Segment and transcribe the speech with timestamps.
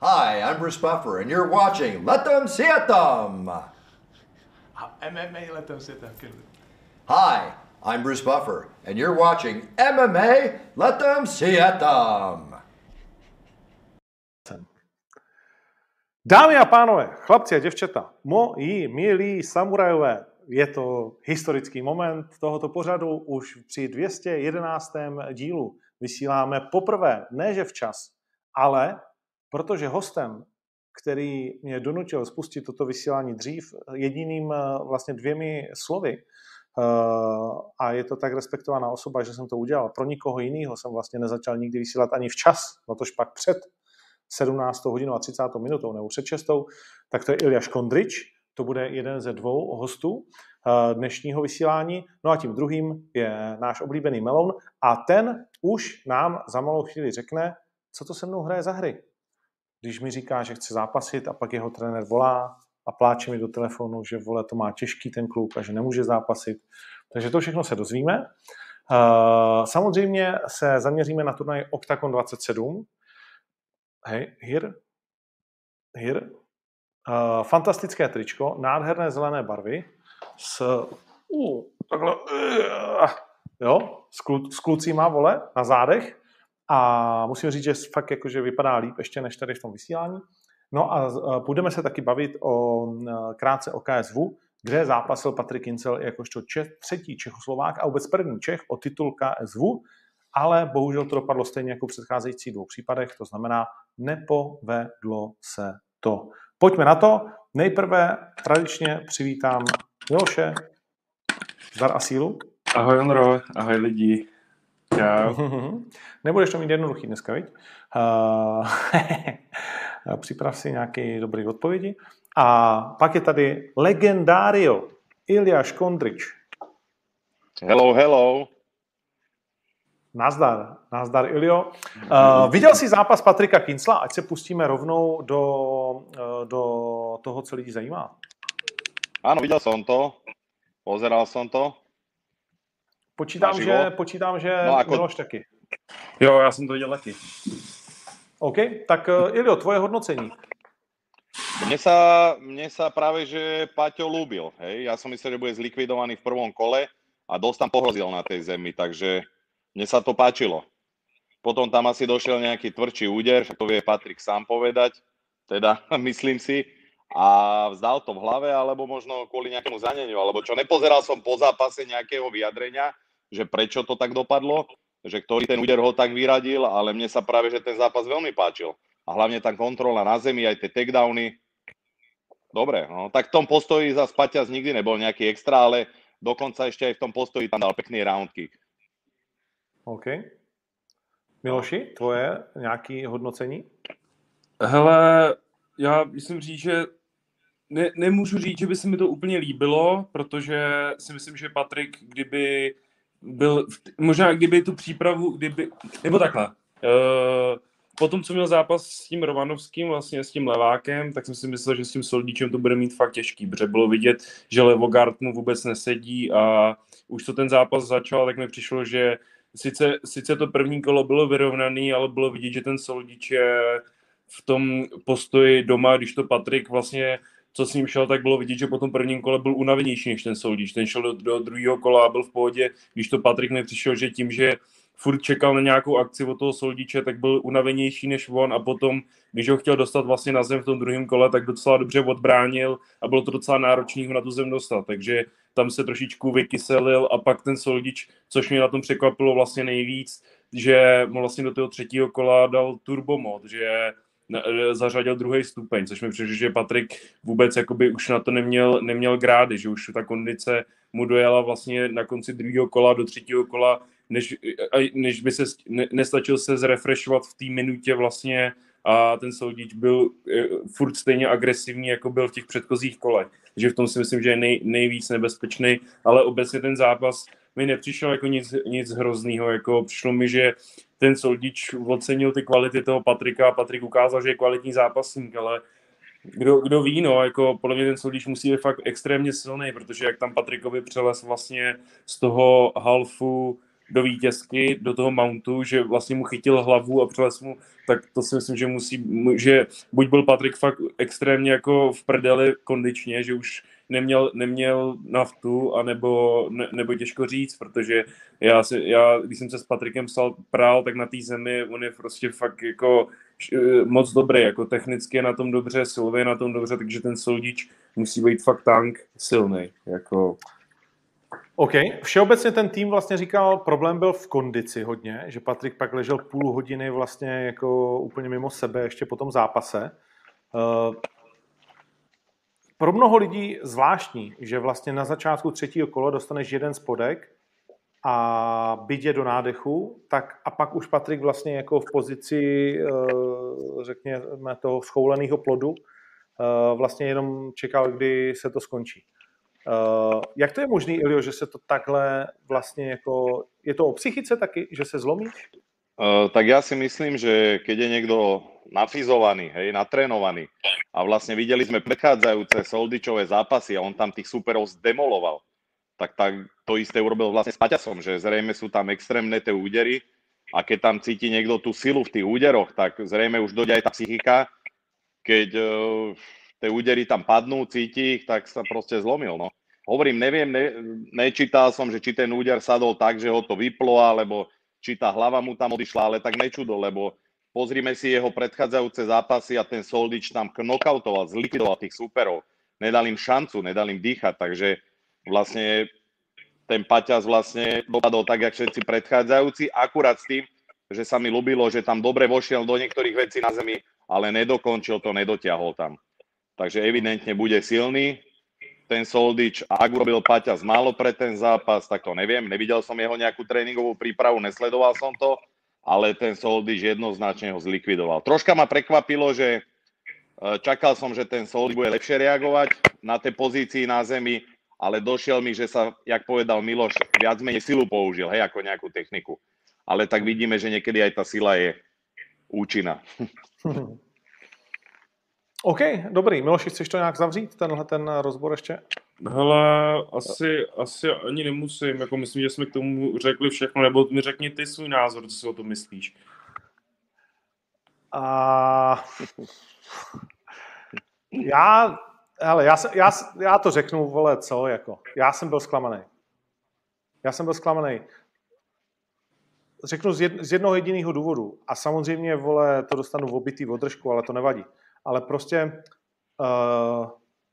[0.00, 3.50] Hi, I'm Bruce Buffer, and you're watching Let Them See It Them.
[5.02, 6.12] MMA let them sit there.
[6.20, 6.30] Good.
[7.06, 12.54] Hi, I'm Bruce Buffer, and you're watching MMA Let Them See It Them.
[16.24, 23.16] Dámy a pánové, chlapci a děvčata, moji milí samurajové, je to historický moment tohoto pořadu.
[23.16, 24.92] Už při 211.
[25.32, 28.10] dílu vysíláme poprvé, ne že včas,
[28.54, 29.00] ale
[29.50, 30.44] protože hostem,
[31.02, 34.56] který mě donutil spustit toto vysílání dřív, jediným eh,
[34.88, 36.82] vlastně dvěmi slovy, eh,
[37.80, 39.88] a je to tak respektovaná osoba, že jsem to udělal.
[39.88, 42.58] Pro nikoho jiného jsem vlastně nezačal nikdy vysílat ani včas,
[42.88, 43.56] na tož pak před
[44.32, 44.84] 17.
[44.84, 45.42] hodinou a 30.
[45.58, 46.46] minutou nebo před 6.
[47.10, 48.14] tak to je Ilja Škondrič,
[48.54, 50.24] to bude jeden ze dvou hostů
[50.66, 52.04] eh, dnešního vysílání.
[52.24, 57.10] No a tím druhým je náš oblíbený Melon a ten už nám za malou chvíli
[57.10, 57.54] řekne,
[57.92, 59.02] co to se mnou hraje za hry.
[59.80, 62.56] Když mi říká, že chce zápasit a pak jeho trenér volá
[62.88, 66.04] a pláče mi do telefonu, že vole, to má těžký ten kluk a že nemůže
[66.04, 66.58] zápasit.
[67.12, 68.26] Takže to všechno se dozvíme.
[68.92, 72.86] Eh, samozřejmě se zaměříme na turnaj Octagon 27.
[74.06, 74.72] Hej, here,
[75.96, 76.20] here.
[77.08, 79.84] Uh, fantastické tričko, nádherné zelené barvy
[80.36, 80.60] s,
[81.28, 83.08] uh, takhle, uh,
[83.60, 86.20] jo, s, klu, s klucíma, vole, na zádech
[86.68, 90.18] a musím říct, že fakt jakože vypadá líp ještě než tady v tom vysílání.
[90.72, 94.16] No a uh, budeme se taky bavit o uh, krátce o KSV,
[94.62, 96.42] kde zápasil Patrik Kincel jakožto
[96.80, 99.60] třetí Čechoslovák a vůbec první Čech o titul KSV,
[100.32, 103.64] ale bohužel to dopadlo stejně jako v předcházejících dvou případech, to znamená,
[103.98, 106.28] nepovedlo se to.
[106.58, 107.20] Pojďme na to.
[107.54, 109.64] Nejprve tradičně přivítám
[110.10, 110.54] Miloše.
[111.74, 112.38] Zdar a sílu.
[112.76, 114.28] Ahoj Onro, ahoj lidi.
[114.98, 115.34] Čau.
[116.24, 117.46] Nebudeš to mít jednoduchý dneska, viď?
[117.96, 118.68] Uh,
[120.20, 121.96] připrav si nějaké dobré odpovědi.
[122.36, 124.88] A pak je tady legendario
[125.26, 126.22] Ilja Škondrič.
[127.62, 128.48] Hello, hello.
[130.14, 131.70] Nazdar, nazdar Ilio.
[132.10, 135.42] Uh, viděl jsi zápas Patrika Kincla, ať se pustíme rovnou do,
[135.90, 136.62] uh, do
[137.22, 138.16] toho, co lidi zajímá.
[139.22, 140.22] Áno, videl som to.
[140.86, 141.74] Pozeral som to.
[143.18, 143.74] Počítám, Naživo?
[143.74, 145.42] že, počítám, že No, ako- Miloš taky.
[146.20, 147.14] Jo, já jsem to viděl taky.
[148.38, 150.30] OK, tak uh, Ilio, tvoje hodnocení.
[151.66, 151.96] Mne sa,
[152.38, 154.54] mne sa práve, že Paťo ľúbil.
[154.62, 154.86] Hej?
[154.86, 156.86] Ja som myslel, že bude zlikvidovaný v prvom kole
[157.26, 159.26] a dosť tam pohrozil na tej zemi, takže
[159.74, 160.62] mne sa to páčilo.
[161.42, 164.94] Potom tam asi došiel nejaký tvrdší úder, to vie Patrik sám povedať,
[165.50, 166.62] teda myslím si,
[167.10, 171.34] a vzdal to v hlave, alebo možno kvôli nejakému zaneniu, alebo čo, nepozeral som po
[171.40, 172.94] zápase nejakého vyjadrenia,
[173.28, 174.66] že prečo to tak dopadlo,
[175.04, 178.34] že ktorý ten úder ho tak vyradil, ale mne sa práve, že ten zápas veľmi
[178.34, 178.74] páčil.
[179.08, 181.38] A hlavne tá kontrola na zemi, aj tie takedowny.
[182.52, 185.86] Dobre, no, tak v tom postoji za Paťas nikdy nebol nejaký extra, ale
[186.20, 188.56] dokonca ešte aj v tom postoji tam dal pekný round kick.
[189.84, 190.06] OK.
[191.42, 193.64] Miloši, tvoje nějaké hodnocení?
[194.62, 195.36] Hele,
[195.78, 196.84] já myslím říct, že
[197.70, 200.60] ne, nemůžu říct, že by se mi to úplně líbilo, protože
[200.98, 202.74] si myslím, že Patrik, kdyby
[203.22, 203.66] byl,
[203.98, 205.68] možná kdyby tu přípravu, kdyby,
[206.04, 207.58] nebo takhle, uh,
[207.98, 211.48] po tom, co měl zápas s tím Rovanovským, vlastně s tím levákem, tak jsem si
[211.48, 214.16] myslel, že s tím Soldíčem to bude mít fakt těžký, protože bylo vidět,
[214.48, 216.76] že levogard mu vůbec nesedí a
[217.08, 219.18] už to ten zápas začal, tak mi přišlo, že
[219.56, 223.80] sice, sice to první kolo bylo vyrovnaný, ale bylo vidět, že ten Soldič je
[224.26, 227.18] v tom postoji doma, když to Patrik vlastně,
[227.52, 230.22] co s ním šel, tak bylo vidět, že po tom prvním kole byl unavenější než
[230.22, 230.72] ten Soldič.
[230.72, 233.94] Ten šel do, do druhého kola a byl v pohodě, když to Patrik mi přišel,
[233.96, 234.56] že tím, že
[234.96, 238.52] furt čekal na nějakou akci od toho Soldiče, tak byl unavenější než on.
[238.52, 239.00] A potom,
[239.32, 242.78] když ho chtěl dostat vlastně na zem v tom druhém kole, tak docela dobře odbránil
[243.02, 247.08] a bylo to docela náročný ho na tu zem dostat, takže tam se trošičku vykyselil
[247.12, 250.22] a pak ten Soldič, což mě na tom překvapilo vlastně nejvíc,
[250.52, 253.92] že mu vlastně do toho třetího kola dal turbomod, že
[254.72, 256.94] zařadil druhý stupeň, což mi přišlo, že Patrik
[257.24, 261.88] vůbec jakoby už na to neměl, neměl grády, že už ta kondice mu dojela vlastně
[261.88, 264.36] na konci druhého kola do třetího kola, než,
[264.72, 268.52] a- než by se ne, nestačil se zrefreshovat v té minutě vlastně
[268.84, 270.44] a ten Soudič byl eh,
[270.76, 273.28] furt stejně agresivní, jako byl v těch předchozích kolech.
[273.54, 277.26] Takže v tom si myslím, že je nej, nejvíc nebezpečný, ale obecně ten zápas
[277.56, 280.52] mi nepřišel jako nic, nic hroznýho, jako přišlo mi, že
[280.98, 285.60] ten Soldič ocenil ty kvality toho Patrika a Patrik ukázal, že je kvalitní zápasník, ale
[286.22, 290.04] kdo, kdo ví, no, jako podle mě ten Soldič musí být fakt extrémně silný, protože
[290.04, 293.58] jak tam Patrikovi přeles vlastně z toho halfu
[293.90, 297.56] do vítězky, do toho mountu, že vlastně mu chytil hlavu a přeles mu,
[297.86, 299.04] tak to si myslím, že musí,
[299.36, 305.74] že buď byl Patrik fakt extrémně jako v prdeli kondičně, že už neměl, neměl naftu,
[305.74, 308.04] anebo, ne, nebo těžko říct, protože
[308.40, 311.82] já, si, já, když jsem se s Patrikem psal prál, tak na té zemi on
[311.82, 313.06] je prostě fakt jako
[313.52, 317.00] eh, moc dobrý, jako technicky je na tom dobře, silově je na tom dobře, takže
[317.00, 319.70] ten Soldič musí být fakt tank silný.
[319.86, 320.36] Jako...
[321.56, 321.72] OK.
[322.02, 326.52] Všeobecně ten tým vlastně říkal, problém byl v kondici hodně, že Patrik pak ležel půl
[326.52, 329.90] hodiny vlastně jako úplně mimo sebe ještě po tom zápase.
[332.78, 337.28] Pro mnoho lidí zvláštní, že vlastně na začátku třetího kola dostaneš jeden spodek
[338.06, 344.56] a bydě do nádechu, tak a pak už Patrik vlastně jako v pozici, eh, řekněme,
[344.60, 349.02] toho schouleného plodu eh, vlastně jenom čekal, kdy se to skončí.
[349.68, 353.92] Eh, jak to je možné, Ilio, že se to takhle vlastně jako, je to o
[353.92, 355.50] psychice taky, že se zlomíš?
[356.30, 358.16] Tak ja si myslím, že keď je niekto
[358.68, 360.48] nafizovaný, hej, natrénovaný.
[360.92, 365.40] A vlastne videli sme predchádzajúce Soldičové zápasy a on tam tých superov zdemoloval,
[365.98, 366.32] tak, tak
[366.62, 370.00] to isté urobil vlastne s Paťasom, že zrejme sú tam extrémne tie údery
[370.54, 373.84] a keď tam cíti niekto tú silu v tých úderoch, tak zrejme už dojde aj
[373.84, 374.36] tá psychika,
[375.26, 376.14] keď uh,
[376.62, 379.50] tie údery tam padnú, cíti ich, tak sa proste zlomil, no.
[379.88, 380.64] Hovorím, neviem, ne,
[381.16, 384.48] nečítal som, že či ten úder sadol tak, že ho to vyplo, alebo
[384.84, 387.16] či tá hlava mu tam odišla, ale tak nečudo, lebo
[387.52, 392.44] pozrime si jeho predchádzajúce zápasy a ten Soldič tam knockoutoval, zlikvidoval tých superov.
[392.78, 394.78] Nedal im šancu, nedal im dýchať, takže
[395.26, 395.90] vlastne
[396.68, 400.44] ten Paťas vlastne dopadol tak, jak všetci predchádzajúci, akurát s tým,
[400.92, 405.00] že sa mi ľúbilo, že tam dobre vošiel do niektorých vecí na zemi, ale nedokončil
[405.00, 405.96] to, nedotiahol tam.
[406.56, 408.20] Takže evidentne bude silný,
[408.88, 412.48] ten Soldič, a ak urobil Paťas málo pre ten zápas, tak to neviem.
[412.48, 415.36] Nevidel som jeho nejakú tréningovú prípravu, nesledoval som to,
[415.88, 418.20] ale ten Soldič jednoznačne ho zlikvidoval.
[418.20, 419.60] Troška ma prekvapilo, že e,
[420.60, 424.44] čakal som, že ten Soldič bude lepšie reagovať na tej pozícii na zemi,
[424.76, 428.92] ale došiel mi, že sa, jak povedal Miloš, viac menej silu použil, hej, ako nejakú
[428.92, 429.40] techniku.
[429.88, 431.72] Ale tak vidíme, že niekedy aj tá sila je
[432.52, 433.00] účinná.
[435.72, 436.44] OK, dobrý.
[436.44, 438.78] Miloši, chceš to nějak zavřít, tenhle ten rozbor ještě?
[439.26, 444.20] Hele, asi, asi ani nemusím, jako myslím, že jsme k tomu řekli všechno, nebo mi
[444.20, 446.16] řekni ty svůj názor, co si o tom myslíš.
[448.12, 449.04] A...
[451.32, 451.98] Já,
[452.40, 453.10] hele, já, jsem, já,
[453.40, 454.98] já to řeknu, vole, co, jako.
[455.16, 456.02] Já jsem byl zklamaný.
[457.24, 458.00] Já jsem byl zklamaný.
[459.84, 461.58] Řeknu z, jed, z jednoho jediného důvodu.
[461.66, 464.64] A samozřejmě, vole, to dostanu v obytý održku, ale to nevadí
[465.08, 465.82] ale prostě
[466.40, 467.10] uh,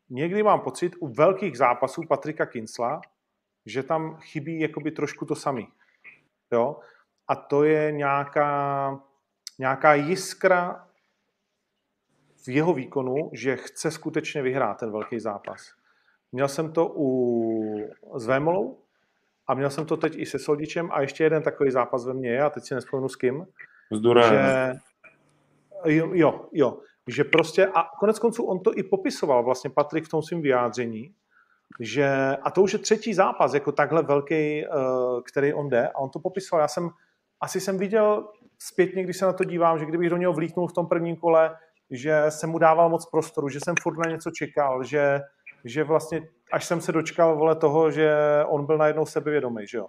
[0.09, 3.01] někdy mám pocit u velkých zápasů Patrika Kinsla,
[3.65, 5.67] že tam chybí jakoby trošku to samý.
[6.51, 6.79] Jo?
[7.27, 8.99] A to je nějaká,
[9.59, 10.87] nějaká jiskra
[12.45, 15.73] v jeho výkonu, že chce skutečně vyhrát ten velký zápas.
[16.31, 18.77] Měl jsem to u, s Vémolou
[19.47, 22.29] a měl jsem to teď i se Soldičem a ještě jeden takový zápas ve mně
[22.29, 23.47] je, a teď si nespomenu s kým.
[23.91, 23.99] S
[24.29, 24.73] Že,
[25.85, 30.09] jo, jo, jo, že prostě, a konec konců on to i popisoval vlastně Patrik v
[30.09, 31.13] tom svém vyjádření,
[31.79, 34.67] že, a to už je třetí zápas, jako takhle velký, eh,
[35.23, 36.61] který on jde, a on to popisoval.
[36.61, 36.89] Já jsem,
[37.41, 38.27] asi jsem viděl
[38.59, 41.55] zpětně, když se na to dívám, že kdybych do něho vlítnul v tom prvním kole,
[41.91, 45.21] že jsem mu dával moc prostoru, že jsem furt na něco čekal, že,
[45.65, 48.13] že vlastně, až jsem se dočkal vole toho, že
[48.47, 49.87] on byl najednou sebevědomý, že jo.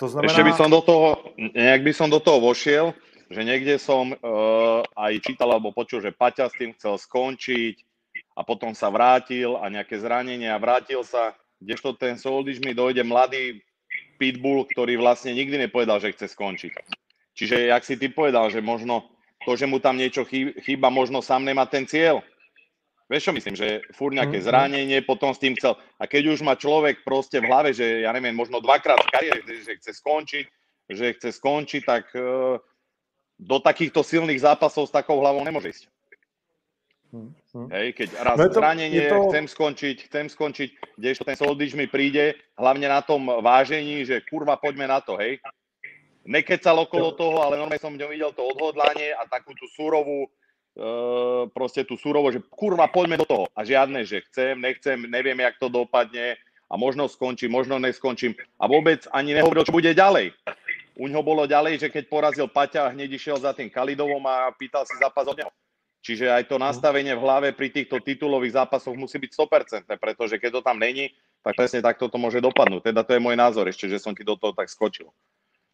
[0.00, 0.32] To znamená...
[0.32, 1.06] Ešte by som do toho,
[1.54, 2.94] nejak by som do toho vošiel,
[3.34, 7.82] že niekde som uh, aj čítal alebo počul, že Paťa s tým chcel skončiť
[8.38, 13.02] a potom sa vrátil a nejaké zranenie a vrátil sa, kdežto ten Soldiš mi dojde
[13.02, 13.58] mladý
[14.22, 16.72] pitbull, ktorý vlastne nikdy nepovedal, že chce skončiť.
[17.34, 19.10] Čiže, jak si ty povedal, že možno
[19.42, 20.22] to, že mu tam niečo
[20.62, 22.22] chýba, možno sám nemá ten cieľ.
[23.10, 24.46] Vieš čo myslím, že furt nejaké mhm.
[24.46, 25.76] zranenie, potom s tým chcel.
[26.00, 29.40] A keď už má človek proste v hlave, že ja neviem, možno dvakrát v kariére,
[29.44, 30.46] že chce skončiť,
[30.88, 32.56] že chce skončiť, tak uh,
[33.38, 35.84] do takýchto silných zápasov s takou hlavou nemôže ísť.
[37.14, 37.70] Hmm.
[37.70, 39.30] Hej, keď raz no to, zranenie, to...
[39.30, 44.58] chcem skončiť, chcem skončiť, kdežto ten Soldič mi príde, hlavne na tom vážení, že kurva,
[44.58, 45.38] poďme na to, hej.
[46.26, 50.26] Nekecal okolo toho, ale normálne som v ňom videl to odhodlanie a takú tú surovú,
[50.26, 50.28] e,
[51.54, 53.46] proste tú surovo, že kurva, poďme do toho.
[53.54, 56.34] A žiadne, že chcem, nechcem, neviem, jak to dopadne
[56.66, 58.34] a možno skončím, možno neskončím.
[58.58, 60.34] A vôbec ani nehovoril, čo bude ďalej.
[60.94, 64.86] U ňoho bolo ďalej, že keď porazil Paťa, hneď išiel za tým Kalidovom a pýtal
[64.86, 65.50] si zápas od neho.
[66.04, 69.30] Čiže aj to nastavenie v hlave pri týchto titulových zápasoch musí byť
[69.88, 71.08] 100%, pretože keď to tam není,
[71.40, 72.92] tak presne takto to môže dopadnúť.
[72.92, 75.08] Teda to je môj názor ešte, že som ti do toho tak skočil.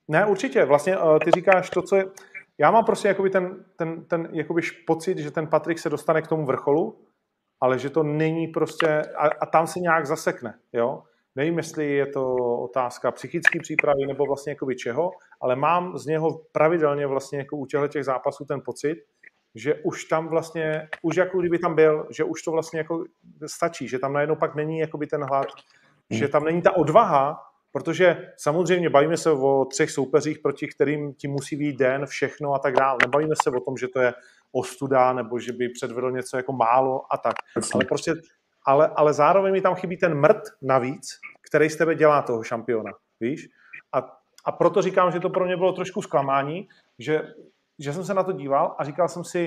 [0.09, 0.65] Ne, určitě.
[0.65, 2.05] Vlastně uh, ty říkáš to, co je...
[2.59, 6.27] Já mám prostě jakoby ten, ten, ten jakoby pocit, že ten Patrik se dostane k
[6.27, 7.07] tomu vrcholu,
[7.61, 9.03] ale že to není prostě...
[9.19, 11.03] A, a tam se nějak zasekne, jo?
[11.37, 15.11] Nevím, jestli je to otázka psychické přípravy nebo vlastně jakoby čeho,
[15.41, 18.97] ale mám z něho pravidelně vlastně jako u těchto těch zápasů ten pocit,
[19.55, 23.05] že už tam vlastně, už jako kdyby tam byl, že už to vlastně jako
[23.47, 25.47] stačí, že tam najednou pak není jakoby ten hlad,
[26.11, 27.41] že tam není ta odvaha,
[27.73, 32.59] protože samozřejmě bavíme se o třech soupeřích, proti kterým ti musí být den, všechno a
[32.59, 32.99] tak dále.
[33.03, 34.13] Nebavíme se o tom, že to je
[34.53, 37.35] ostuda, nebo že by předvedl něco jako málo a tak.
[37.75, 38.13] Ale prostě,
[38.71, 42.93] ale, ale zároveň mi tam chybí ten mrt navíc, který z tebe dělá toho šampiona,
[43.21, 43.49] víš?
[43.93, 43.99] A,
[44.45, 47.35] a proto říkám, že to pro mě bylo trošku zklamání, že,
[47.79, 49.47] že jsem se na to díval a říkal jsem si,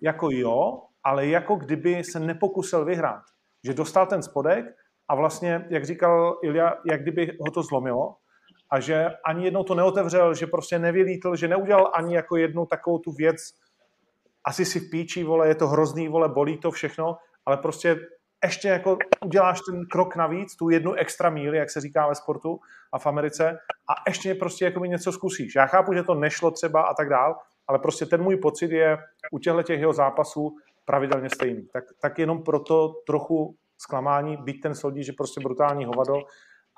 [0.00, 3.22] jako jo, ale jako kdyby se nepokusil vyhrát.
[3.64, 4.66] Že dostal ten spodek
[5.08, 8.16] a vlastně, jak říkal Ilja, jak kdyby ho to zlomilo
[8.70, 12.98] a že ani jednou to neotevřel, že prostě nevylítl, že neudělal ani jako jednu takovou
[12.98, 13.36] tu věc,
[14.44, 17.96] asi si v píči, vole, je to hrozný, vole, bolí to všechno, ale prostě
[18.44, 22.60] ještě jako uděláš ten krok navíc, tu jednu extra míli, jak se říká ve sportu
[22.92, 25.54] a v Americe, a ještě prostě jako mi něco zkusíš.
[25.54, 28.98] Já chápu, že to nešlo třeba a tak dál, ale prostě ten můj pocit je
[29.32, 31.66] u těchto těch jeho zápasů pravidelně stejný.
[31.72, 36.14] Tak, tak jenom proto trochu zklamání, byť ten soudí, že prostě brutální hovado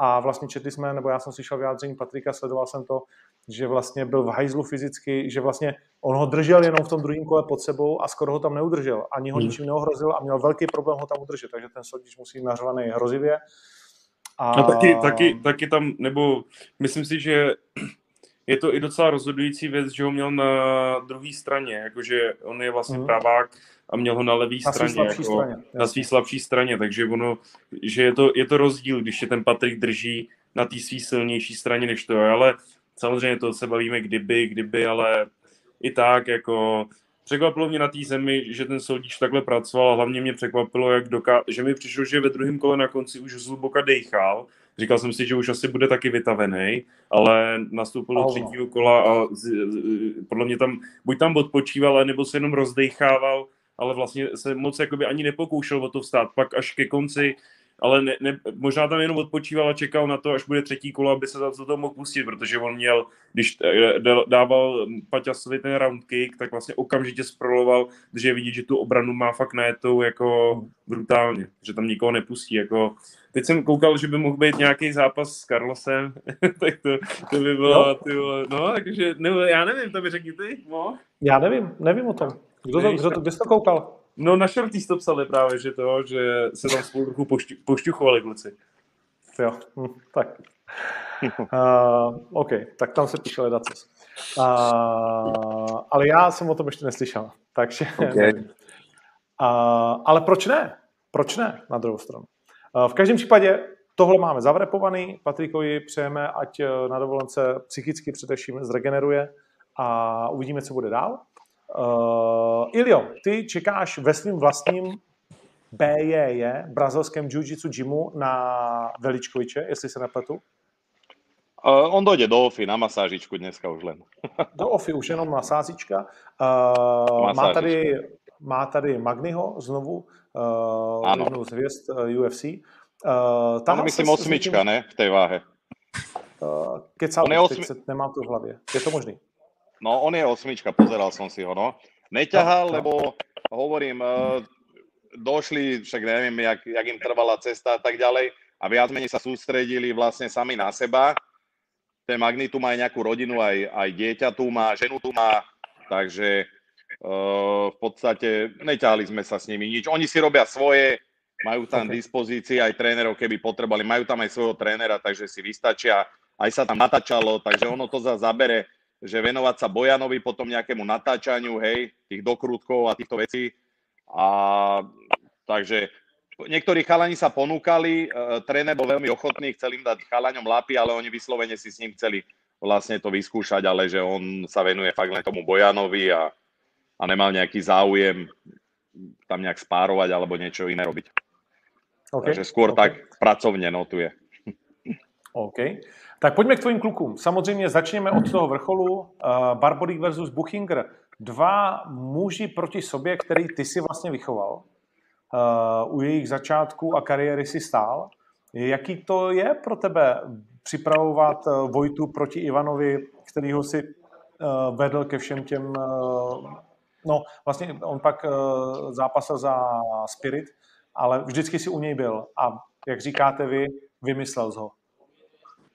[0.04, 3.02] a vlastně četli jsme, nebo já jsem slyšel vyjádření Patrika, sledoval jsem to,
[3.48, 7.24] že vlastně byl v hajzlu fyzicky, že vlastně on ho držel jenom v tom druhém
[7.24, 9.06] kole pod sebou a skoro ho tam neudržel.
[9.16, 9.48] Ani ho hmm.
[9.48, 12.82] ničím neohrozil a měl velký problém ho tam udržet, takže ten soudíš musí být nařvaný
[12.82, 13.38] hrozivě.
[14.38, 14.56] A...
[14.56, 16.42] No taky, taky, taky tam, nebo
[16.78, 17.50] myslím si, že
[18.46, 22.70] je to i docela rozhodující věc, že ho měl na druhé straně, jakože on je
[22.70, 23.06] vlastně mm.
[23.06, 23.50] pravák
[23.92, 27.38] a měl ho na levé straně, jako, straně, na své slabší straně, takže ono,
[27.82, 31.54] že je to, je to rozdíl, když je ten Patrik drží na té své silnější
[31.54, 32.54] straně než to, ale
[32.96, 35.26] samozřejmě to se bavíme kdyby, kdyby, ale
[35.82, 36.86] i tak, jako
[37.24, 41.08] překvapilo mě na té zemi, že ten soudíč takhle pracoval a hlavně mě překvapilo, jak
[41.08, 44.46] doká- že mi přišlo, že ve druhém kole na konci už zhluboka dejchal.
[44.78, 49.26] Říkal jsem si, že už asi bude taky vytavený, ale nastoupil do třetího kola a
[49.34, 49.78] z, z,
[50.28, 53.46] podle mě tam buď tam odpočíval, nebo se jenom rozdechával,
[53.78, 56.28] ale vlastně se moc jakoby ani nepokoušel o to vstát.
[56.34, 57.36] Pak až ke konci
[57.82, 61.10] ale ne, ne, možná tam jenom odpočíval a čekal na to, až bude třetí kolo,
[61.10, 66.04] aby se za to mohl pustit, protože on měl, když eh, dával Paťasovi ten round
[66.04, 70.56] kick, tak vlastně okamžitě sproloval, že je vidět, že tu obranu má fakt najetou jako
[70.86, 72.54] brutálně, že tam nikoho nepustí.
[72.54, 72.94] Jako.
[73.32, 76.14] Teď jsem koukal, že by mohl být nějaký zápas s Carlosem,
[76.60, 76.98] tak to,
[77.30, 78.10] to by bylo, ty
[78.50, 80.98] no, takže nebo, já nevím, to by řekni ty, no.
[81.20, 82.28] Já nevím, nevím o tom.
[82.64, 83.96] Kdo to, kdo to, kde jsi to koukal?
[84.16, 88.22] No na Shorties to psali právě, že to, že se tam spolu trochu pošťu, pošťuchovali
[88.22, 88.56] kluci.
[89.38, 90.28] Jo, hm, tak.
[91.38, 93.86] Uh, OK, tak tam se píše ledacos.
[94.38, 94.44] Uh,
[95.90, 98.32] ale já jsem o tom ještě neslyšel, takže okay.
[99.40, 100.76] uh, Ale proč ne?
[101.10, 102.24] Proč ne, na druhou stranu?
[102.72, 109.28] Uh, v každém případě tohle máme zavrepovaný, Patrikovi přejeme, ať na dovolence psychicky především zregeneruje
[109.76, 111.18] a uvidíme, co bude dál.
[111.78, 114.98] Uh, Ilio, ty čekáš ve svým vlastním
[115.72, 120.34] BJJ, brazilském jiu-jitsu gymu na Veličkoviče, jestli se nepletu?
[120.34, 124.02] Uh, on dojde do OFI na masážičku dneska už len.
[124.54, 126.06] do OFI už jenom masážička.
[126.40, 127.94] Uh, má, tady,
[128.40, 131.24] má tady Magniho znovu, uh, ano.
[131.24, 132.44] jednu z hvězd UFC.
[132.44, 134.66] Uh, tam myslím osmička, tím...
[134.66, 134.84] ne?
[134.90, 135.40] V té váhe.
[136.40, 137.64] Uh, kecal, on je osmi...
[137.88, 138.58] nemám to v hlavě.
[138.74, 139.18] Je to možný?
[139.82, 141.74] No, on je osmička, pozeral som si ho, no.
[142.14, 143.18] Neťahal, lebo
[143.50, 144.38] hovorím, uh,
[145.18, 148.30] došli, však neviem, jak, jak im trvala cesta a tak ďalej
[148.62, 151.18] a viac menej sa sústredili vlastne sami na seba.
[152.06, 155.42] Ten Magnitu má aj nejakú rodinu, aj, aj dieťa tu má, ženu tu má,
[155.90, 156.46] takže
[157.02, 159.90] uh, v podstate neťahali sme sa s nimi nič.
[159.90, 161.02] Oni si robia svoje,
[161.42, 161.98] majú tam okay.
[161.98, 166.06] dispozícii aj trénerov, keby potrebovali, majú tam aj svojho trénera, takže si vystačia.
[166.38, 168.70] Aj sa tam natáčalo, takže ono to za zabere
[169.02, 173.50] že venovať sa Bojanovi, potom nejakému natáčaniu, hej, tých dokrutkov a týchto vecí.
[174.06, 174.26] A
[175.42, 175.90] takže
[176.46, 178.08] niektorí chalani sa ponúkali, e,
[178.46, 181.90] tréner bol veľmi ochotný, chcel im dať chalaňom lapy, ale oni vyslovene si s ním
[181.98, 182.22] chceli
[182.62, 186.30] vlastne to vyskúšať, ale že on sa venuje fakt len tomu Bojanovi a,
[186.94, 188.30] a nemal nejaký záujem
[189.26, 191.10] tam nejak spárovať alebo niečo iné robiť.
[192.12, 192.26] Okay.
[192.30, 192.78] Takže skôr okay.
[192.78, 194.14] tak pracovne no tu je.
[195.32, 195.56] OK.
[196.18, 197.18] Tak pojďme k tvojim klukům.
[197.18, 199.00] Samozřejmě začněme od toho vrcholu.
[199.00, 199.06] Uh,
[199.54, 200.90] Barborík versus Buchinger.
[201.20, 204.62] Dva muži proti sobě, který ty si vlastně vychoval.
[205.84, 208.10] Uh, u jejich začátku a kariéry si stál.
[208.54, 210.20] Jaký to je pro tebe
[210.62, 215.72] připravovat eh, Vojtu proti Ivanovi, kterýho si uh, vedl ke všem těm,
[217.06, 218.26] no vlastně on pak
[218.90, 219.60] zápasil za
[220.06, 220.44] Spirit,
[220.94, 222.58] ale vždycky si u něj byl a
[222.88, 223.66] jak říkáte vy,
[224.02, 224.70] vymyslel ho.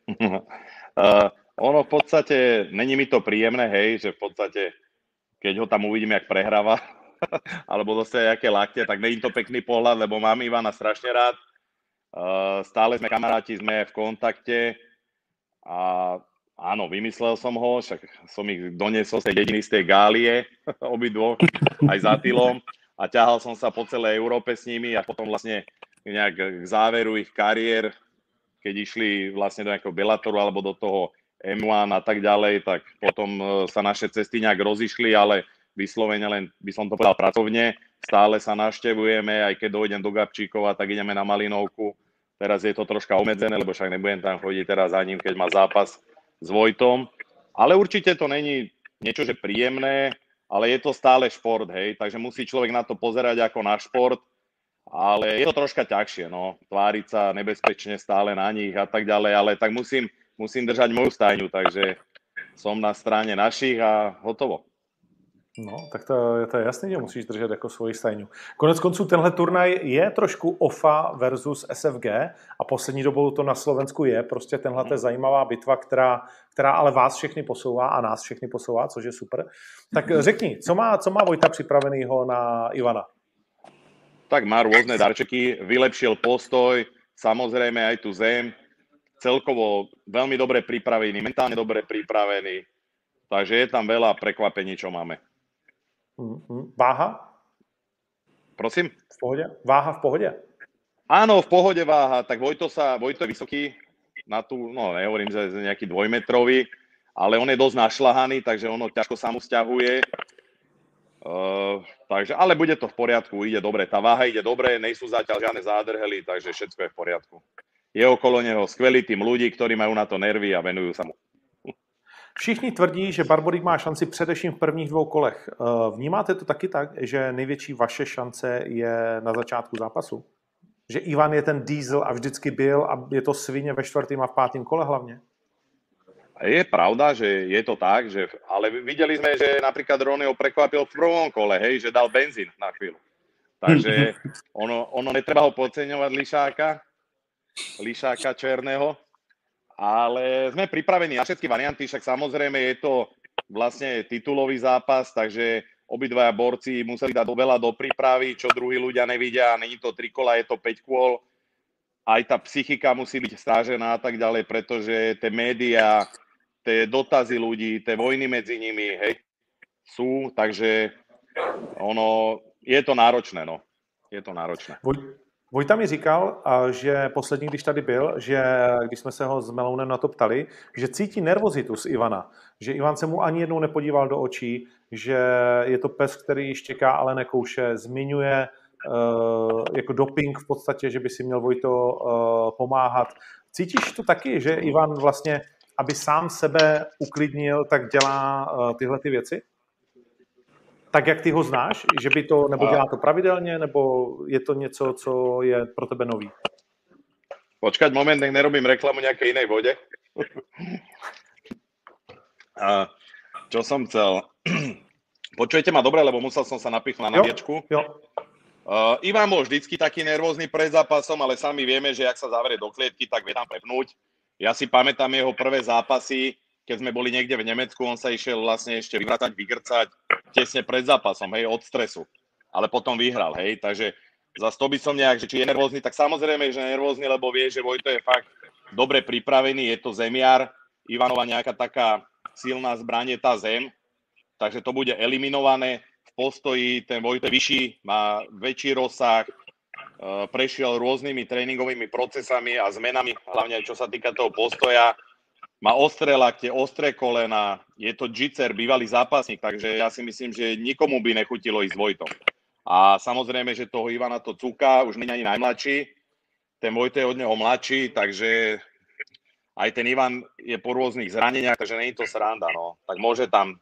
[0.07, 1.27] Uh,
[1.69, 4.61] ono v podstate, není mi to príjemné, hej, že v podstate,
[5.41, 6.79] keď ho tam uvidím, jak prehráva,
[7.71, 11.35] alebo dostane nejaké lakte, tak není to pekný pohľad, lebo mám Ivana strašne rád.
[12.13, 14.79] Uh, stále sme kamaráti, sme v kontakte
[15.67, 16.15] a
[16.55, 17.99] áno, vymyslel som ho, však
[18.31, 20.47] som ich doniesol z tej dediny, z tej Gálie,
[20.95, 21.37] obidvoch,
[21.83, 22.63] aj za Tylom
[22.97, 25.67] a ťahal som sa po celej Európe s nimi a potom vlastne
[26.01, 27.93] nejak k záveru ich kariér,
[28.67, 33.39] keď išli vlastne do nejakého Bellatoru alebo do toho M1 a tak ďalej, tak potom
[33.39, 37.79] e, sa naše cesty nejak rozišli, ale vyslovene len by som to povedal pracovne.
[38.03, 41.95] Stále sa naštevujeme, aj keď dojdem do Gabčíkova, tak ideme na Malinovku.
[42.35, 45.47] Teraz je to troška obmedzené, lebo však nebudem tam chodiť teraz za ním, keď má
[45.47, 45.97] zápas
[46.43, 47.07] s Vojtom.
[47.55, 48.69] Ale určite to není
[48.99, 50.13] niečo, že príjemné,
[50.51, 54.21] ale je to stále šport, hej, takže musí človek na to pozerať ako na šport,
[54.91, 59.33] ale je to troška ťažšie, no, tváriť sa nebezpečne stále na nich a tak ďalej,
[59.35, 61.99] ale tak musím, musím držať moju stajňu, takže
[62.55, 64.67] som na strane našich a hotovo.
[65.57, 68.27] No, tak to, to je jasný, že musíš držet jako svoji stajňu.
[68.57, 72.05] Konec konců tenhle turnaj je trošku OFA versus SFG
[72.59, 74.23] a poslední dobou to na Slovensku je.
[74.23, 76.21] Prostě tenhle je zajímavá bitva, která,
[76.53, 79.45] která ale vás všechny posouvá a nás všechny posouvá, což je super.
[79.93, 83.03] Tak řekni, co má, co má Vojta připravenýho na Ivana?
[84.27, 86.83] Tak má rôzne darčeky, vylepšil postoj,
[87.15, 88.51] samozrejme aj tu zem,
[89.23, 92.67] celkovo veľmi dobre pripravený, mentálne dobre pripravený,
[93.31, 95.17] takže je tam veľa prekvapení, čo máme.
[96.19, 96.75] Mm-hmm.
[96.75, 97.23] Váha?
[98.57, 98.89] Prosím?
[98.89, 99.45] V pohodě?
[99.63, 100.29] Váha v pohodě?
[101.07, 103.61] Áno, v pohode váha, tak Vojto, sa, Vojto je vysoký,
[104.27, 106.67] na tú, no nehovorím, že je nejaký dvojmetrový,
[107.15, 110.03] ale on je dosť našlahaný, takže ono ťažko sa mu stiahuje.
[111.23, 113.85] Uh, takže, ale bude to v poriadku, ide dobre.
[113.85, 117.35] Tá váha ide dobre, nejsú zatiaľ žiadne zádrhely, takže všetko je v poriadku.
[117.93, 121.15] Je okolo neho skvelý tým ľudí, ktorí majú na to nervy a venujú sa mu.
[122.37, 125.49] Všichni tvrdí, že Barborík má šanci především v prvních dvou kolech.
[125.49, 125.55] Eh,
[125.95, 130.25] vnímáte to taky tak, že největší vaše šance je na začátku zápasu?
[130.89, 134.27] Že Ivan je ten diesel a vždycky byl a je to svině ve čtvrtém a
[134.27, 135.19] v pátém kole hlavně?
[136.37, 140.93] Je pravda, že je to tak, že, ale videli sme, že napríklad Ronio prekvapil v
[140.93, 143.01] prvom kole, hej, že dal benzín na chvíľu.
[143.57, 144.13] Takže
[144.63, 146.69] ono, ono netreba ho podceňovať Lišáka,
[147.81, 148.93] Lišáka Černého,
[149.77, 152.93] ale sme pripravení na všetky varianty, však samozrejme je to
[153.49, 159.57] vlastne titulový zápas, takže obidvaja borci museli dať veľa do prípravy, čo druhí ľudia nevidia,
[159.57, 161.17] není to tri kola, je to 5 kôl,
[162.07, 166.07] aj tá psychika musí byť strážená a tak ďalej, pretože tie médiá,
[166.67, 169.23] tie dotazy ľudí, tie vojny medzi nimi, hej,
[169.87, 170.91] sú, takže
[171.79, 173.63] ono, je to náročné, no.
[174.11, 174.75] Je to náročné.
[175.51, 178.43] Vojta mi říkal, že poslední, když tady byl, že
[178.87, 182.71] když jsme se ho s Melounem na to ptali, že cítí nervozitu z Ivana, že
[182.71, 185.17] Ivan se mu ani jednou nepodíval do očí, že
[185.63, 191.09] je to pes, který štěká, ale nekouše, zmiňuje uh, jako doping v podstatě, že by
[191.09, 193.07] si měl Vojto uh, pomáhat.
[193.51, 195.41] Cítíš to taky, že Ivan vlastně,
[195.77, 199.41] aby sám sebe uklidnil, tak dělá uh, tyhle ty věci?
[200.91, 201.85] tak, jak ty ho znáš?
[202.01, 206.05] Že by to, nebo dělá to pravidelně, nebo je to něco, co je pro tebe
[206.05, 206.31] nový?
[207.59, 209.73] Počkať moment, nech nerobím reklamu nejakej inej vode.
[212.57, 212.89] A
[213.49, 214.21] čo som chcel?
[215.41, 217.65] Počujete ma dobre, lebo musel som sa napichnúť na nabíjačku.
[217.69, 218.01] Jo.
[218.65, 222.57] Uh, Ivan bol vždycky taký nervózny pred zápasom, ale sami vieme, že ak sa zavrie
[222.57, 223.93] do klietky, tak vie tam prepnúť.
[224.37, 228.37] Ja si pamätám jeho prvé zápasy, keď sme boli niekde v Nemecku, on sa išiel
[228.37, 229.87] vlastne ešte vyvracať, vygrcať
[230.35, 232.05] tesne pred zápasom, hej, od stresu.
[232.53, 233.97] Ale potom vyhral, hej, takže
[234.37, 237.33] za to by som nejak, že či je nervózny, tak samozrejme, že je nervózny, lebo
[237.33, 238.29] vie, že Vojto je fakt
[238.75, 240.53] dobre pripravený, je to zemiar,
[240.85, 242.05] Ivanova nejaká taká
[242.37, 243.73] silná zbraň je tá zem,
[244.37, 249.25] takže to bude eliminované v postoji, ten Vojto je vyšší, má väčší rozsah,
[250.29, 254.93] prešiel rôznymi tréningovými procesami a zmenami, hlavne čo sa týka toho postoja,
[255.57, 260.53] má ostré lakte, ostré kolena, je to Jitser, bývalý zápasník, takže ja si myslím, že
[260.53, 262.11] nikomu by nechutilo ísť Vojtom.
[262.67, 265.89] A samozrejme, že toho Ivana to cúka, už nie ani najmladší,
[266.61, 268.61] ten Vojto je od neho mladší, takže
[269.57, 272.77] aj ten Ivan je po rôznych zraneniach, takže není to sranda, no.
[272.85, 273.57] Tak môže tam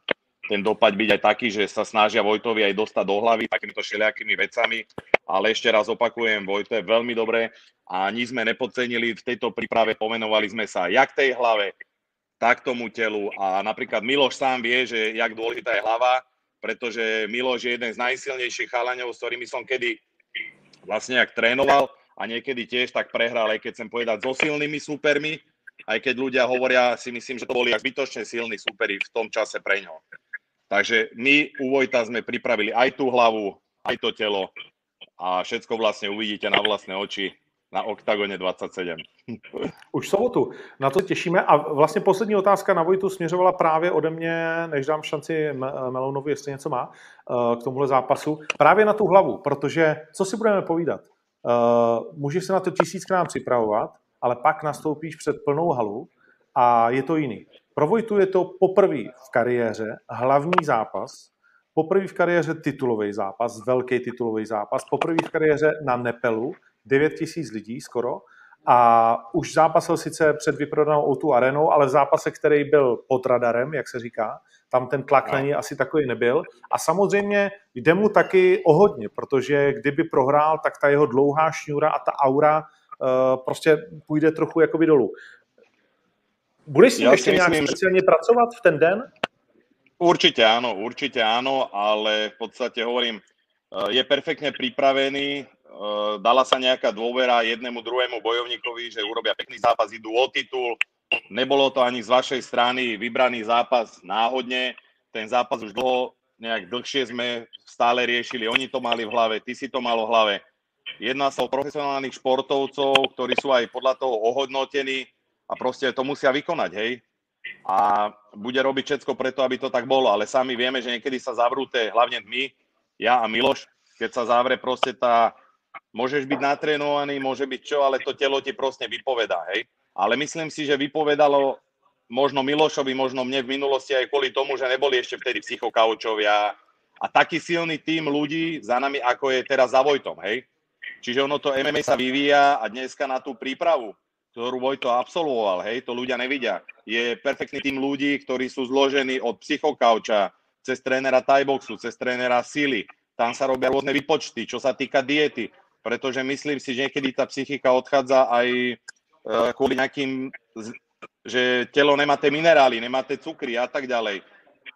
[0.46, 4.34] ten dopad byť aj taký, že sa snažia Vojtovi aj dostať do hlavy takýmito všelijakými
[4.36, 4.84] vecami,
[5.26, 7.50] ale ešte raz opakujem, Vojto je veľmi dobré
[7.90, 9.18] a nič sme nepodcenili.
[9.18, 11.74] V tejto príprave, pomenovali sme sa jak tej hlave,
[12.38, 16.22] tak tomu telu a napríklad Miloš sám vie, že jak dôležitá je hlava,
[16.62, 19.98] pretože Miloš je jeden z najsilnejších chalaňov, s ktorými som kedy
[20.86, 25.42] vlastne jak trénoval a niekedy tiež tak prehral, aj keď chcem povedať, so silnými súpermi,
[25.90, 29.26] aj keď ľudia hovoria, si myslím, že to boli až bytočne silní súperi v tom
[29.28, 29.98] čase pre ňo.
[30.66, 33.54] Takže my u Vojta sme pripravili aj tú hlavu,
[33.86, 34.50] aj to telo
[35.18, 37.32] a všetko vlastne uvidíte na vlastné oči
[37.72, 38.96] na OKTAGONE 27.
[39.92, 40.50] Už sobotu.
[40.80, 41.42] Na to těšíme.
[41.42, 45.52] A vlastně poslední otázka na Vojtu směřovala právě ode mě, než dám šanci
[45.90, 48.38] Melounovi, jestli něco má, eh, k tomuhle zápasu.
[48.58, 51.00] Právě na tu hlavu, protože co si budeme povídat?
[51.00, 56.08] Eh, můžeš se na to tisíckrát připravovat, ale pak nastoupíš před plnou halu
[56.54, 57.46] a je to jiný.
[57.74, 61.30] Pro Vojtu je to poprvé v kariéře hlavní zápas,
[61.76, 66.52] poprvé v kariéře titulový zápas, velký titulový zápas, poprvé v kariéře na Nepelu,
[66.84, 68.18] 9 tisíc lidí skoro,
[68.66, 73.74] a už zápasil sice před vyprodanou O2 arenou, ale v zápase, který byl pod radarem,
[73.74, 76.42] jak se říká, tam ten tlak na něj asi takový nebyl.
[76.70, 81.88] A samozřejmě jde mu taky o hodně, protože kdyby prohrál, tak ta jeho dlouhá šňůra
[81.90, 85.10] a ta aura uh, prostě půjde trochu jakoby dolů.
[86.66, 89.02] Budeš s ním ještě nějak myslím, speciálně pracovat v ten den?
[89.96, 95.46] Určite áno, určite áno, ale v podstate hovorím, eh, je perfektne pripravený, eh,
[96.20, 100.76] dala sa nejaká dôvera jednému, druhému bojovníkovi, že urobia pekný zápas, idú o titul,
[101.32, 104.76] nebolo to ani z vašej strany vybraný zápas náhodne,
[105.16, 109.56] ten zápas už dlho, nejak dlhšie sme stále riešili, oni to mali v hlave, ty
[109.56, 110.34] si to mal v hlave.
[111.00, 115.08] Jedná sa o profesionálnych športovcov, ktorí sú aj podľa toho ohodnotení
[115.48, 117.00] a proste to musia vykonať, hej
[117.66, 120.10] a bude robiť všetko preto, aby to tak bolo.
[120.10, 122.50] Ale sami vieme, že niekedy sa zavrúte, hlavne my,
[122.96, 123.66] ja a Miloš,
[123.98, 125.34] keď sa zavre proste tá,
[125.90, 129.66] môžeš byť natrénovaný, môže byť čo, ale to telo ti proste vypovedá, hej.
[129.96, 131.56] Ale myslím si, že vypovedalo
[132.06, 136.54] možno Milošovi, možno mne v minulosti aj kvôli tomu, že neboli ešte vtedy psychokaučovia
[136.96, 140.46] a taký silný tým ľudí za nami, ako je teraz za Vojtom, hej.
[141.02, 143.92] Čiže ono to MMA sa vyvíja a dneska na tú prípravu
[144.36, 146.60] ktorú Vojto absolvoval, hej, to ľudia nevidia.
[146.84, 150.28] Je perfektný tým ľudí, ktorí sú zložení od psychokauča,
[150.60, 152.84] cez trénera Thaiboxu, cez trénera Sily.
[153.16, 155.48] Tam sa robia rôzne vypočty, čo sa týka diety,
[155.80, 158.74] pretože myslím si, že niekedy tá psychika odchádza aj e,
[159.56, 160.28] kvôli nejakým,
[161.24, 164.20] že telo nemá tie minerály, nemá tie cukry a tak ďalej.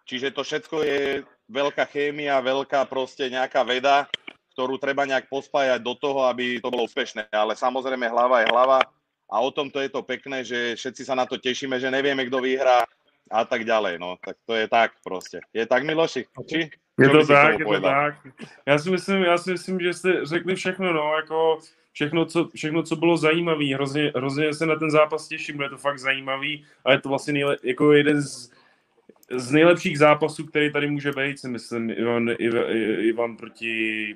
[0.09, 1.21] Čiže to všetko je
[1.53, 4.09] veľká chémia, veľká proste nejaká veda,
[4.57, 7.29] ktorú treba nejak pospájať do toho, aby to bolo úspešné.
[7.29, 8.79] Ale samozrejme hlava je hlava,
[9.31, 12.43] a o tomto je to pekné, že všetci sa na to tešíme, že nevieme, kto
[12.43, 12.83] vyhrá
[13.31, 13.99] a tak ďalej.
[13.99, 15.39] No, tak to je tak prostě.
[15.53, 16.25] Je tak, Miloši?
[16.49, 16.69] Či?
[16.99, 18.15] Je to tak, je to tak.
[18.65, 21.59] Já si myslím, já si myslím, že jste řekli všechno, no, jako
[21.91, 23.65] všechno, co, všechno, co bylo zajímavé.
[23.73, 27.33] Hrozně, hrozně se na ten zápas těším, bude to fakt zajímavý a je to vlastně
[27.33, 28.51] nejle, jako jeden z,
[29.31, 32.65] z nejlepších zápasů, který tady může být, si myslím, Ivan, Ivan,
[32.99, 34.15] Ivan proti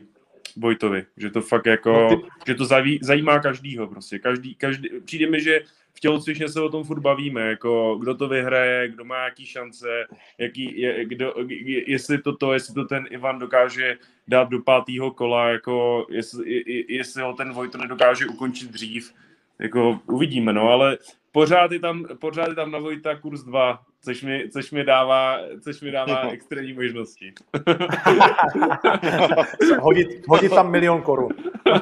[0.58, 2.24] Vojtovi, že to fakt jako, no ty...
[2.48, 5.62] že to zaví, zajímá každýho prostě, každý, každý, přijde mi, že
[5.94, 10.08] v tělocvičně se o tom furt bavíme, jako kdo to vyhraje, kdo má jaký šance,
[10.38, 11.34] jaký, je, kdo,
[11.88, 17.22] jestli to to, jestli to ten Ivan dokáže dát do pátého kola, jako jestli, jestli
[17.22, 19.14] ho ten Vojto nedokáže ukončit dřív,
[19.60, 20.98] jako uvidíme, no, ale
[21.32, 25.40] pořád je tam, pořád je tam na Vojta kurz 2, což mi, což mi dává,
[25.64, 27.34] což mi dává extrémní možnosti.
[29.80, 31.32] hodit, hodit tam milion korun.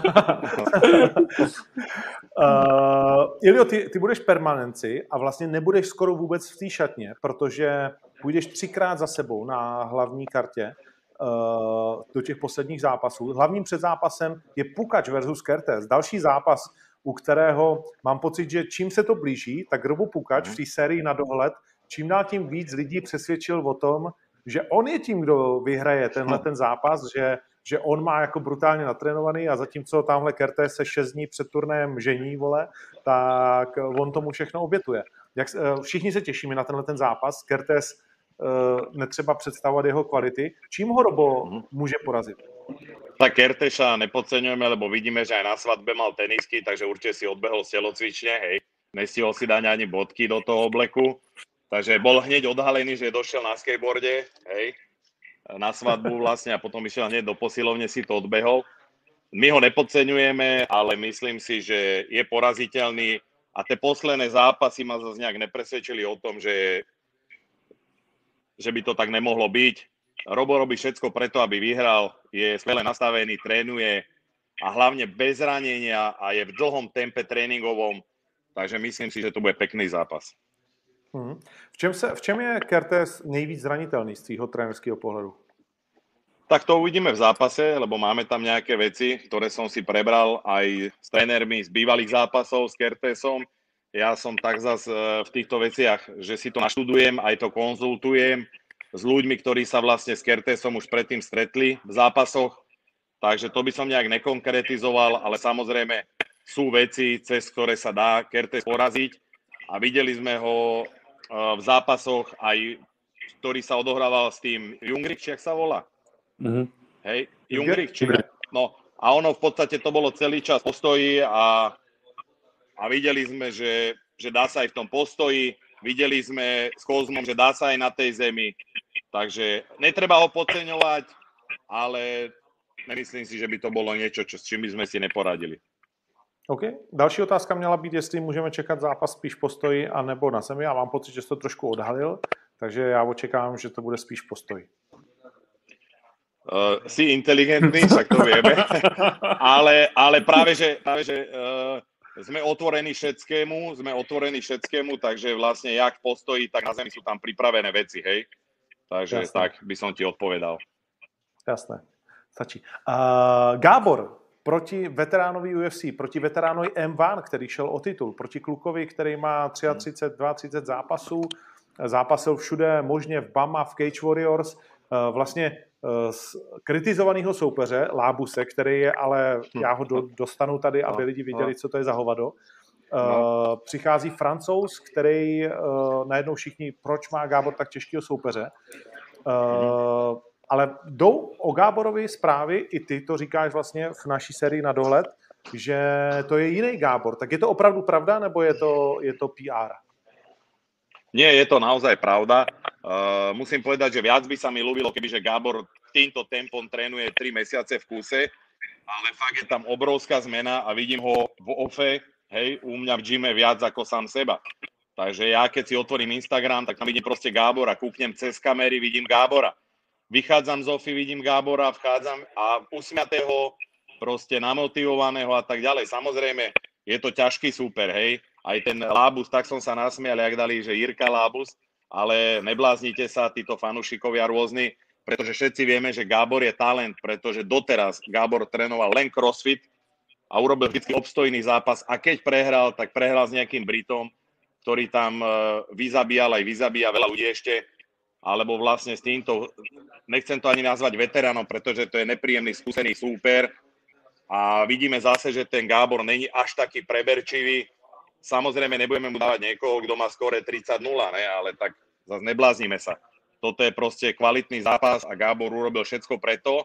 [2.37, 7.91] uh, Ilio, ty, ty budeš permanenci a vlastně nebudeš skoro vůbec v té šatně, protože
[8.21, 10.73] půjdeš třikrát za sebou na hlavní kartě
[11.21, 13.25] uh, do těch posledních zápasů.
[13.33, 15.87] Hlavním před zápasem je Pukač versus Kertes.
[15.87, 16.69] Další zápas,
[17.03, 21.03] u kterého mám pocit, že čím se to blíží, tak Robo Pukač v té sérii
[21.03, 21.53] na dohled
[21.93, 24.07] čím dál tím víc lidí přesvědčil o tom,
[24.45, 28.85] že on je tím, kdo vyhraje tenhle ten zápas, že, že on má jako brutálně
[28.85, 32.67] natrénovaný a zatímco tamhle Kerte se šest dní před turnajem žení, vole,
[33.05, 35.03] tak on tomu všechno obětuje.
[35.35, 37.43] Jak, eh, všichni se těšíme na tenhle ten zápas.
[37.43, 37.89] Kertes
[38.93, 40.55] netřeba představovat jeho kvality.
[40.69, 41.63] Čím ho Robo mhm.
[41.71, 42.37] může porazit?
[43.19, 47.63] Tak Kerteša nepodceňujeme, lebo vidíme, že aj na svadbe mal tenisky, takže určite si odbehol
[47.67, 47.83] z
[48.23, 48.57] hej.
[48.93, 51.19] Nestihol si dať ani bodky do toho obleku.
[51.73, 54.65] Takže bol hneď odhalený, že došiel na skateboarde, hej,
[55.57, 58.61] na svadbu vlastne a potom išiel hneď do posilovne, si to odbehol.
[59.33, 63.17] My ho nepodceňujeme, ale myslím si, že je poraziteľný
[63.57, 66.85] a tie posledné zápasy ma zase nejak nepresvedčili o tom, že,
[68.57, 69.77] že by to tak nemohlo byť.
[70.29, 74.05] Robo robí všetko preto, aby vyhral, je skvele nastavený, trénuje,
[74.61, 77.97] a hlavne bez ranenia a je v dlhom tempe tréningovom,
[78.53, 80.37] takže myslím si, že to bude pekný zápas.
[81.13, 81.37] Hmm.
[81.73, 85.37] V, čem se, v čem je Kertes nejvíc zranitelný z tvýho trénerského pohledu?
[86.49, 90.93] Tak to uvidíme v zápase, lebo máme tam nejaké veci, ktoré som si prebral aj
[91.01, 93.45] s trénermi z bývalých zápasov s Kertesom.
[93.93, 98.49] Ja som tak zas e, v týchto veciach, že si to naštudujem, aj to konzultujem
[98.89, 102.57] s ľuďmi, ktorí sa vlastne s Kertesom už predtým stretli v zápasoch.
[103.21, 106.09] Takže to by som nejak nekonkretizoval, ale samozrejme
[106.41, 109.13] sú veci, cez ktoré sa dá Kertes poraziť.
[109.69, 110.85] A videli sme ho e,
[111.29, 112.81] v zápasoch aj,
[113.45, 115.85] ktorý sa odohrával s tým Jungrich, či sa volá?
[116.41, 116.65] Mhm.
[117.05, 118.09] Hej, Jungrich, či...
[118.49, 121.77] No, a ono v podstate to bolo celý čas postoji a,
[122.77, 127.25] a videli sme, že, že dá sa aj v tom postoji, videli sme s Kozmom,
[127.25, 128.55] že dá sa aj na tej zemi,
[129.11, 131.05] takže netreba ho podceňovať,
[131.69, 132.31] ale
[132.87, 135.59] nemyslím si, že by to bolo niečo, čo, s čím by sme si neporadili.
[136.47, 136.61] OK.
[136.91, 140.63] Další otázka měla být, jestli můžeme čekat zápas spíš postoji a nebo na zemi.
[140.63, 142.19] Já mám pocit, že jsi to trošku odhalil,
[142.59, 144.67] takže já očekávám, že to bude spíš postoj.
[146.43, 148.55] Uh, si inteligentný, však to vieme,
[149.39, 151.79] ale, ale práve, že, práve, že uh,
[152.21, 157.17] sme otvorení všetkému, sme otvorení všetkému, takže vlastne jak postojí, tak na zemi sú tam
[157.17, 158.29] pripravené veci, hej.
[158.89, 159.33] Takže Jasné.
[159.33, 160.61] tak by som ti odpovedal.
[161.47, 161.81] Jasné,
[162.29, 162.61] stačí.
[162.85, 169.17] Uh, Gábor, proti veteránovi UFC, proti veteránovi M1, který šel o titul, proti klukovi, který
[169.17, 169.91] má 33,
[170.35, 171.21] 32 zápasů,
[171.85, 174.57] zápasil všude možně v Bama, v Cage Warriors,
[175.11, 175.57] vlastně
[176.11, 179.61] z kritizovaného soupeře, Lábuse, který je, ale hm.
[179.61, 181.53] já ho do, dostanu tady, aby no, lidi viděli, no.
[181.53, 182.31] co to je za hovado.
[182.93, 183.57] No.
[183.63, 185.49] Přichází francouz, který
[186.07, 188.51] najednou všichni, proč má Gábor tak těžkého soupeře.
[190.49, 195.07] Ale jdou o Gáborovi zprávy, i ty to říkáš vlastně v naší sérii na dohled,
[195.53, 195.79] že
[196.27, 197.15] to je jiný Gábor.
[197.15, 199.73] Tak je to opravdu pravda, nebo je to, je to PR?
[201.13, 202.49] Nie, je to naozaj pravda.
[202.81, 207.29] Uh, musím povedať, že viac by sa mi ľúbilo, kebyže Gábor týmto tempom trénuje 3
[207.29, 208.21] mesiace v kuse,
[208.83, 212.01] ale fakt je tam obrovská zmena a vidím ho v ofe,
[212.33, 214.41] hej, u mňa v gyme viac ako sám seba.
[214.97, 219.05] Takže ja keď si otvorím Instagram, tak tam vidím proste Gábora, kúknem cez kamery, vidím
[219.05, 219.53] Gábora.
[220.09, 223.53] Vychádzam z ofy, vidím Gábora, vchádzam a usmiatého,
[224.01, 225.89] proste namotivovaného a tak ďalej.
[225.89, 228.11] Samozrejme, je to ťažký súper, hej,
[228.43, 231.55] aj ten Lábus, tak som sa nasmial, jak dali, že Jirka Lábus,
[231.87, 234.75] ale nebláznite sa, títo fanúšikovia rôzni,
[235.07, 239.63] pretože všetci vieme, že Gábor je talent, pretože doteraz Gábor trénoval len crossfit
[240.31, 244.07] a urobil vždy obstojný zápas a keď prehral, tak prehral s nejakým Britom,
[244.63, 245.27] ktorý tam e,
[245.75, 247.67] vyzabíjal aj vyzabíja veľa ľudí ešte,
[248.23, 249.51] alebo vlastne s týmto,
[250.07, 253.51] nechcem to ani nazvať veteránom, pretože to je nepríjemný skúsený súper.
[254.31, 257.67] A vidíme zase, že ten Gábor není až taký preberčivý,
[258.23, 261.23] Samozrejme, nebudeme mu dávať niekoho, kto má skore 30-0, ne?
[261.27, 261.75] ale tak
[262.07, 262.95] zase nebláznime sa.
[263.43, 266.63] Toto je proste kvalitný zápas a Gábor urobil všetko preto.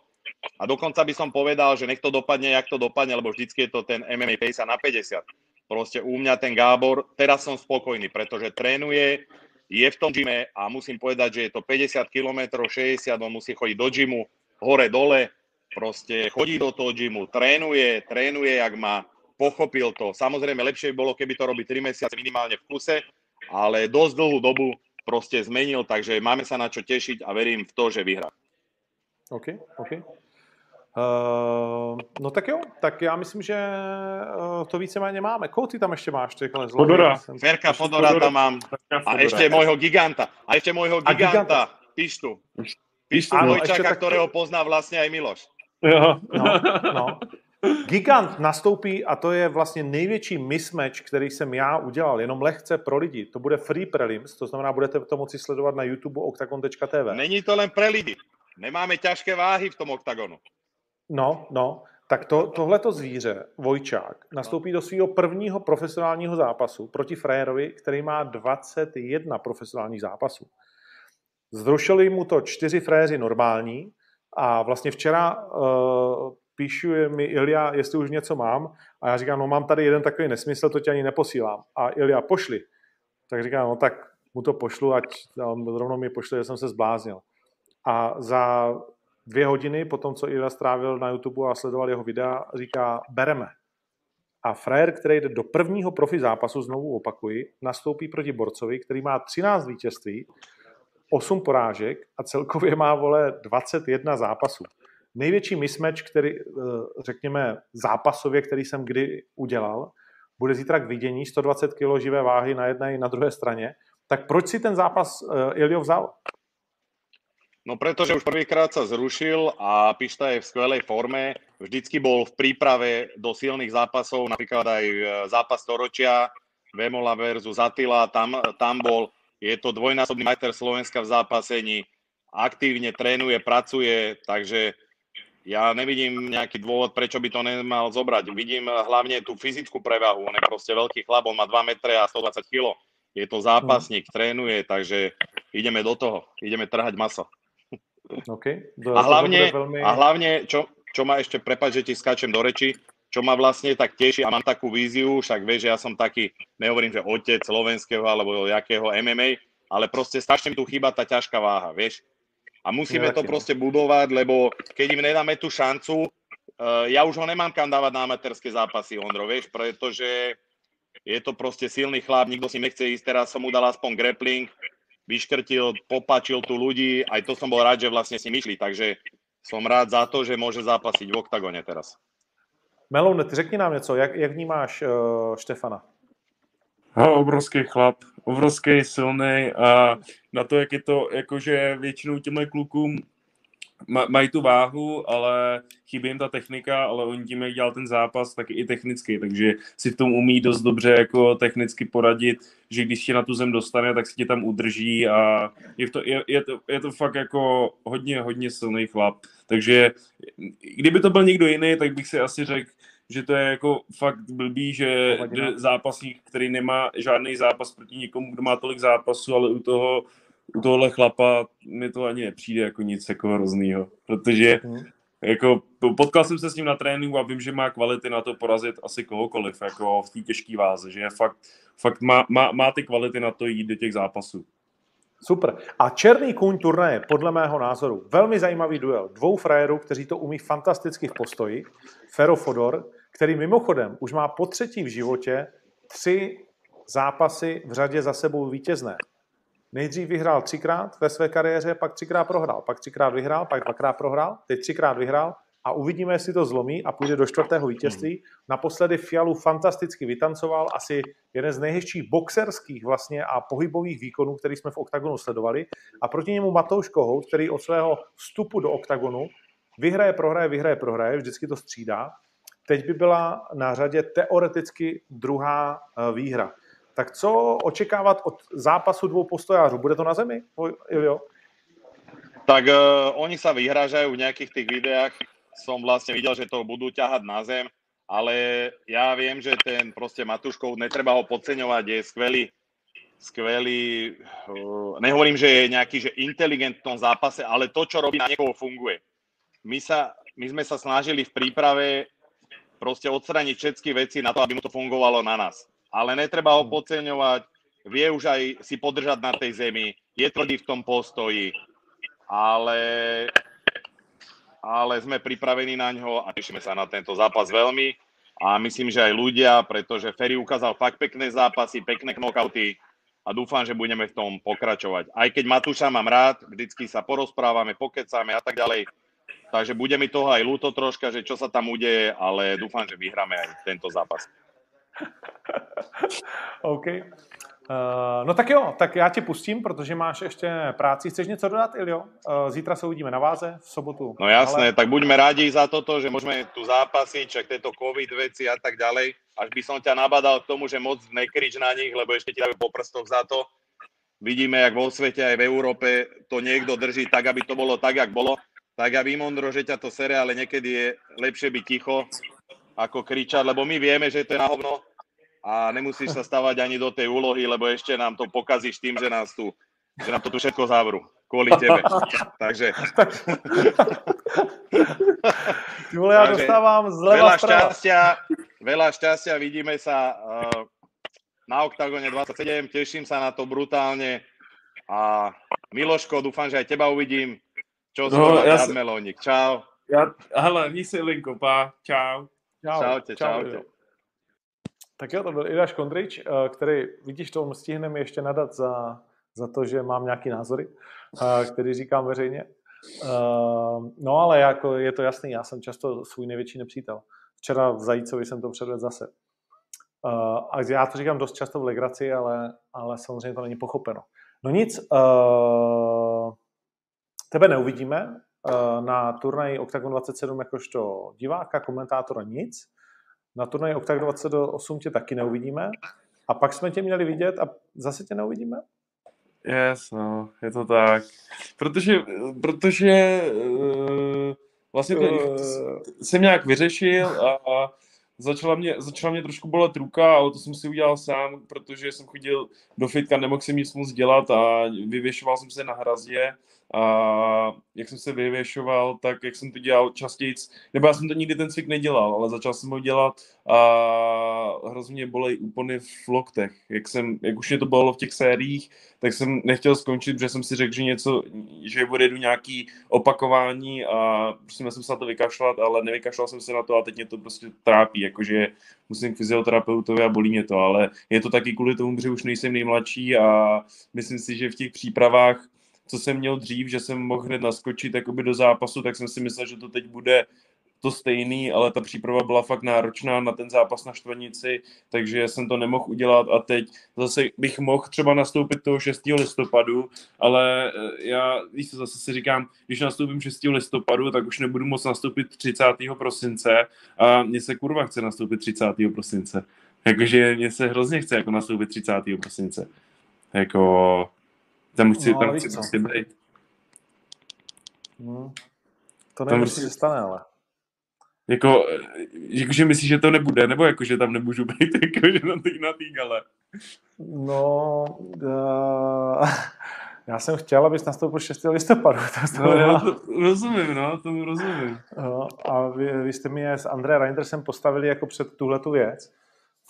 [0.55, 3.75] A dokonca by som povedal, že nech to dopadne, jak to dopadne, lebo vždycky je
[3.75, 5.19] to ten MMA pace na 50.
[5.67, 9.27] Proste u mňa ten Gábor, teraz som spokojný, pretože trénuje,
[9.67, 12.41] je v tom gyme a musím povedať, že je to 50 km,
[12.71, 14.21] 60, on musí chodiť do gymu,
[14.63, 15.29] hore, dole,
[15.75, 19.05] proste chodí do toho gymu, trénuje, trénuje, jak má,
[19.39, 20.11] pochopil to.
[20.11, 23.01] Samozrejme, lepšie by bolo, keby to robí 3 mesiace minimálne v kuse,
[23.49, 24.75] ale dosť dlhú dobu
[25.07, 28.29] proste zmenil, takže máme sa na čo tešiť a verím v to, že vyhrá.
[29.31, 30.05] OK, OK.
[30.99, 35.49] Uh, no tak jo, tak já myslím, že uh, to víceméně máme.
[35.49, 36.35] Koho ty tam ještě máš?
[36.35, 37.17] Takhle Fodora.
[37.41, 38.59] Ferka Fodora tam mám.
[39.07, 40.29] A ještě môjho giganta.
[40.47, 41.71] A ještě môjho giganta, giganta.
[41.95, 42.41] Pištu.
[43.09, 43.99] Pištu Vojčaka, tak...
[43.99, 45.47] ktorého pozná vlastně aj Miloš.
[45.83, 46.21] Jo.
[46.35, 46.45] No,
[46.95, 47.19] no.
[47.89, 52.97] Gigant nastoupí a to je vlastně největší mismatch, který jsem já udělal, jenom lehce pro
[52.97, 53.27] lidi.
[53.27, 57.15] To bude free prelims, to znamená, budete to moci sledovat na YouTube octagon.tv.
[57.15, 58.17] Není to len pre lidi.
[58.59, 60.39] Nemáme ťažké váhy v tom oktagonu.
[61.09, 61.83] No, no.
[62.09, 68.23] Tak to, tohleto zvíře, Vojčák, nastoupí do svého prvního profesionálního zápasu proti Frérovi, který má
[68.23, 70.47] 21 profesionálních zápasů.
[71.53, 73.93] Zrušili mu to čtyři fréři normální
[74.37, 78.75] a vlastně včera uh, píšu mi Ilja, jestli už něco mám.
[79.01, 81.63] A já říkám, no mám tady jeden takový nesmysl, to ti ani neposílám.
[81.77, 82.61] A Ilja, pošli.
[83.31, 83.93] Tak říkám, no tak
[84.35, 85.05] mu to pošlu, ať
[85.45, 87.21] on rovnou mi pošle, že jsem se zbláznil.
[87.87, 88.75] A za
[89.27, 93.47] dvě hodiny, po tom, co Ilja strávil na YouTube a sledoval jeho videa, říká, bereme.
[94.43, 99.19] A frajer, který jde do prvního profi zápasu, znovu opakuji, nastoupí proti borcovi, který má
[99.19, 100.27] 13 vítězství,
[101.13, 104.65] 8 porážek a celkově má, vole, 21 zápasů.
[105.15, 106.43] Největší mismatch, který, eh,
[107.05, 109.91] řekněme, zápasově, který jsem kdy udělal,
[110.39, 113.75] bude zítra k vidění, 120 kg živé váhy na jedné i na druhé straně.
[114.07, 116.15] Tak proč si ten zápas uh, Ilio vzal?
[117.69, 121.37] No pretože už prvýkrát sa zrušil a Pišta je v skvelej forme.
[121.61, 126.33] Vždycky bol v príprave do silných zápasov, napríklad aj e, zápas storočia,
[126.73, 129.13] Vemola versus Attila, tam, tam bol.
[129.37, 131.79] Je to dvojnásobný majster Slovenska v zápasení,
[132.33, 134.73] aktívne trénuje, pracuje, takže
[135.49, 138.29] ja nevidím nejaký dôvod, prečo by to nemal zobrať.
[138.37, 142.05] Vidím hlavne tú fyzickú prevahu, on je proste veľký chlap, on má 2 metre a
[142.05, 142.77] 120 kg.
[143.17, 145.17] Je to zápasník, trénuje, takže
[145.57, 147.25] ideme do toho, ideme trhať maso.
[148.29, 148.69] Okay.
[148.77, 149.81] Do, a hlavne, veľmi...
[149.81, 152.77] a hlavne čo, čo ma ešte, prepáč, že ti skáčem do reči,
[153.09, 156.29] čo ma vlastne tak teší a mám takú víziu, však vieš, že ja som taký,
[156.61, 159.41] nehovorím, že otec slovenského alebo jakého MMA,
[159.73, 162.05] ale proste strašne mi tu chýba tá ťažká váha, vieš.
[162.65, 167.27] A musíme to proste budovať, lebo keď im nedáme tú šancu, uh, ja už ho
[167.27, 170.37] nemám kam dávať na amatérske zápasy, Ondro, vieš, pretože
[171.07, 174.47] je to proste silný chlap, nikto si nechce ísť, teraz som mu dal aspoň grappling,
[175.09, 179.01] vyškrtil, popačil tu ľudí, aj to som bol rád, že vlastne si myšli, takže
[179.41, 181.97] som rád za to, že môže zápasiť v oktagone teraz.
[182.91, 185.85] Melon, ty řekni nám něco, jak, jak vnímáš uh, Štefana?
[186.99, 189.99] Ha, obrovský chlap, obrovský, silný a
[190.33, 192.99] na to, jak je to, jakože většinou těmhle klukům
[194.09, 198.35] mají tu váhu, ale chybí jim ta technika, ale oni tím, jak dělal ten zápas,
[198.35, 202.39] tak i technicky, takže si v tom umí dost dobře jako technicky poradit,
[202.71, 206.03] že když tě na tu zem dostane, tak si tě tam udrží a je to,
[206.05, 209.17] je, je to, je to fakt jako hodně, hodně silný chlap.
[209.47, 209.91] Takže
[210.77, 212.71] kdyby to byl někdo jiný, tak bych si asi řekl,
[213.11, 215.19] že to je jako fakt blbý, že
[215.55, 220.05] zápasník, který nemá žádný zápas proti někomu, kdo má tolik zápasů, ale u toho
[220.55, 224.77] u tohohle chlapa mi to ani nepřijde jako nic jako hroznýho, protože mm.
[225.23, 225.63] jako
[225.97, 228.75] potkal jsem se s ním na tréninku a vím, že má kvality na to porazit
[228.83, 231.37] asi kohokoliv, jako v té těžké váze, že je fakt,
[231.77, 234.45] fakt má, má, má ty kvality na to jít do těch zápasů.
[235.27, 235.57] Super.
[235.79, 240.39] A Černý kůň turnaje, podle mého názoru, velmi zajímavý duel dvou frajerů, kteří to umí
[240.39, 241.65] fantasticky v postoji.
[242.11, 245.47] Fero Fodor, který mimochodem už má po třetí v životě
[245.87, 246.39] tři
[246.95, 248.97] zápasy v řadě za sebou vítězné.
[249.73, 254.39] Nejdřív vyhrál třikrát ve své kariéře, pak třikrát prohrál, pak třikrát vyhrál, pak dvakrát prohrál,
[254.47, 258.23] teď třikrát vyhrál a uvidíme, jestli to zlomí a půjde do čtvrtého vítězství.
[258.49, 261.03] Naposledy Fialu fantasticky vytancoval, asi
[261.35, 265.67] jeden z nejhezčích boxerských vlastně a pohybových výkonů, který jsme v OKTAGONu sledovali.
[266.03, 269.27] A proti němu Matouš Kohout, který od svého vstupu do OKTAGONu
[269.79, 272.11] vyhraje, prohraje, vyhraje, prohraje, vždycky to střídá.
[272.69, 276.53] Teď by byla na řadě teoreticky druhá eh, výhra.
[276.95, 279.79] Tak co očekávat od zápasu dvou postojářů?
[279.79, 280.43] Bude to na zemi,
[280.91, 281.21] Ilio?
[282.49, 285.13] Tak uh, oni sa vyhrážajú v nejakých tých videách.
[285.53, 287.69] Som vlastne videl, že to budú ťahať na zem,
[288.09, 288.35] ale
[288.89, 292.43] ja viem, že ten proste Matuškov, netreba ho podceňovať, je skvelý,
[293.21, 294.17] skvelý,
[294.49, 298.33] uh, nehovorím, že je nejaký že inteligent v tom zápase, ale to, čo robí na
[298.33, 298.97] niekoho funguje.
[299.69, 302.09] My, sa, my sme sa snažili v príprave
[302.79, 305.67] proste odstraniť všetky veci na to, aby mu to fungovalo na nás.
[305.91, 306.73] Ale netreba ho hmm.
[306.73, 307.43] podceňovať,
[307.91, 311.51] vie už aj si podržať na tej zemi, je tvrdý v tom postoji,
[312.29, 312.81] ale,
[314.63, 317.97] ale sme pripravení na ňo a tešíme sa na tento zápas veľmi.
[318.39, 322.79] A myslím, že aj ľudia, pretože Ferry ukázal fakt pekné zápasy, pekné knockouty
[323.27, 325.11] a dúfam, že budeme v tom pokračovať.
[325.11, 328.87] Aj keď Matúša mám rád, vždycky sa porozprávame, pokecáme a tak ďalej,
[329.53, 332.97] takže bude mi toho aj ľúto troška, že čo sa tam udeje, ale dúfam, že
[332.97, 334.29] vyhráme aj tento zápas.
[336.63, 336.87] OK.
[337.69, 341.11] Uh, no tak jo, tak já ti pustím, protože máš ještě práci.
[341.11, 341.99] Chceš něco dodat, Ilio?
[341.99, 344.17] Uh, zítra se uvidíme na váze, v sobotu.
[344.21, 344.73] No jasné, ale...
[344.73, 348.81] tak buďme rádi za toto, že môžeme tu zápasiť, čak tieto covid veci a tak
[348.81, 349.13] ďalej.
[349.37, 352.41] Až by som ťa nabadal k tomu, že moc nekrič na nich, lebo ešte ti
[352.41, 353.45] dajú po prstoch za to.
[354.25, 355.89] Vidíme, jak vo svete aj v Európe
[356.33, 358.41] to niekto drží tak, aby to bolo tak, jak bolo.
[358.79, 360.87] Tak ja vím, Ondro, že ťa to sere, ale niekedy je
[361.19, 362.07] lepšie byť ticho,
[362.79, 364.79] ako kričať, lebo my vieme, že to je na hovno
[365.43, 369.11] a nemusíš sa stavať ani do tej úlohy, lebo ešte nám to pokazíš tým, že
[369.11, 369.51] nás tu,
[369.99, 371.03] že nám to tu všetko zavru.
[371.27, 371.83] Kvôli tebe.
[372.43, 372.71] Takže...
[375.91, 378.01] Ty vole, ja dostávam zleva veľa šťastia,
[378.63, 380.63] veľa šťastia, vidíme sa uh,
[381.51, 384.23] na OKTAGONE 27, teším sa na to brutálne
[384.87, 385.33] a
[385.75, 387.43] Miloško, dúfam, že aj teba uvidím.
[387.99, 388.71] Čo no, ja s...
[388.71, 389.19] Melónik.
[389.19, 389.67] Čau.
[389.91, 391.75] Ja, hele, mí si linko, pá.
[391.83, 392.31] Čau.
[392.63, 392.79] Čau.
[392.79, 393.43] Čaute, čau.
[393.43, 393.59] čaute.
[394.95, 399.03] Tak jo, to byl Ivaš Kondrič, eh, který, vidíš, to stihneme ještě nadat za,
[399.35, 400.69] za to, že mám nějaký názory,
[401.23, 402.45] eh, který říkám veřejně.
[403.03, 407.01] Uh, no ale jako je to jasný, já jsem často svůj největší nepřítel.
[407.37, 409.13] Včera v Zajícovi jsem to předvedl zase.
[410.51, 414.03] A já to říkám dost často v legraci, ale, ale samozřejmě to není pochopeno.
[414.45, 415.98] No nic, uh,
[417.29, 422.69] tebe neuvidíme uh, na turnaji Octagon 27 jakožto diváka, komentátora nic.
[423.37, 425.71] Na turnaji Octagon 28 tě taky neuvidíme.
[426.29, 428.57] A pak jsme tě měli vidět a zase tě neuvidíme?
[429.45, 431.03] Yes, no, je to tak.
[431.57, 431.99] Protože,
[432.43, 434.35] protože uh,
[434.73, 435.37] vlastně to uh...
[436.03, 437.71] jsem nějak vyřešil a, a
[438.19, 442.07] začala mě, začala mě trošku bolet ruka, ale to jsem si udělal sám, protože jsem
[442.07, 442.49] chodil
[442.79, 446.35] do fitka, nemohl jsem nic moc dělat a vyvěšoval jsem se na hrazdě
[446.75, 450.35] a jak jsem se vyvěšoval, tak jak jsem to dělal častěji,
[450.75, 455.07] nebo já jsem to nikdy ten cvik nedělal, ale začal jsem ho dělat a hrozně
[455.07, 456.53] bolej úpony v loktech.
[456.69, 460.29] Jak, jsem, jak už mě to bylo v těch sériích, tak jsem nechtěl skončit, protože
[460.29, 461.23] jsem si řekl, že něco,
[461.63, 466.53] že odjedu nějaký opakování a prostě jsem se na to vykašlat, ale nevykašlal jsem se
[466.53, 468.49] na to a teď mě to prostě trápí, jakože
[468.89, 472.23] musím k fyzioterapeutovi a bolí mě to, ale je to taky kvůli tomu, že už
[472.23, 473.61] nejsem nejmladší a
[473.95, 475.49] myslím si, že v těch přípravách
[475.89, 479.21] co jsem měl dřív, že jsem mohl hned naskočit jakoby do zápasu, tak jsem si
[479.21, 480.27] myslel, že to teď bude
[480.81, 485.49] to stejný, ale ta příprava byla fakt náročná na ten zápas na Štvanici, takže jsem
[485.49, 489.07] to nemohl udělat a teď zase bych mohl třeba nastoupit toho 6.
[489.07, 493.45] listopadu, ale eh, já, víš zase si říkám, když nastoupím 6.
[493.45, 495.65] listopadu, tak už nebudu moc nastoupit 30.
[495.99, 496.67] prosince
[496.99, 498.67] a mně se kurva chce nastoupit 30.
[498.95, 499.45] prosince.
[499.85, 501.93] Jakože mně se hrozně chce jako nastoupit 30.
[502.21, 502.69] prosince.
[503.33, 504.11] Jako,
[504.79, 506.17] tam chci, no, tam chci prostě být.
[508.01, 508.31] Hmm.
[509.15, 510.21] To nevím, jestli se stane, ale.
[511.29, 511.67] Jako,
[512.13, 515.93] jakože myslíš, že to nebude, nebo jakože tam nemůžu být jakože na té na tý
[515.93, 516.23] gale?
[516.99, 517.85] No,
[518.23, 519.29] uh,
[520.07, 521.45] já jsem chtěl, abys nastoupil 6.
[521.45, 521.99] listopadu.
[522.37, 524.79] To no, já to rozumím, no, tomu rozumím.
[524.97, 529.13] No, a vy, vy jste mi s André Reindersem postavili jako před tuhletu věc,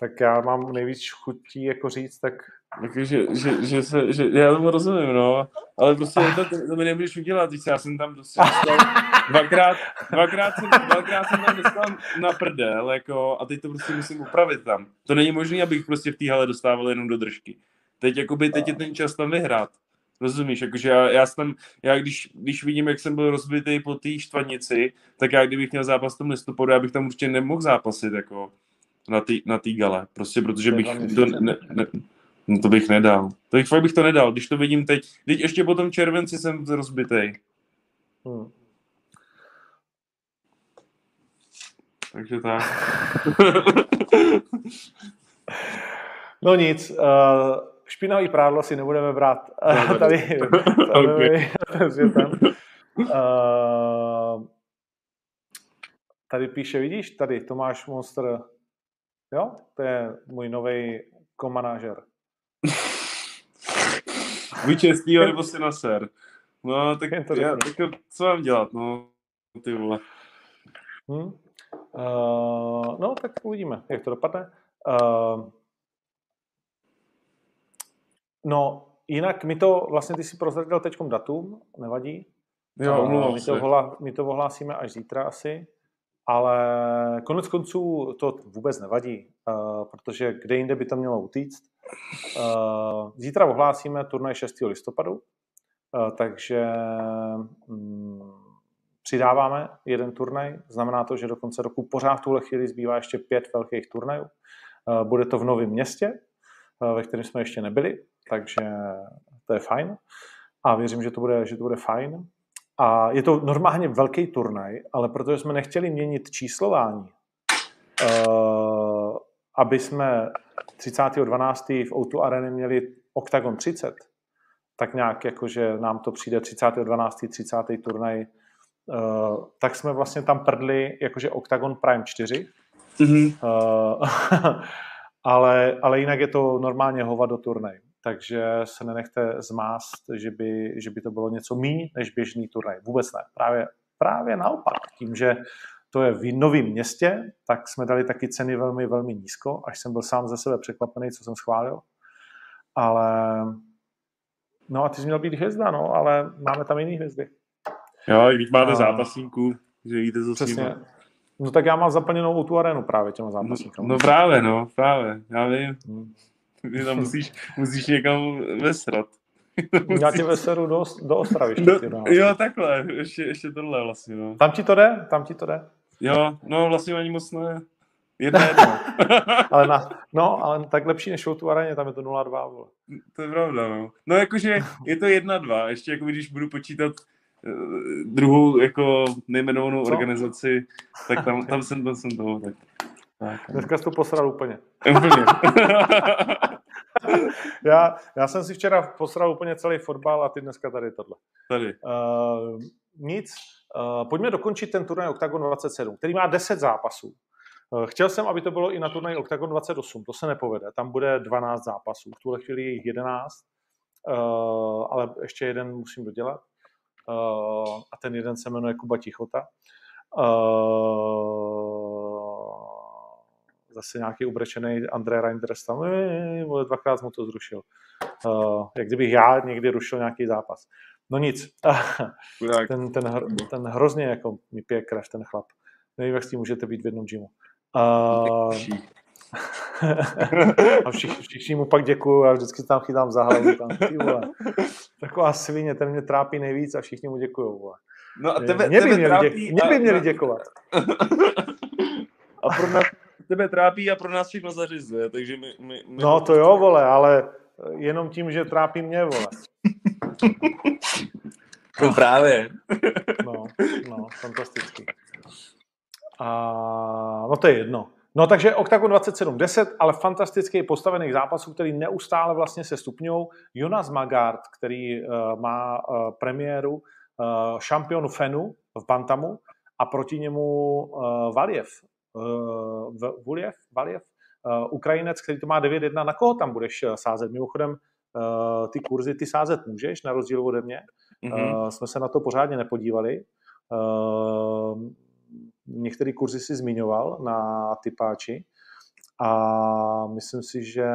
[0.00, 2.34] tak já mám nejvíc chutí jako říct, tak
[2.82, 5.48] jako, že, že, že, se, že, já tomu rozumím, no,
[5.78, 8.76] ale prostě to, to, to mi nemůžeš udělat, když já jsem tam prostě dostal,
[9.30, 9.76] dvakrát,
[10.12, 11.84] dvakrát, jsem, dvakrát jsem tam dostal
[12.20, 14.86] na prdel, jako, a teď to prostě musím upravit tam.
[15.06, 17.56] To není možné, abych prostě v té hale dostával jenom do držky.
[17.98, 19.70] Teď, jakoby, teď je ten čas tam vyhrát.
[20.20, 24.18] Rozumíš, jakože já, já, jsem, já když, když vidím, jak jsem byl rozbitý po té
[24.18, 28.12] štvanici, tak já kdybych měl zápas v tom listopadu, já bych tam určitě nemohl zápasit,
[28.12, 28.52] jako
[29.08, 31.86] na té na tý gale, prostě protože bych to ne, ne,
[32.48, 33.30] No to bych nedal.
[33.48, 35.02] To bych, fakt bych to nedal, když to vidím teď.
[35.26, 37.38] Teď ještě po tom červenci jsem rozbitej.
[38.24, 38.50] Hmm.
[42.12, 42.62] Takže tak.
[46.42, 46.96] no nic, uh,
[47.84, 50.38] špinavý prádlo si nebudeme brát uh, tady,
[50.90, 51.50] okay.
[52.96, 54.46] uh,
[56.30, 58.40] tady píše, vidíš, tady Tomáš Monster,
[59.32, 61.00] jo, to je můj nový
[61.36, 62.02] komanážer.
[64.66, 66.08] Buď čestýho, nebo si na ser.
[66.64, 69.08] No, tak, to já, tak co mám dělat, no,
[69.64, 69.98] ty vole.
[71.08, 71.32] Hmm.
[71.92, 74.50] Uh, no, tak uvidíme, jak to dopadne.
[74.88, 75.50] Uh,
[78.44, 82.26] no, jinak mi to, vlastně ty si prozradil teďkom datum, nevadí.
[82.80, 85.66] Jo, uh, my, to volá, my to ohlásíme až zítra asi,
[86.28, 86.58] ale
[87.26, 91.62] konec konců to vůbec nevadí, uh, protože kde jinde by to mělo utíct.
[92.36, 94.66] Eh, zítra ohlásíme turnaj 6.
[94.66, 96.66] listopadu, eh, takže
[97.66, 98.32] mm,
[99.02, 100.58] přidáváme jeden turnaj.
[100.68, 104.24] Znamená to, že do konce roku pořád v tuhle chvíli zbývá ještě pět velkých turnajů.
[104.24, 106.18] Eh, bude to v novém městě,
[106.94, 107.98] ve kterém jsme ještě nebyli,
[108.30, 108.60] takže
[109.46, 109.96] to je fajn.
[110.64, 112.26] A věřím, že to bude, že to bude fajn.
[112.78, 117.08] A je to normálně velký turnaj, ale protože jsme nechtěli měnit číslování,
[119.54, 120.28] aby jsme
[120.78, 121.88] 30.12.
[121.88, 123.94] v O2 Areny měli Octagon 30,
[124.76, 127.28] tak nějak jako, že nám to přijde 30.12.
[127.28, 127.56] 30.
[127.84, 128.26] turnaj,
[128.86, 132.48] uh, tak jsme vlastně tam prdli jakože Octagon Prime 4.
[132.98, 133.34] Mm-hmm.
[133.42, 134.62] Uh,
[135.24, 137.78] ale, ale jinak je to normálně do turnaj.
[138.04, 142.76] Takže se nenechte zmást, že by, že by to bylo něco méně než běžný turnaj.
[142.86, 143.20] Vůbec ne.
[143.34, 143.66] Právě,
[143.98, 144.74] právě naopak.
[144.98, 145.36] Tím, že
[145.90, 149.92] to je v novém městě, tak jsme dali taky ceny velmi, velmi nízko, až jsem
[149.92, 151.80] byl sám ze sebe překvapený, co jsem schválil.
[152.74, 153.44] Ale
[154.68, 157.28] no a ty jsi měl být hvězda, no, ale máme tam jiný hvězdy.
[158.08, 158.74] Jo, i když máte a...
[158.74, 160.74] zápasníků, že jíte so Přesně.
[161.38, 163.88] No tak já mám zaplněnou tu arénu právě těma zápasníkama.
[163.88, 165.76] No, no právě, no, právě, já vím.
[165.86, 166.14] Hmm.
[166.62, 169.06] Ty tam musíš, musíš někam vesrat.
[170.00, 171.54] Já tě veseru do, do Ostravy.
[171.58, 172.04] Ještě, no.
[172.08, 174.36] jo, takhle, ještě, ještě tohle vlastně, no.
[174.36, 175.06] Tam ti to jde?
[175.10, 175.64] Tam ti to jde?
[176.00, 177.60] Jo, no vlastně ani moc ne.
[178.18, 178.80] Jedna jedna.
[179.50, 182.50] Ale, na, no, ale tak lepší než tu aréně, tam je to 0-2.
[182.50, 182.66] Vole.
[183.12, 183.90] to je pravda, no.
[184.06, 186.92] No jakože je to jedna dva, ještě jako když budu počítat
[187.46, 187.50] eh,
[188.04, 189.92] druhou jako nejmenovanou Co?
[189.92, 190.66] organizaci,
[191.08, 192.54] tak tam, tam jsem, tam jsem toho, tak.
[193.18, 193.40] Tak.
[193.48, 194.58] Dneska jsi to posral úplně.
[194.90, 195.24] Úplně.
[197.64, 201.16] Já, já jsem si včera posral úplně celý fotbal a ty dneska tady tohle.
[201.48, 201.74] Tady.
[201.84, 202.60] Uh,
[202.96, 203.34] nic.
[203.76, 207.14] Uh, pojďme dokončit ten turnaj Octagon 27, který má 10 zápasů.
[207.70, 210.66] Uh, chtěl jsem, aby to bylo i na turnaj Octagon 28, to se nepovede.
[210.76, 213.34] Tam bude 12 zápasů, v tuhle chvíli je jich 11,
[214.08, 214.14] uh,
[214.90, 216.40] ale ještě jeden musím dodělat.
[217.08, 217.14] Uh,
[217.92, 219.46] a ten jeden se jmenuje Kuba Tichota.
[220.18, 221.77] Uh,
[223.78, 227.60] zase nějaký ubrečený André Reinders tam, "Ej, vole, dvakrát mu to zrušil.
[228.26, 230.64] Uh, jak kdybych já někdy rušil nějaký zápas.
[231.10, 231.48] No nic,
[232.68, 235.44] ten, ten, hr- ten hrozně jako mi pije krev, ten chlap.
[235.98, 237.26] Nevím, jak s tím můžete být v jednom gymu.
[237.76, 238.54] Uh,
[240.84, 243.56] a všichni, všichni mu pak děkuju, já vždycky tam chytám za hlavu.
[243.56, 244.20] Tam, ty vole.
[245.00, 247.58] Taková svině, ten mě trápí nejvíc a všichni mu děkují.
[247.60, 247.74] Vole.
[248.22, 250.40] No a tebe, mě, by tebe měli, trápí dě, mě by měli děkovat.
[252.42, 252.84] A pro nás,
[253.28, 255.54] tebe trápí a pro nás všechno zařizuje, takže my...
[255.60, 257.28] my, my No to jo, vole, ale
[257.76, 259.26] jenom tím, že trápí mě, vole.
[261.82, 262.48] No právě.
[263.24, 263.46] No,
[263.88, 264.86] no, fantastický.
[266.18, 267.88] A, no to je jedno.
[268.14, 273.26] No takže Octagon 27, 10, ale fantasticky postavených zápasů, který neustále vlastně se stupňují.
[273.54, 279.38] Jonas Magard, který uh, má uh, premiéru uh, šampionu Fenu v Bantamu
[279.78, 281.68] a proti němu uh, Valjev.
[283.24, 283.54] Vuljev?
[283.76, 284.02] Valjev?
[284.42, 286.04] Uh, Ukrajinec, který to má 9-1.
[286.04, 287.32] Na koho tam budeš uh, sázet?
[287.32, 290.80] Mimochodem, uh, ty kurzy ty sázet můžeš, na rozdíl ode mě.
[291.22, 291.54] Mhm.
[291.54, 293.24] Uh, jsme se na to pořádně nepodívali.
[295.66, 298.44] Některé kurzy si zmiňoval na typáči
[299.20, 300.86] a myslím si, že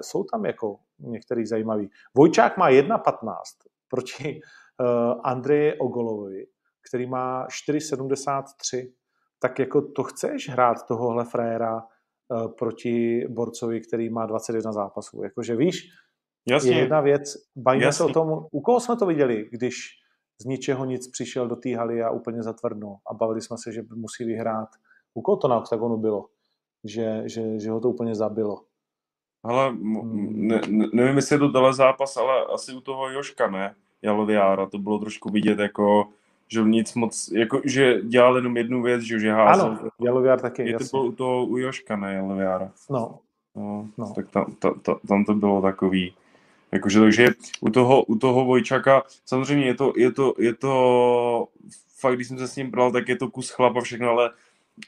[0.00, 1.90] jsou tam jako některý zajímavý.
[2.16, 3.34] Vojčák má 1,15
[3.88, 4.40] proti
[5.24, 6.46] Andreji Ogolovovi,
[6.88, 8.92] který má 4,73.
[9.44, 15.22] Tak jako to chceš hrát tohohle fréra uh, proti borcovi, který má 21 zápasů.
[15.22, 15.88] Jakože víš,
[16.48, 16.70] Jasně.
[16.70, 19.74] je jedna věc, bavíme se o tom, u koho jsme to viděli, když
[20.42, 23.82] z ničeho nic přišel do té haly a úplně zatvrdnul a bavili jsme se, že
[23.94, 24.68] musí vyhrát.
[25.14, 26.26] U koho to na OKTAGONu bylo?
[26.84, 28.64] Že, že, že ho to úplně zabilo.
[29.46, 33.74] Hele, m- ne, ne, nevím, jestli je to zápas, ale asi u toho Joška, ne?
[34.02, 36.08] Jaloviára, to bylo trošku vidět jako,
[36.48, 39.66] že nic moc, jako, že dělal jenom jednu věc, že, že házel.
[39.66, 40.88] Ano, Jaloviar taky, Je to jasně.
[40.98, 42.70] bylo u toho u Joška, ne Jaloviára.
[42.90, 43.18] No,
[43.56, 44.12] No, No.
[44.14, 46.14] tak tam, ta, ta, tam to bylo takový.
[46.72, 47.28] Jakože, takže
[47.60, 51.48] u toho, u toho Vojčaka, samozřejmě je to, je to, je to,
[52.00, 54.30] fakt, když jsem se s ním bral, tak je to kus chlapa všechno, ale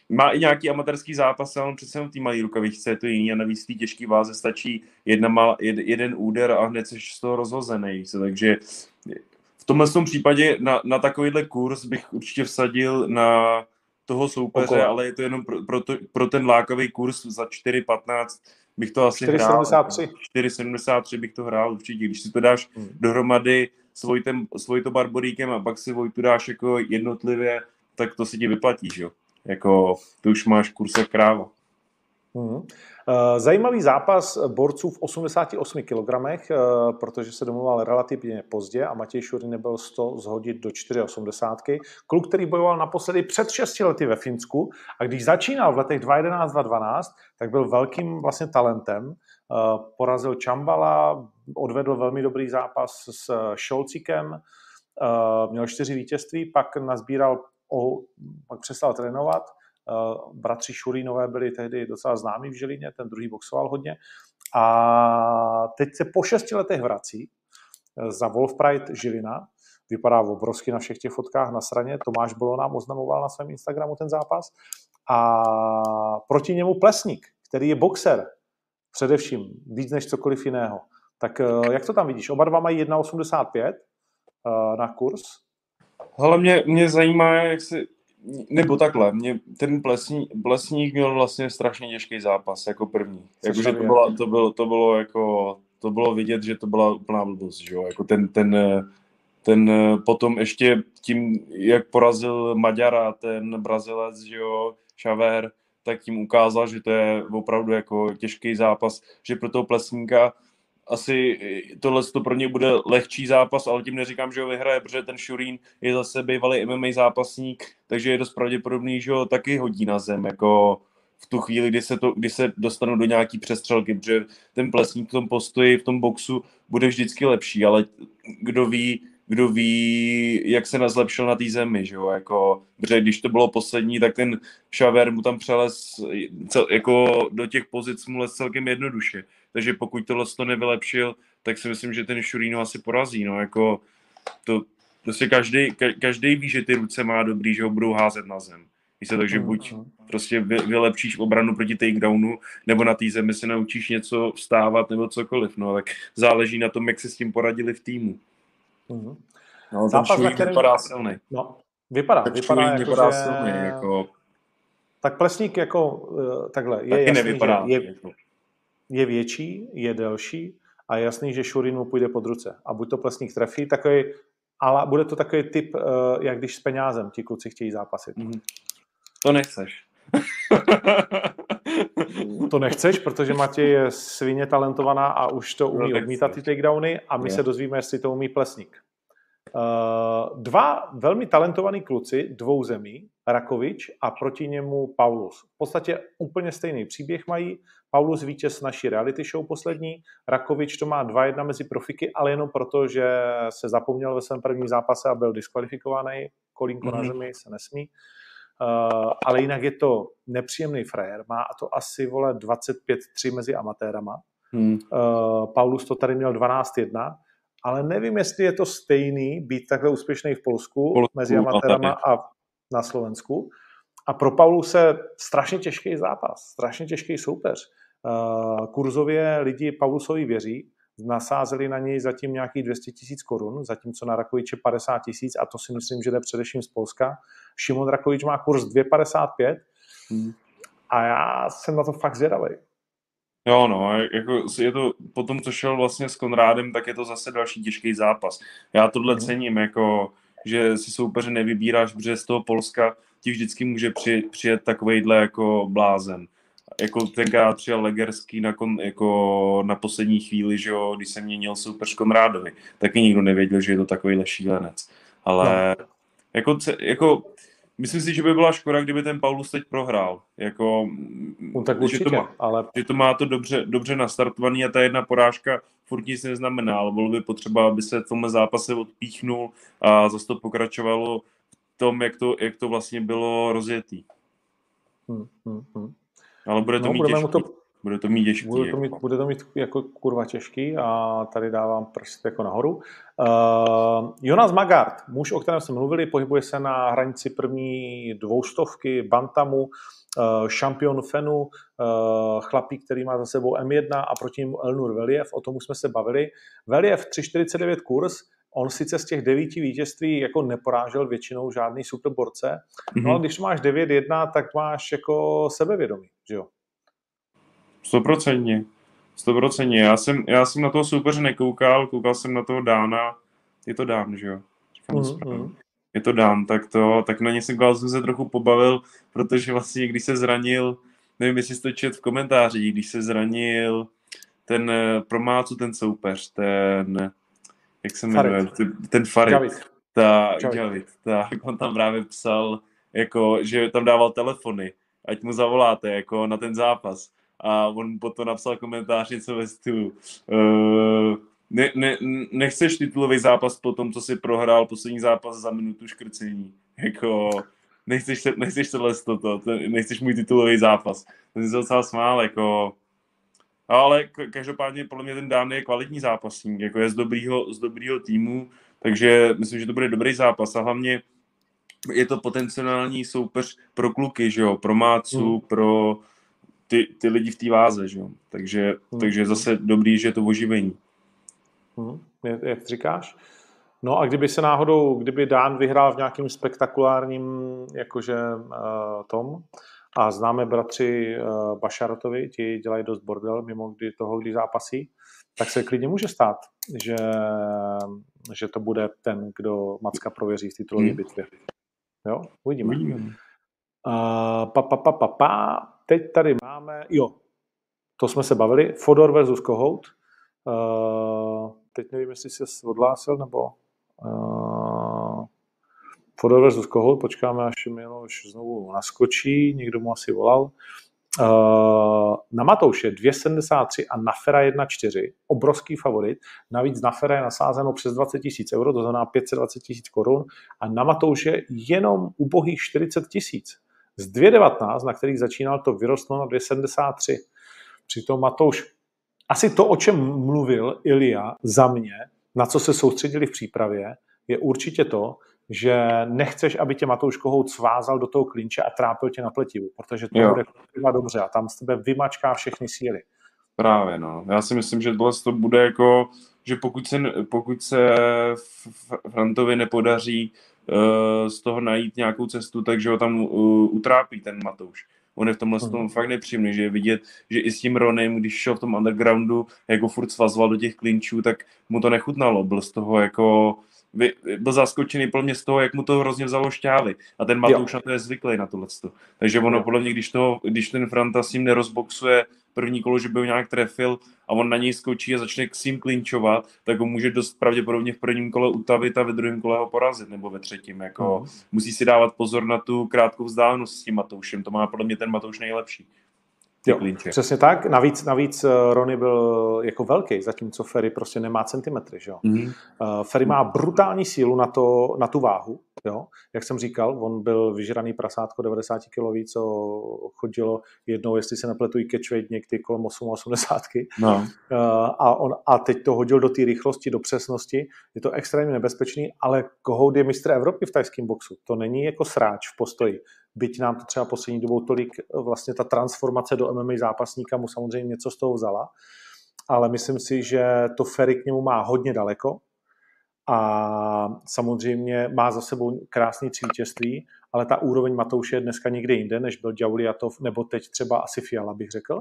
[0.09, 3.07] má i nějaký amatérský zápas, ale on přece jenom v té malé rukavičce je to
[3.07, 6.87] jiný a navíc v té těžké váze stačí jedna mal, jed, jeden úder a hned
[6.87, 8.05] jsi z toho rozhozený.
[8.21, 8.57] Takže
[9.67, 13.63] tomhle tom případě na, na takovýhle kurz bych určitě vsadil na
[14.05, 14.89] toho soupeře, Okolo.
[14.89, 18.27] ale je to jenom pro, pro, to, pro ten lákavý kurz za 4,15
[18.77, 19.63] bych to asi hrál.
[19.63, 20.11] 4,73.
[20.37, 22.05] 4,73 bych to hrál určitě.
[22.05, 22.89] Když si to dáš Hmm.
[23.01, 27.61] dohromady s Vojtem, s Vojto Barboríkem a pak si Vojtu dáš jako jednotlivě,
[27.95, 29.11] tak to si ti vyplatí, že jo?
[29.45, 31.49] Jako, ty už máš kurse kráva.
[33.09, 36.11] Eh, Zajímavý zápas borců v 88 kg,
[36.51, 36.57] eh,
[37.01, 41.79] protože se domluval relativně pozdě a Matěj Šury nebyl 100 zhodit do 4,80.
[42.07, 44.71] Kluk, který bojoval naposledy před 6 lety ve Finsku
[45.01, 47.03] a když začínal v letech 2011-2012,
[47.39, 49.13] tak byl velkým vlastně talentem.
[49.13, 57.39] Eh, Porazil Čambala, odvedl velmi dobrý zápas s Šolcíkem, eh, měl čtyři vítězství, pak nazbíral,
[58.49, 59.43] pak přestal trénovat,
[60.33, 63.97] bratři Šurínové byli tehdy docela známí v Žilině, ten druhý boxoval hodně.
[64.55, 67.31] A teď se po šesti letech vrací
[67.99, 69.49] eh, za Wolf Pride Žilina.
[69.91, 71.99] Vypadá obrovsky na všech těch fotkách na straně.
[72.05, 74.47] Tomáš Bolo nám oznamoval na svém Instagramu ten zápas.
[75.11, 75.43] A
[76.29, 78.27] proti němu Plesník, který je boxer,
[78.91, 80.81] především víc než cokoliv jiného.
[81.19, 82.31] Tak eh, jak to tam vidíš?
[82.31, 85.23] Oba dva mají 1,85 eh, na kurz.
[86.19, 87.87] Hele, mě, mě zajímá, jak si,
[88.51, 93.23] nebo takhle, mě ten plesní, plesník měl vlastně strašně těžký zápas jako první.
[93.45, 97.25] Jakože to, bylo, to, bylo, to bylo jako, to bylo vidět, že to byla úplná
[97.25, 98.57] blbost, že jo, jako ten, ten,
[99.43, 99.71] ten
[100.07, 105.53] potom ještě tím, jak porazil Maďara, ten Brazilec, že jo, Šaver,
[105.83, 110.33] tak tím ukázal, že to je opravdu jako těžký zápas, že pro toho plesníka
[110.89, 111.39] asi
[111.81, 115.19] tohle to pro ně bude lehčí zápas, ale tím neříkám, že ho vyhraje, protože ten
[115.19, 119.99] Šurín je zase bývalý MMA zápasník, takže je dost pravděpodobný, že ho taky hodí na
[119.99, 120.81] zem, jako
[121.19, 124.25] v tu chvíli, kdy se, to, kdy se dostanou do nějaký přestřelky, protože
[124.55, 127.85] ten plesník v tom postoji, v tom boxu bude vždycky lepší, ale
[128.41, 133.21] kdo ví, kdo ví, jak se nazlepšil na té zemi, že jo, jako, protože když
[133.21, 136.01] to bylo poslední, tak ten Šaver mu tam přelez
[136.49, 141.59] cel, jako do těch pozic mu les celkem jednoduše, takže pokud tohle to nevylepšil, tak
[141.59, 143.81] si myslím, že ten Šurino asi porazí, no, jako
[144.45, 144.63] to,
[145.05, 145.69] prostě každý,
[146.01, 148.65] každý ví, že ty ruce má dobrý, že ho budou házet na zem.
[149.01, 149.75] Víš se, takže buď
[150.07, 155.57] prostě vylepšíš obranu proti takedownu, nebo na té zemi se naučíš něco vstávat, nebo cokoliv,
[155.57, 158.19] no, tak záleží na tom, jak se s tím poradili v týmu.
[158.91, 159.17] Mm-hmm.
[159.73, 160.53] No, Zápas, na kterém...
[160.53, 161.17] vypadá silný.
[161.31, 161.57] No,
[161.91, 163.17] vypadá, ten vypadá, jako, vypadá že...
[163.17, 164.07] silný, jako...
[165.01, 168.11] Tak Plesník jako uh, takhle, je Taky jasný, nevypadá, je, jako.
[168.89, 170.59] je větší, je delší
[170.89, 172.57] a je jasný, že Šurin mu půjde pod ruce.
[172.67, 174.05] A buď to Plesník trefí, takový,
[174.61, 175.83] ale bude to takový typ, uh,
[176.21, 178.17] jak když s penězem ti kluci chtějí zápasit.
[178.17, 178.41] Mm-hmm.
[179.23, 179.85] To nechceš.
[182.51, 187.01] to nechceš, protože Matěj je svině talentovaná a už to umí no, odmítat ty takedowny
[187.09, 187.33] a my je.
[187.33, 188.77] se dozvíme, jestli to umí Plesník.
[189.55, 195.41] Uh, dva velmi talentovaní kluci, dvou zemí, Rakovič a proti němu Paulus.
[195.55, 197.59] V podstatě úplně stejný příběh mají.
[197.91, 199.97] Paulus vítěz naší reality show poslední,
[200.29, 203.05] Rakovič to má 2-1 mezi profiky, ale jenom proto, že
[203.51, 206.27] se zapomněl ve svém prvním zápase a byl diskvalifikovaný.
[206.53, 206.97] Kolínko mm-hmm.
[206.97, 207.83] na zemi se nesmí.
[207.83, 207.89] Uh,
[209.27, 211.25] ale jinak je to nepříjemný frajer.
[211.29, 214.17] Má to asi, vole, 25-3 mezi amatérama.
[214.53, 214.79] Hmm.
[214.93, 217.15] Uh, Paulus to tady měl 12-1,
[217.65, 222.19] ale nevím, jestli je to stejný být takhle úspěšný v Polsku, Polsku mezi amatérama a
[222.73, 223.49] na Slovensku.
[224.09, 227.61] A pro Pauluse strašně těžký zápas, strašně těžký soupeř.
[228.03, 234.17] Uh, kurzově lidi Paulusovi věří, nasázeli na něj zatím nějakých 200 tisíc korun, zatímco na
[234.17, 237.17] Rakoviče 50 tisíc a to si myslím, že jde především z Polska.
[237.57, 239.57] Šimon Rakovič má kurz 2,55
[240.11, 240.33] hmm.
[240.91, 242.49] a já jsem na to fakt zvědavý.
[243.49, 247.05] Jo, no, jako je to, po tom, co šel vlastně s Konrádem, tak je to
[247.05, 248.41] zase další těžký zápas.
[248.73, 249.21] Já tohle hmm.
[249.21, 250.13] cením, jako,
[250.45, 255.67] že si soupeře nevybíráš, protože z toho Polska ti vždycky může při, přijet takovejhle jako
[255.71, 256.27] blázen
[256.81, 261.57] jako tenkrát přijel Legerský na, kon, jako na poslední chvíli, že jo, když se měnil
[261.57, 264.89] super Konrádovi, taky nikdo nevěděl, že je to takový šílenec.
[265.25, 265.85] Ale no.
[266.35, 267.23] jako, jako,
[267.79, 270.23] myslím si, že by byla škoda, kdyby ten Paulus teď prohrál.
[270.37, 270.89] Jako,
[271.41, 272.65] no, tak určitě, že to má, ale...
[272.77, 276.93] že to má to dobře, dobře nastartovaný a ta jedna porážka furt nic neznamená, ale
[276.93, 279.51] bylo by potřeba, aby se v tomhle zápase odpíchnul
[279.81, 281.19] a zase to pokračovalo
[281.75, 284.05] v tom, jak to, jak to vlastně bylo rozjetý.
[285.09, 285.95] Hmm, hmm, hmm.
[286.47, 287.29] Ale bude to no, mít těžký.
[287.29, 287.41] To,
[287.83, 288.49] bude to mít těžký.
[288.49, 288.99] Bude to mít, jako.
[289.01, 292.75] bude to mít jako kurva těžký a tady dávám prst jako nahoru.
[292.75, 299.63] Uh, Jonas Magard, muž, o kterém jsme mluvili, pohybuje se na hranici první dvoustovky Bantamu,
[299.63, 301.49] uh, šampion Fenu, uh,
[302.41, 305.75] chlapík, který má za sebou M1 a proti němu Elnur Veliev, o tom už jsme
[305.75, 306.29] se bavili.
[306.67, 308.17] Veliev 3,49 kurz,
[308.59, 313.03] On sice z těch devíti vítězství jako neporážel většinou žádný superborce, mm-hmm.
[313.03, 316.47] no ale když máš 9-1, tak máš jako sebevědomí, že jo?
[317.83, 318.65] Stoprocentně.
[319.17, 319.81] Stoprocentně.
[319.81, 323.17] Já jsem, já jsem na toho soupeře nekoukal, koukal jsem na toho Dána.
[323.67, 324.41] Je to Dán, že jo?
[324.89, 325.55] mm-hmm.
[325.95, 328.81] Je to Dán, tak to, tak na ně jsem, jsem se trochu pobavil,
[329.13, 330.77] protože vlastně, když se zranil,
[331.21, 333.87] nevím, jestli jste čet v komentáři, když se zranil
[334.45, 337.13] ten eh, promácu ten soupeř, ten
[337.87, 338.47] jak se jmenuje,
[338.89, 339.33] ten Farid.
[339.33, 339.53] Javid.
[339.95, 340.59] Ta, Javid.
[340.59, 340.87] Javid.
[341.05, 342.61] Tak, on tam právě psal,
[342.93, 344.73] jako, že tam dával telefony,
[345.09, 347.11] ať mu zavoláte, jako na ten zápas.
[347.41, 349.93] A on potom napsal komentář něco ve stylu,
[350.27, 351.17] uh,
[351.51, 351.97] ne, ne,
[352.33, 356.55] nechceš titulový zápas po tom, co si prohrál poslední zápas za minutu škrcení.
[356.85, 357.31] Jako,
[357.87, 361.05] nechceš, nechceš tohle toto, nechceš můj titulový zápas.
[361.35, 362.73] Ten jsem se docela smál, jako,
[363.69, 368.01] ale každopádně podle mě ten Dán je kvalitní zápasník, jako je z dobrýho, z dobrýho
[368.01, 371.03] týmu, takže myslím, že to bude dobrý zápas a hlavně
[371.93, 375.41] je to potenciální soupeř pro kluky, že jo, pro Mácu, hmm.
[375.41, 375.99] pro
[376.69, 378.11] ty, ty lidi v té váze, že jo.
[378.29, 379.01] Takže, hmm.
[379.01, 380.77] takže zase dobrý, že je to oživení.
[381.77, 382.01] Hmm.
[382.43, 383.17] Jak říkáš?
[383.83, 387.25] No a kdyby se náhodou, kdyby Dán vyhrál v nějakým spektakulárním
[387.75, 388.55] jakože uh,
[389.07, 389.43] tom,
[389.97, 394.91] a známe bratři uh, Bašarotovi, ti dělají dost bordel mimo kdy toho, kdy zápasí,
[395.39, 396.37] tak se klidně může stát,
[396.85, 396.97] že,
[398.35, 400.97] že to bude ten, kdo Macka prověří v titulové hmm.
[400.97, 401.27] bitvě.
[402.07, 402.77] Jo, uvidíme.
[402.77, 402.95] uvidíme.
[402.95, 405.59] Uh, pa, pa, pa, pa, pa.
[405.87, 407.09] Teď tady máme, jo,
[407.97, 409.87] to jsme se bavili, Fodor versus Kohout.
[410.45, 413.51] Uh, teď nevím, jestli se odhlásil, nebo
[414.05, 414.46] uh,
[416.21, 420.51] Fodor z Kohout, počkáme, až Miloš znovu naskočí, někdo mu asi volal.
[421.21, 425.13] Uh, na Matouše 2,73 a na Fera 1,4.
[425.27, 426.19] Obrovský favorit.
[426.51, 430.25] Navíc na Fera je nasázeno přes 20 tisíc euro, to znamená 520 tisíc korun.
[430.61, 433.57] A na Matouše jenom ubohých 40 tisíc.
[433.97, 437.17] Z 2,19, na kterých začínal, to vyrostlo na 2,73.
[437.87, 438.65] Přitom Matouš,
[439.29, 439.97] asi to, o čem
[440.27, 441.95] mluvil Ilia za mě,
[442.35, 443.97] na co se soustředili v přípravě,
[444.29, 445.17] je určitě to,
[445.51, 449.69] že nechceš, aby tě Matouš Kohout svázal do toho klinče a trápil tě na pletivu,
[449.77, 450.29] protože to jo.
[450.29, 450.45] bude
[450.93, 453.03] dobře a tam z tebe vymačká všechny síly.
[453.57, 454.25] Právě, no.
[454.29, 456.09] Já si myslím, že tohle to bude jako,
[456.45, 456.99] že pokud se,
[457.31, 457.95] pokud se
[459.11, 460.33] Frantovi nepodaří
[460.67, 464.87] uh, z toho najít nějakou cestu, takže ho tam uh, utrápí ten Matouš.
[465.15, 465.89] On je v tomhle tom mhm.
[465.89, 469.47] fakt nepříjemný, že je vidět, že i s tím Ronem, když šel v tom undergroundu,
[469.69, 472.45] jako furt svazoval do těch klinčů, tak mu to nechutnalo.
[472.45, 473.57] Byl z toho jako
[474.39, 476.95] byl zaskočený podle mě z toho, jak mu to hrozně vzalo šťávy.
[477.19, 478.67] A ten Matouš na to je zvyklý na tohle.
[479.19, 482.27] Takže ono podle mě, když, to, když ten Franta s ním nerozboxuje
[482.57, 485.65] první kolo, že by ho nějak trefil a on na něj skočí a začne s
[485.65, 489.59] ním klinčovat, tak ho může dost pravděpodobně v prvním kole utavit a ve druhém kole
[489.59, 490.81] ho porazit, nebo ve třetím.
[490.81, 491.31] Jako, mm.
[491.53, 494.43] Musí si dávat pozor na tu krátkou vzdálenost s tím Matoušem.
[494.43, 495.87] To má podle mě ten Matouš nejlepší.
[496.67, 496.79] Jo,
[497.11, 497.67] přesně tak.
[497.67, 502.01] Navíc, navíc eh, Rony byl jako velký, zatímco Ferry prostě nemá centimetry.
[502.01, 502.19] Že jo?
[502.25, 502.53] Mm-hmm.
[503.03, 505.61] Ferry má brutální sílu na, to, na tu váhu.
[505.85, 506.07] Jo?
[506.35, 509.41] Jak jsem říkal, on byl vyžraný prasátko 90 kilový, co
[510.15, 513.63] chodilo jednou, jestli se nepletují catchweight někdy kolem 80.
[514.01, 514.27] No.
[514.53, 514.57] Eh,
[514.99, 517.69] a, on, a teď to hodil do té rychlosti, do přesnosti.
[517.95, 521.37] Je to extrémně nebezpečný, ale Kohout je mistr Evropy v tajském boxu.
[521.45, 523.01] To není jako sráč v postoji
[523.37, 527.89] byť nám to třeba poslední dobou tolik vlastně ta transformace do MMA zápasníka mu samozřejmě
[527.89, 528.69] něco z toho vzala,
[529.49, 532.39] ale myslím si, že to Ferry k němu má hodně daleko
[533.29, 538.95] a samozřejmě má za sebou krásný tři vítězství, ale ta úroveň Matouše je dneska někde
[538.95, 542.01] jinde, než byl Djauliatov, nebo teď třeba asi Fiala, bych řekl.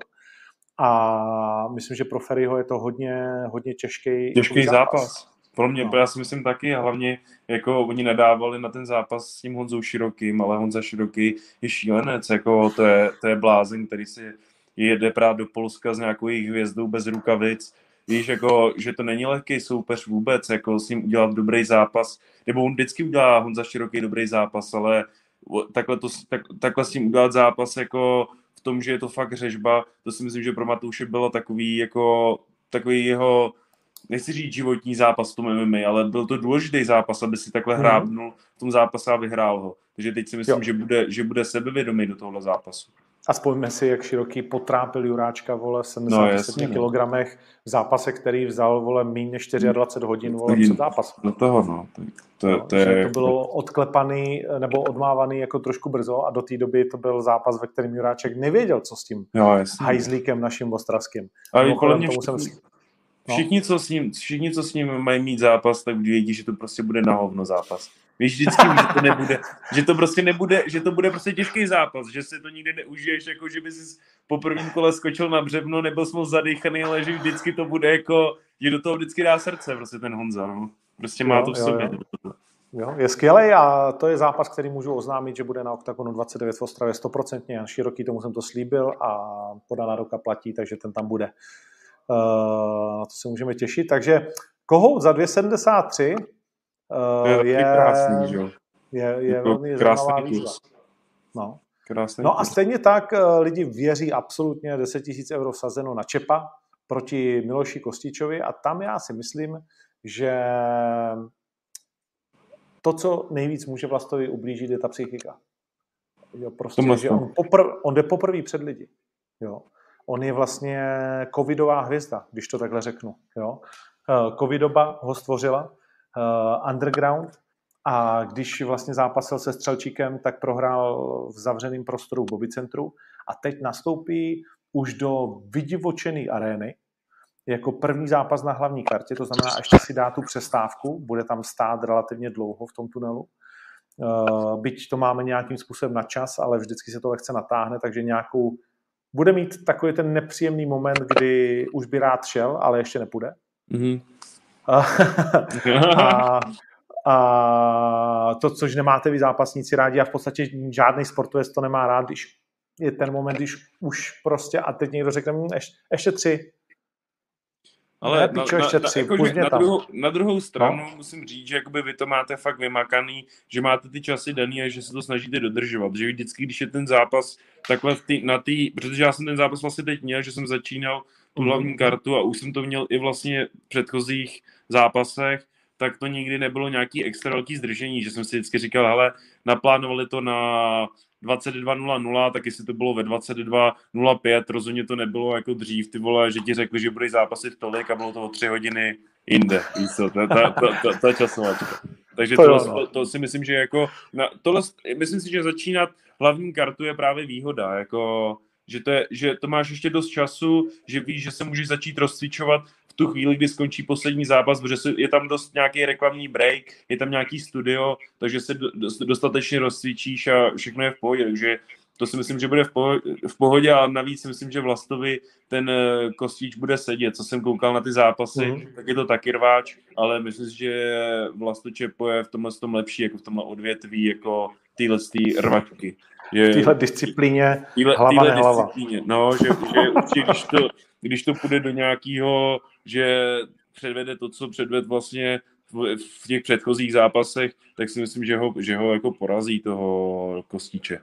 [0.78, 5.02] A myslím, že pro Ferryho je to hodně, hodně těžký, těžký zápas.
[5.02, 5.35] zápas.
[5.56, 5.92] Pro mě, no.
[5.98, 9.82] já si myslím taky, a hlavně jako oni nadávali na ten zápas s tím Honzou
[9.82, 14.34] Širokým, ale Honza Široký je šílenec, jako to je, to je blázen, který si
[14.78, 17.74] jede právě do Polska s nějakou jejich hvězdou bez rukavic,
[18.08, 22.64] víš, jako, že to není lehký soupeř vůbec, jako s ním udělat dobrý zápas, nebo
[22.64, 25.06] on vždycky udělá Honza Široký dobrý zápas, ale
[25.72, 29.34] takhle, to, tak, takhle s tím udělat zápas jako v tom, že je to fakt
[29.34, 32.40] řežba, to si myslím, že pro Matouše bylo takový jako
[32.70, 33.54] takový jeho
[34.10, 37.78] nechci říct životní zápas v tom MMA, ale byl to důležitý zápas, aby si takhle
[37.78, 39.76] hrábnul v tom zápase a vyhrál ho.
[39.96, 42.92] Takže teď si myslím, že bude, že bude sebevědomý do tohle zápasu.
[43.28, 46.98] A vzpomeňme si, jak široký potrápil Juráčka, vole, 77 no, kg
[47.66, 51.16] v zápase, který vzal, vole, méně než 24 hodin, vole, před zápas.
[51.24, 51.88] Do toho, no.
[51.96, 52.02] To,
[52.38, 53.06] to, no, to, je...
[53.06, 57.62] to bylo odklepaný nebo odmávaný jako trošku brzo a do té doby to byl zápas,
[57.62, 61.28] ve kterém Juráček nevěděl, co s tím jo, hajzlíkem naším ostravským.
[61.54, 62.60] Ale kolem mě všichni, jsem...
[63.28, 63.36] No.
[63.36, 66.54] Všichni, co s ním, všichni, co s ním mají mít zápas, tak vědí, že to
[66.54, 67.90] prostě bude na hovno zápas.
[68.20, 69.40] Víš vždycky, že to nebude,
[69.76, 73.28] že to prostě nebude, že to bude prostě těžký zápas, že si to nikdy neužiješ,
[73.28, 77.18] jako že by si po prvním kole skočil na břevno, nebyl jsme zadýchaný, ale že
[77.18, 80.70] vždycky to bude jako, že do toho vždycky dá srdce, prostě ten Honza, no.
[80.98, 81.90] Prostě má to v sobě.
[81.92, 82.32] Jo, jo.
[82.78, 86.58] Jo, je skvělý a to je zápas, který můžu oznámit, že bude na OKTAGONu 29
[86.58, 87.42] v Ostravě 100%.
[87.48, 89.36] Jan Široký, tomu jsem to slíbil a
[89.68, 91.32] podaná ruka platí, takže ten tam bude.
[92.10, 93.88] Uh, na to se můžeme těšit.
[93.90, 94.28] Takže
[94.66, 98.38] Kohout za 2,73 uh, je, je, krásný, že?
[98.92, 100.52] je, je jako velmi zajímavá výzva.
[101.36, 101.60] No.
[101.88, 106.50] Krásný no a stejně tak uh, lidi věří absolutně 10 000 euro vsazeno na Čepa
[106.88, 109.60] proti Miloši Kostičovi a tam já si myslím,
[110.04, 110.42] že
[112.82, 115.40] to, co nejvíc může Vlastovi ublížit, je ta psychika.
[116.34, 118.88] Jo, prostě, že on, popr- on jde poprvé před lidi.
[119.42, 119.62] Jo.
[120.06, 120.80] On je vlastně
[121.36, 123.16] covidová hvězda, když to takhle řeknu.
[123.38, 123.60] Jo?
[124.10, 125.72] Eh, covidoba ho stvořila,
[126.18, 127.30] uh, underground,
[127.86, 132.94] a když vlastně zápasil se Střelčíkem, tak prohrál v zavřeném prostoru Bobby Centru
[133.28, 134.44] a teď nastoupí
[134.74, 136.76] už do vydivočené arény,
[137.48, 141.44] jako první zápas na hlavní kartě, to znamená, ještě si dá tu přestávku, bude tam
[141.44, 143.28] stát relativně dlouho v tom tunelu.
[143.98, 148.04] Uh, byť to máme nějakým způsobem na čas, ale vždycky se to lehce natáhne, takže
[148.04, 148.56] nějakou
[149.16, 153.34] bude mít takový ten nepříjemný moment, kdy už by rád šel, ale ještě nepůjde.
[153.72, 154.02] Mm-hmm.
[155.98, 156.40] a,
[157.06, 162.06] a to, což nemáte vy zápasníci rádi a v podstatě žádný sportovec to nemá rád,
[162.06, 162.38] když
[162.80, 166.52] je ten moment, když už prostě a teď někdo řekne, hm, ještě, ještě tři.
[168.02, 169.60] Ale Ne, na, pičo, na, ještě na, tři, půjď mě na, tam.
[169.60, 170.94] druhou, na druhou stranu no.
[170.96, 174.70] musím říct, že jakoby vy to máte fakt vymakaný, že máte ty časy daný a
[174.70, 175.96] že se to snažíte dodržovat.
[175.96, 177.38] Že vždycky, když je ten zápas
[177.68, 180.48] takhle v tý, na tý, protože já jsem ten zápas vlastně teď měl, že jsem
[180.48, 181.50] začínal tu Mhm.
[181.50, 185.46] hlavní kartu a už jsem to měl i vlastně v předchozích zápasech,
[185.78, 189.14] tak to nikdy nebylo nějaký extra velký zdržení, že jsem si vždycky říkal, hele,
[189.46, 190.88] naplánovali to na
[191.24, 196.40] 22.00, tak jestli to bylo ve 22.05, rozhodně to nebylo jako dřív, ty vole, že
[196.40, 198.98] ti řekli, že budeš zápasit tolik a bylo to o tři hodiny
[199.28, 201.80] jinde, víš co, ta, ta, ta, ta, ta časovačka.
[202.16, 202.74] Takže To to, jo, no.
[202.74, 204.62] to, to, si myslím, že jako, na, tohle,
[204.98, 209.48] myslím si, že začínat hlavní kartu je právě výhoda, jako, že to, je, že to
[209.48, 212.62] máš ještě dost času, že víš, že se můžeš začít rozcvičovat
[212.96, 217.12] tu chvíli, kdy skončí poslední zápas, protože je tam dost nějaký reklamní break, je tam
[217.12, 221.60] nějaký studio, takže se do- dost- dostatečně rozcvičíš a všechno je v pohodě, takže
[221.98, 225.20] to si myslím, že bude v pohodě, v pohodě a navíc si myslím, že Vlastovi
[225.48, 227.16] ten eh, Kostič bude sedět.
[227.16, 228.62] Co jsem koukal na ty zápasy, Mhm.
[228.76, 230.92] tak je to taky rváč, ale myslím si, že
[231.36, 235.96] Vlasto Čepo je v tomhle tom lepší, jako v tomhle odvětví, jako tyhle ty rvačky.
[236.34, 238.66] Je, V téhle disciplíně Týhle, hlava týhle nehlava.
[238.66, 239.02] disciplíně.
[239.06, 240.68] No, že, že určitě, když to,
[241.02, 243.38] když to půjde do nějakého, že
[243.74, 245.40] předvede to, co předved vlastně
[245.74, 251.00] v, těch předchozích zápasech, tak si myslím, že ho, že ho jako porazí toho Kostíče.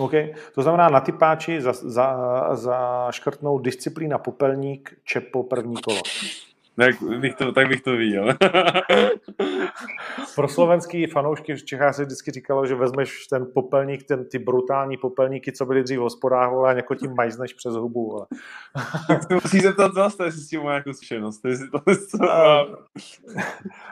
[0.00, 0.12] OK.
[0.54, 2.16] To znamená na typáči za, za,
[2.56, 6.00] za škrtnou disciplína popelník, čepo první kolo.
[6.76, 8.34] Tak bych to, tak bych to viděl.
[10.34, 14.96] Pro slovenský fanoušky v Čechách se vždycky říkalo, že vezmeš ten popelník, ten, ty brutální
[14.96, 18.10] popelníky, co byly dřív v hospodách, vole, a jako tím majzneš přes hubu.
[18.10, 18.26] Vole.
[19.42, 21.44] Musí se ptat zase, jestli s tím má nějakou zkušenost.
[21.44, 22.24] Jestli to, to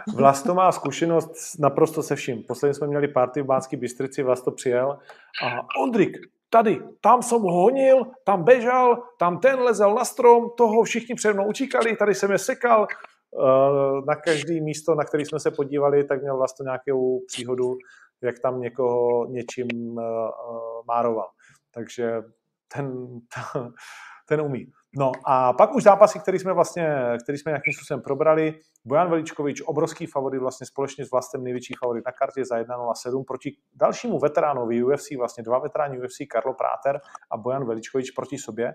[0.17, 2.43] Vlasto má zkušenost naprosto se vším.
[2.43, 4.99] Posledně jsme měli party v Bánské Bystrici, Vlasto přijel
[5.45, 6.17] a Ondrik,
[6.51, 11.33] tady, tam jsem ho honil, tam bežal, tam ten lezel na strom, toho všichni před
[11.33, 12.87] mnou utíkali, tady jsem je sekal.
[12.91, 17.77] Eh, Na každý místo, na který jsme se podívali, tak měl Vlasto nějakou příhodu,
[18.23, 21.29] jak tam někoho něčím eh, eh, mároval.
[21.71, 22.23] Takže
[22.75, 23.09] ten,
[24.29, 24.73] ten umí.
[24.99, 28.55] No a pak už zápasy, který jsme vlastně, který jsme nějakým způsobem probrali.
[28.85, 33.57] Bojan Veličkovič, obrovský favorit, vlastně společně s Vlastem největší favorit na kartě za 1.07 proti
[33.75, 38.75] dalšímu veteránovi UFC, vlastně dva veteráni UFC, Karlo Práter a Bojan Veličkovič proti sobě.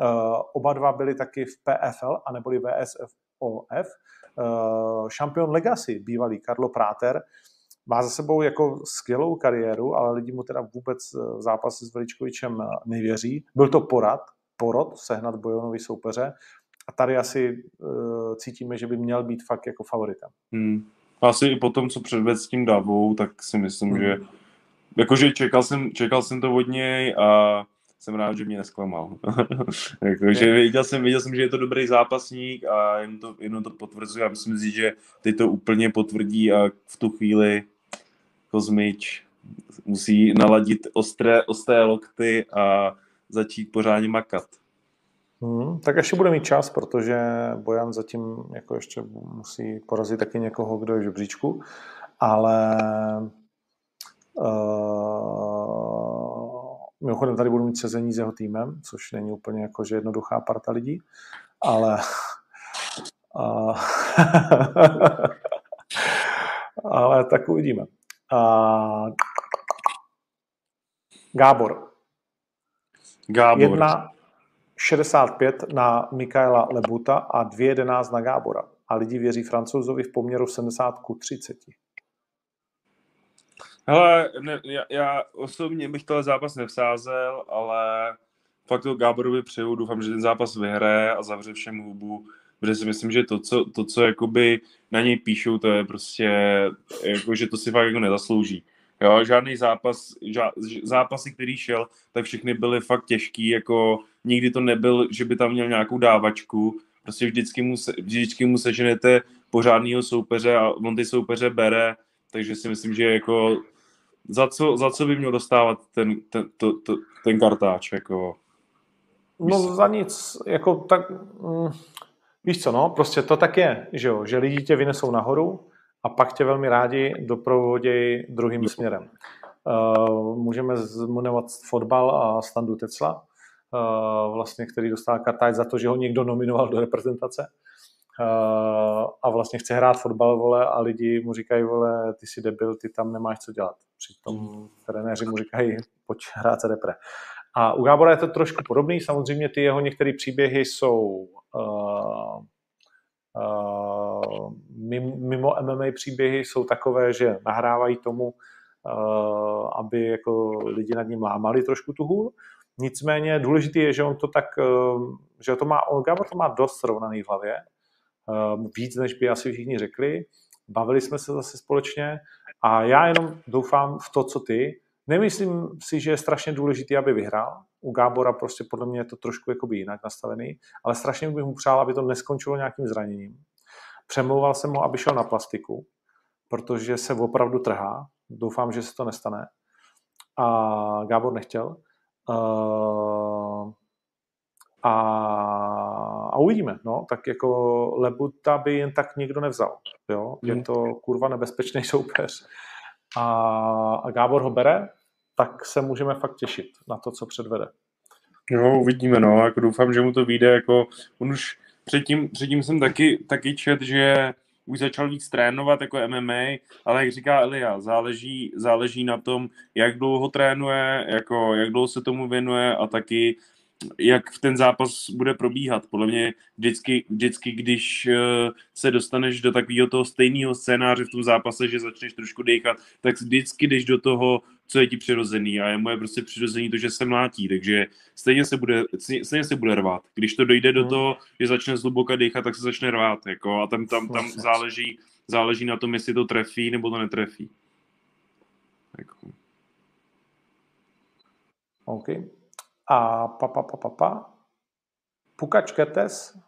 [0.00, 3.86] Uh, oba dva byli taky v PFL, aneboli VSFOF.
[4.36, 7.22] Uh, šampion Legacy, bývalý Karlo Práter,
[7.86, 10.98] má za sebou jako skvělou kariéru, ale lidi mu teda vůbec
[11.38, 13.44] v zápase s Veličkovičem nevěří.
[13.56, 14.20] Byl to porad,
[14.58, 16.32] porod sehnat Bojonovi soupeře
[16.88, 20.28] a tady asi uh, cítíme, že by měl být fakt jako favoritem.
[20.52, 20.84] Hmm.
[21.22, 24.00] Asi i po tom, co předvedl s tím Davou, tak si myslím, Hmm.
[24.00, 24.16] že
[24.96, 27.64] jakože čekal jsem, čekal jsem to od něj a
[27.98, 29.16] jsem rád, že mě nesklamal.
[30.02, 33.70] jakože viděl jsem, viděl jsem, že je to dobrý zápasník a jen to, jenom to
[33.70, 37.62] potvrzuje a myslím si, že ty to úplně potvrdí a v tu chvíli
[38.50, 39.22] Kozmič
[39.84, 42.94] musí naladit ostré, ostré lokty a
[43.28, 44.44] začít pořádně makat.
[45.40, 47.18] Hmm, tak ještě bude mít čas, protože
[47.56, 51.62] Bojan zatím jako ještě musí porazit taky někoho, kdo je v žebříčku,
[52.20, 52.78] ale
[54.34, 55.28] uh,
[57.00, 60.72] mimochodem tady budu mít sezení s jeho týmem, což není úplně jako, že jednoduchá parta
[60.72, 60.98] lidí,
[61.60, 61.98] ale
[63.34, 63.78] uh,
[66.90, 67.84] ale tak uvidíme.
[68.32, 69.08] Uh,
[71.32, 71.87] Gábor,
[73.28, 73.60] Gábor.
[73.60, 74.10] Jedna
[74.76, 78.62] 65 na Mikaela Lebuta a 2,11 na Gábora.
[78.88, 81.56] A lidi věří Francouzovi v poměru 70 ku 30.
[83.86, 88.16] Hele, ne, já, já osobně bych tohle zápas nevsázel, ale
[88.66, 92.26] fakt to Gáborovi přeju, doufám, že ten zápas vyhraje a zavře všem hubu,
[92.60, 94.60] protože si myslím, že to, co, to, co jakoby
[94.90, 96.30] na něj píšou, to je prostě,
[97.04, 98.64] jako, že to si fakt jako nezaslouží.
[99.00, 104.60] Jo, žádný zápas, žá, zápasy, který šel, tak všechny byly fakt těžký, jako nikdy to
[104.60, 109.20] nebyl, že by tam měl nějakou dávačku, prostě vždycky mu, se, vždycky mu seženete
[109.50, 111.96] pořádného soupeře a on ty soupeře bere,
[112.32, 113.56] takže si myslím, že jako
[114.28, 118.36] za co, za co by měl dostávat ten, ten, to, to, ten kartáč, jako...
[119.38, 121.70] No za nic, jako tak, mm,
[122.44, 125.67] víš co, no, prostě to tak je, že jo, že lidi tě vynesou nahoru
[126.02, 129.10] a pak tě velmi rádi doprovodějí druhým směrem.
[129.64, 135.88] Uh, můžeme zmenovat fotbal a Standu Tecla, uh, vlastně, který dostal kartáč za to, že
[135.88, 137.46] ho někdo nominoval do reprezentace.
[138.20, 138.26] Uh,
[139.22, 142.88] a vlastně chce hrát fotbal, vole, a lidi mu říkají, vole, ty jsi debil, ty
[142.88, 143.76] tam nemáš co dělat.
[143.98, 145.76] Přitom trenéři mu říkají,
[146.06, 146.94] pojď hrát se repre.
[147.54, 152.42] A u Gábora je to trošku podobný, samozřejmě ty jeho některé příběhy jsou Uh,
[155.16, 161.62] mimo MMA příběhy jsou takové, že nahrávají tomu, uh, aby jako lidi nad ním lámali
[161.62, 162.32] trošku tu hůl.
[162.78, 166.76] Nicméně důležité je, že on to tak, uh, že to má, on to má dost
[166.76, 167.54] srovnaný v hlavě,
[168.76, 170.24] víc, než by asi všichni řekli.
[170.68, 172.20] Bavili jsme se zase společně
[172.62, 174.80] a já jenom doufám v to, co ty.
[175.08, 177.62] Nemyslím si, že je strašně důležitý, aby vyhrál.
[177.80, 181.54] U Gábora prostě podle mě je to trošku jakoby jinak nastavený, ale strašně bych mu
[181.54, 183.36] přál, aby to neskončilo nějakým zraněním.
[184.06, 185.86] Přemlouval jsem ho, aby šel na plastiku,
[186.48, 188.06] protože se opravdu trhá.
[188.30, 189.46] Doufám, že se to nestane.
[190.38, 191.76] A Gábor nechtěl.
[192.28, 193.72] Uh,
[194.82, 194.92] a,
[196.32, 197.48] a uvidíme, no, tak jako
[197.98, 199.78] Lebuta by jen tak nikdo nevzal,
[200.10, 200.64] jo, je mhm.
[200.64, 202.48] to kurva nebezpečný soupeř
[203.16, 204.88] a, a Gábor ho bere,
[205.38, 207.66] tak se můžeme fakt těšit na to, co předvede.
[208.50, 210.86] Jo, uvidíme, no, jako doufám, že mu to vyjde, jako
[211.18, 214.34] on už předtím, předtím jsem taky, taky čet, že
[214.66, 216.42] už začal víc trénovat jako MMA,
[216.84, 222.02] ale jak říká Elia, záleží, záleží na tom, jak dlouho trénuje, jako jak dlouho se
[222.02, 223.36] tomu věnuje a taky
[223.98, 225.86] jak ten zápas bude probíhat.
[225.90, 231.22] Podle mě vždycky, vždycky když eh, se dostaneš do takového toho stejného scénáře v tom
[231.22, 235.68] zápase, že začneš trošku dechat, tak vždycky jdeš do toho, co je ti přirozený a
[235.68, 238.84] je moje prostě přirozený to, že se mlátí, takže stejně se bude,
[239.22, 240.02] stejně se bude rvát.
[240.14, 240.90] Když to dojde do hmm.
[240.90, 244.98] toho, že začne zhluboka dechat, tak se začne rvát, jako, a tam, tam, tam záleží,
[245.28, 247.50] záleží na tom, jestli to trefí nebo to netrefí.
[248.98, 249.16] Jako.
[251.84, 252.24] Okay.
[252.86, 254.30] A pa, pa, pa, pa, pa.
[255.36, 256.38] Pukač Kertes?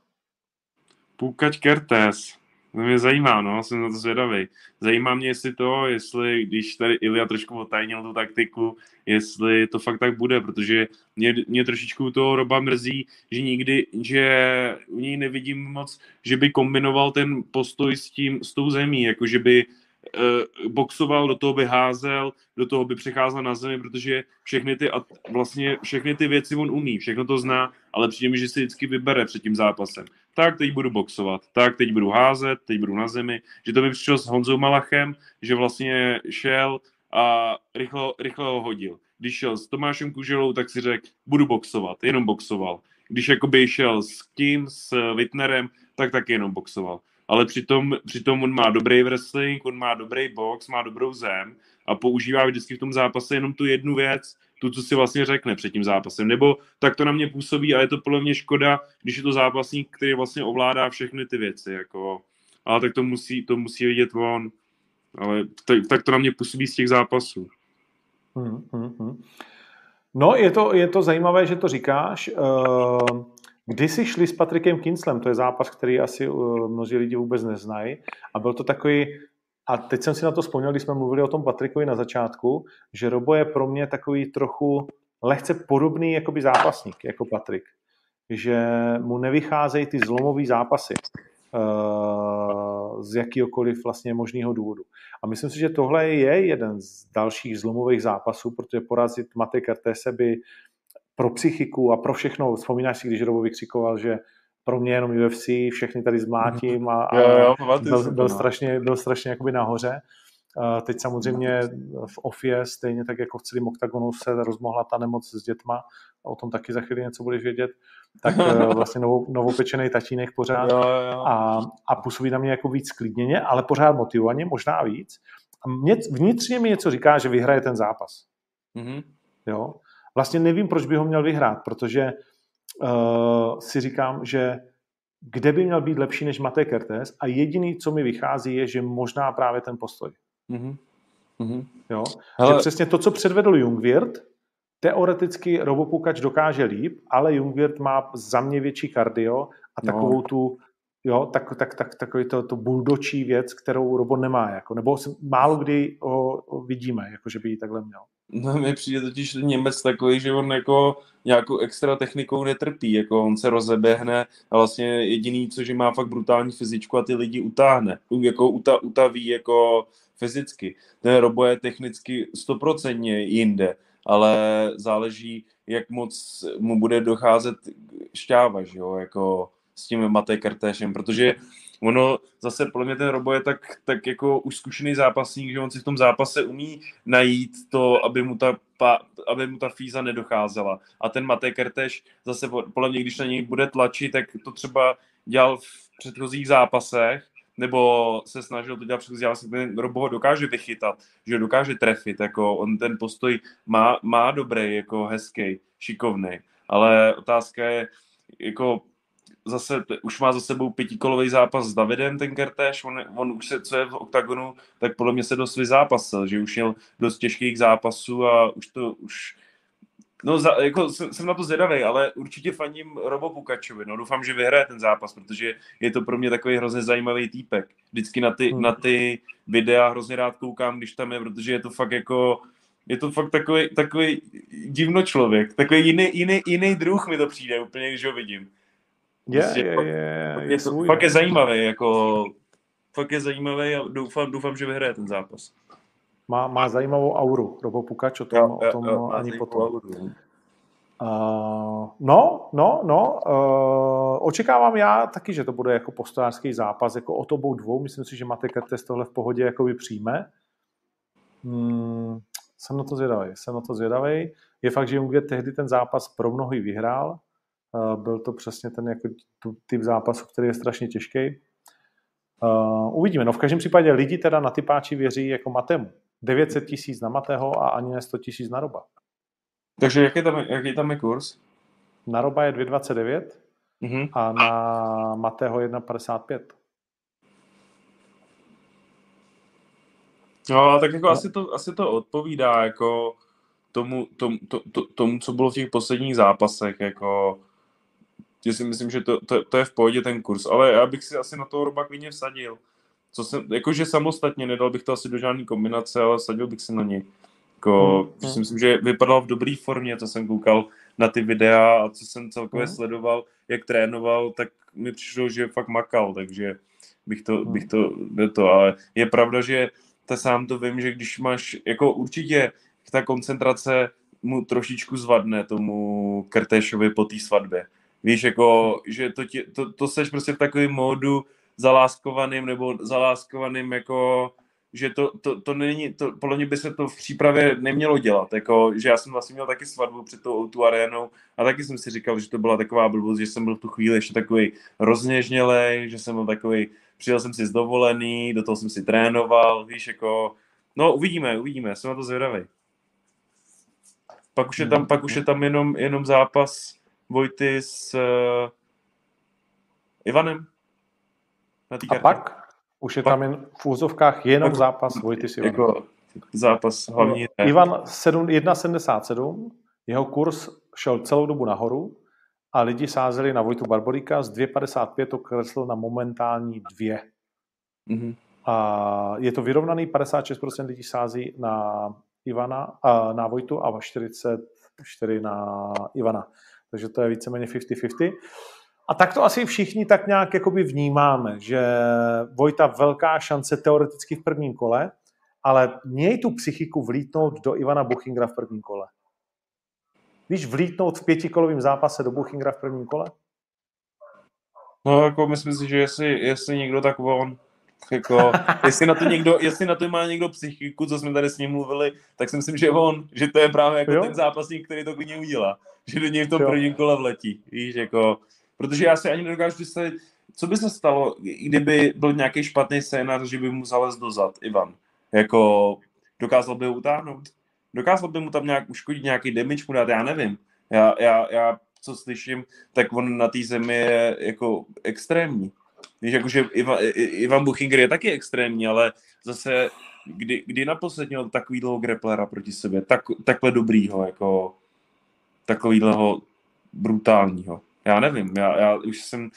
[1.17, 2.40] Pukač Kertes.
[2.73, 4.49] To mě zajímá, no, jsem na to zvědavý.
[4.81, 9.99] Zajímá mě, jestli to, jestli, když tady Ilia trošku otajnil tu taktiku, jestli to fakt
[9.99, 15.65] tak bude, protože mě, mě trošičku toho Roba mrzí, že nikdy, že u něj nevidím
[15.65, 19.67] moc, že by kombinoval ten postoj s tím, s tou zemí, jako že by
[20.69, 24.91] boxoval, do toho by házel, do toho by přecházel na zemi, protože všechny ty,
[25.31, 28.87] vlastně všechny ty věci on umí, všechno to zná, ale přijde mi, že si vždycky
[28.87, 30.05] vybere před tím zápasem.
[30.35, 33.91] Tak teď budu boxovat, tak teď budu házet, teď budu na zemi, že to by
[33.91, 36.81] přišlo s Honzou Malachem, že vlastně šel
[37.13, 38.99] a rychle, rychle ho hodil.
[39.19, 42.81] Když šel s Tomášem Kuželou, tak si řekl, budu boxovat, jenom boxoval.
[43.09, 47.01] Když jakoby šel s tím, s Wittnerem, tak taky jenom boxoval
[47.31, 51.57] ale přitom, přitom on má dobrý wrestling, on má dobrý box, má dobrou zem
[51.87, 55.55] a používá vždycky v tom zápase jenom tu jednu věc, tu, co si vlastně řekne
[55.55, 56.29] před tím zápasem.
[56.29, 59.33] Nebo tak to na mě působí a je to podle mě škoda, když je to
[59.33, 61.73] zápasník, který vlastně ovládá všechny ty věci.
[61.73, 62.21] Jako,
[62.65, 64.51] ale tak to musí, to musí vidět on.
[65.19, 67.49] Ale tak, tak to na mě působí z těch zápasů.
[68.37, 69.23] Hmm, hmm, hmm.
[70.15, 72.31] No, je to, je to zajímavé, že to říkáš.
[72.39, 73.25] Uh,
[73.71, 77.45] Kdy jsi šli s Patrikem Kinslem, to je zápas, který asi uh, mnozí lidi vůbec
[77.45, 77.97] neznají.
[78.35, 79.07] A byl to takový,
[79.67, 82.65] a teď jsem si na to vzpomněl, když jsme mluvili o tom Patrikovi na začátku,
[82.93, 84.87] že Robo je pro mě takový trochu
[85.23, 87.63] lehce podobný jakoby zápasník, jako Patrik.
[88.31, 88.67] Že
[88.99, 90.95] mu nevycházejí ty zlomové zápasy
[91.55, 94.83] uh, z jakýkoliv vlastně možného důvodu.
[95.23, 100.13] A myslím si, že tohle je jeden z dalších zlomových zápasů, protože porazit Matej Kertése
[100.13, 100.37] by
[101.21, 102.55] pro psychiku a pro všechno.
[102.55, 104.19] Vzpomínáš si, když Robo vykřikoval, že
[104.65, 108.97] pro mě jenom UFC, všechny tady zmlátím a, a jo, jo, byl, byl, strašně, byl
[108.97, 110.01] strašně jakoby nahoře.
[110.87, 111.61] Teď samozřejmě
[112.07, 115.83] v OFIE, stejně tak jako v celém OKTAGONu se rozmohla ta nemoc s dětma,
[116.23, 117.71] o tom taky za chvíli něco budeš vědět,
[118.23, 121.21] tak eh, vlastně novou, novopečený tatínek pořád jo, jo.
[121.27, 125.17] A, a působí na mě jako víc sklidněně, ale pořád motivovaně, možná víc.
[125.65, 128.25] A mě, vnitřně mi něco říká, že vyhraje ten zápas.
[128.77, 129.03] Mm-hmm.
[129.47, 129.75] Jo?
[130.15, 132.13] Vlastně nevím, proč by ho měl vyhrát, protože
[132.83, 134.59] uh, si říkám, že
[135.21, 138.83] kde by měl být lepší než Matej Kertes a jediný, co mi vychází, je, že
[138.83, 140.11] možná právě ten postoj.
[140.51, 140.77] Mm-hmm.
[141.41, 141.67] Mm-hmm.
[141.91, 142.05] Jo?
[142.39, 142.53] Ale...
[142.53, 144.21] Že přesně to, co předvedl Jungwirth,
[144.81, 150.23] teoreticky Robopukač dokáže líp, ale Jungwirth má za mě větší kardio a takovou no.
[150.23, 150.59] tu
[151.05, 155.57] jo, tak, tak, tak, takový to, to buldočí věc, kterou robot nemá, jako, nebo málo
[155.57, 158.01] kdy ho, vidíme, jako že by ji takhle měl.
[158.33, 163.37] No, mi přijde totiž Němec takový, že on jako nějakou extra technikou netrpí, jako on
[163.37, 167.99] se rozeběhne a vlastně jediný, co že má fakt brutální fyzičku a ty lidi utáhne,
[168.21, 169.87] jako uta, utaví jako
[170.17, 170.77] fyzicky.
[171.01, 173.77] Ten Robo je technicky stoprocentně jinde,
[174.07, 174.37] ale
[174.77, 177.57] záleží, jak moc mu bude docházet
[178.15, 179.51] šťáva, že jo, jako
[179.81, 181.35] s tím Matej Kartéšem, protože
[181.83, 185.71] ono zase podle mě ten Robo je tak, tak jako už zkušený zápasník, že on
[185.71, 188.59] si v tom zápase umí najít to, aby mu ta,
[189.29, 190.81] aby mu ta fíza nedocházela.
[191.01, 194.97] A ten Matej Kerteš zase podle mě, když na něj bude tlačit, tak to třeba
[195.25, 197.25] dělal v předchozích zápasech,
[197.57, 201.41] nebo se snažil to dělat v předchozích zápasech, ten Robo ho dokáže vychytat, že ho
[201.41, 207.89] dokáže trefit, jako on ten postoj má, má dobrý, jako hezký, šikovný, ale otázka je,
[208.39, 208.83] jako
[209.45, 213.61] zase, už má za sebou pětikolový zápas s Davidem, ten Kertéš, on, on už se,
[213.61, 217.59] co je v oktagonu, tak podle mě se dost vyzápasil, že už měl dost těžkých
[217.59, 219.37] zápasů a už to, už,
[220.25, 224.25] no za, jako jsem, jsem na to zvědavý, ale určitě faním Robo Pukačovi, no doufám,
[224.25, 227.69] že vyhraje ten zápas, protože je to pro mě takový hrozně zajímavý týpek.
[227.93, 228.63] Vždycky na ty, hmm.
[228.63, 232.41] na ty videa hrozně rád koukám, když tam je, protože je to fakt jako,
[232.87, 234.23] je to fakt takový, takový
[234.69, 238.51] divno člověk, takový jiný, jiný, jiný druh mi to přijde úplně, když ho vidím.
[239.31, 242.25] Je, prostě, je, je, je, je, svůj, fakt je zajímavý, jako
[242.95, 245.53] fakt je zajímavý a doufám, doufám, že vyhraje ten zápas.
[246.29, 249.63] Má, má zajímavou auru, Robo Pukač, o tom, jo, o tom jo, ani potom.
[249.63, 249.81] Auru.
[251.03, 257.15] Uh, no, no, no, uh, očekávám já taky, že to bude jako postojářský zápas, jako
[257.15, 260.31] o tobou dvou, myslím si, že Matej Kertes tohle v pohodě jakoby přijme.
[261.45, 262.21] Hmm,
[262.59, 264.33] jsem na to zvědavý, jsem na to zvědavý.
[264.63, 267.19] Je fakt, že Junge tehdy ten zápas pro mnohy vyhrál,
[267.97, 269.09] byl to přesně ten jako
[269.67, 271.41] typ zápasu, který je strašně těžký.
[272.43, 273.25] Uh, uvidíme.
[273.25, 275.91] No v každém případě lidi teda na typáči věří jako Matemu.
[276.23, 278.85] 900 tisíc na Matého a ani ne 100 tisíc na Roba.
[279.81, 281.39] Takže jaký tam, jaký tam je kurz?
[282.07, 283.31] Na Roba je 2,29
[283.83, 284.09] mm-hmm.
[284.13, 286.41] a na Matého 1,55.
[290.51, 291.13] No, tak jako no.
[291.13, 293.15] asi, to, asi to odpovídá jako
[293.73, 297.39] tomu, tomu, to, to, tomu, co bylo v těch posledních zápasech, jako
[298.45, 301.05] že si myslím, že to, to, to je v pohodě ten kurz, ale já bych
[301.05, 302.59] si asi na toho Roba klidně vsadil.
[303.13, 306.73] Co jsem, jakože samostatně, nedal bych to asi do žádné kombinace, ale vsadil bych si
[306.73, 307.05] na něj.
[307.57, 308.33] Jako, hmm.
[308.33, 310.65] si myslím, že vypadal v dobré formě, co jsem koukal
[310.99, 312.75] na ty videa a co jsem celkově hmm.
[312.75, 316.59] sledoval, jak trénoval, tak mi přišlo, že fakt makal, takže
[317.07, 317.53] bych to, hmm.
[317.53, 317.93] bych to,
[318.35, 319.71] to, ale je pravda, že
[320.07, 322.53] ta sám to vím, že když máš, jako určitě
[322.91, 323.91] ta koncentrace
[324.23, 327.67] mu trošičku zvadne tomu Krtéšovi po té svatbě.
[328.03, 331.25] Víš, jako, že to, tě, to, to seš prostě v takovém módu
[331.57, 334.31] zaláskovaným nebo zaláskovaným jako
[334.73, 338.33] že to, to, to není, to, podle mě by se to v přípravě nemělo dělat,
[338.33, 341.79] jako, že já jsem vlastně měl taky svatbu před tou tu arénou a taky jsem
[341.79, 344.53] si říkal, že to byla taková blbost, že jsem byl v tu chvíli ještě takový
[344.79, 349.67] rozněžnělej, že jsem byl takový, přijel jsem si z dovolený, do toho jsem si trénoval,
[349.67, 350.35] víš, jako,
[350.77, 352.45] no uvidíme, uvidíme, jsem na to zvědavý.
[354.35, 356.75] Pak už je tam, pak už je tam jenom, jenom zápas
[357.11, 358.51] Vojty s uh,
[360.05, 360.47] Ivanem.
[361.71, 362.49] Na a pak
[362.81, 365.53] už je pak, tam jen v úzovkách jenom pak, zápas Vojty s Ivanem.
[365.53, 365.87] Jako
[366.33, 367.27] zápas hlavní.
[367.39, 369.51] No, Ivan 1,77,
[369.87, 371.97] jeho kurz šel celou dobu nahoru
[372.53, 376.99] a lidi sázeli na Vojtu Barboríka, z 2,55 to kreslo na momentální 2.
[377.91, 378.15] Mm-hmm.
[378.45, 381.87] A je to vyrovnaný, 56% lidí sází na
[382.25, 382.79] Ivana,
[383.13, 386.27] na Vojtu a 44 na Ivana
[386.71, 388.13] takže to je víceméně 50-50.
[388.89, 391.67] A tak to asi všichni tak nějak jakoby vnímáme, že
[392.39, 394.93] Vojta velká šance teoreticky v prvním kole,
[395.43, 398.87] ale měj tu psychiku vlítnout do Ivana Buchingra v prvním kole.
[400.29, 403.07] Víš, vlítnout v pětikolovém zápase do Buchingra v prvním kole?
[404.85, 407.39] No, jako myslím si, že jestli, jestli někdo, tak on.
[407.93, 408.33] Jako,
[408.65, 411.51] jestli, na to někdo, jestli na to má někdo psychiku, co jsme tady s ním
[411.51, 414.03] mluvili, tak si myslím, že on, že to je právě jako jo?
[414.03, 415.59] ten zápasník, který to klidně udělá.
[415.87, 417.43] Že do něj v tom prvním kole vletí.
[417.53, 418.19] Víš, jako,
[418.57, 419.95] protože já si ani nedokážu představit,
[420.37, 424.75] co by se stalo, kdyby byl nějaký špatný scénář, že by mu zalez dozad Ivan.
[425.13, 425.79] Jako,
[426.21, 427.29] dokázal by ho utáhnout?
[427.75, 430.39] Dokázal by mu tam nějak uškodit, nějaký damage mu dát, já nevím.
[430.71, 435.53] Já, já, já co slyším, tak on na té zemi je jako extrémní.
[436.03, 438.93] Víš, jakože Ivan, Ivan Buchinger je taky extrémní, ale
[439.25, 439.71] zase
[440.05, 444.55] kdy, kdy naposled měl takový dlouho grapplera proti sobě, tak, takhle dobrýho, jako
[445.47, 446.23] takovýhleho
[446.73, 447.61] brutálního.
[447.85, 449.31] Já nevím, já, já už jsem,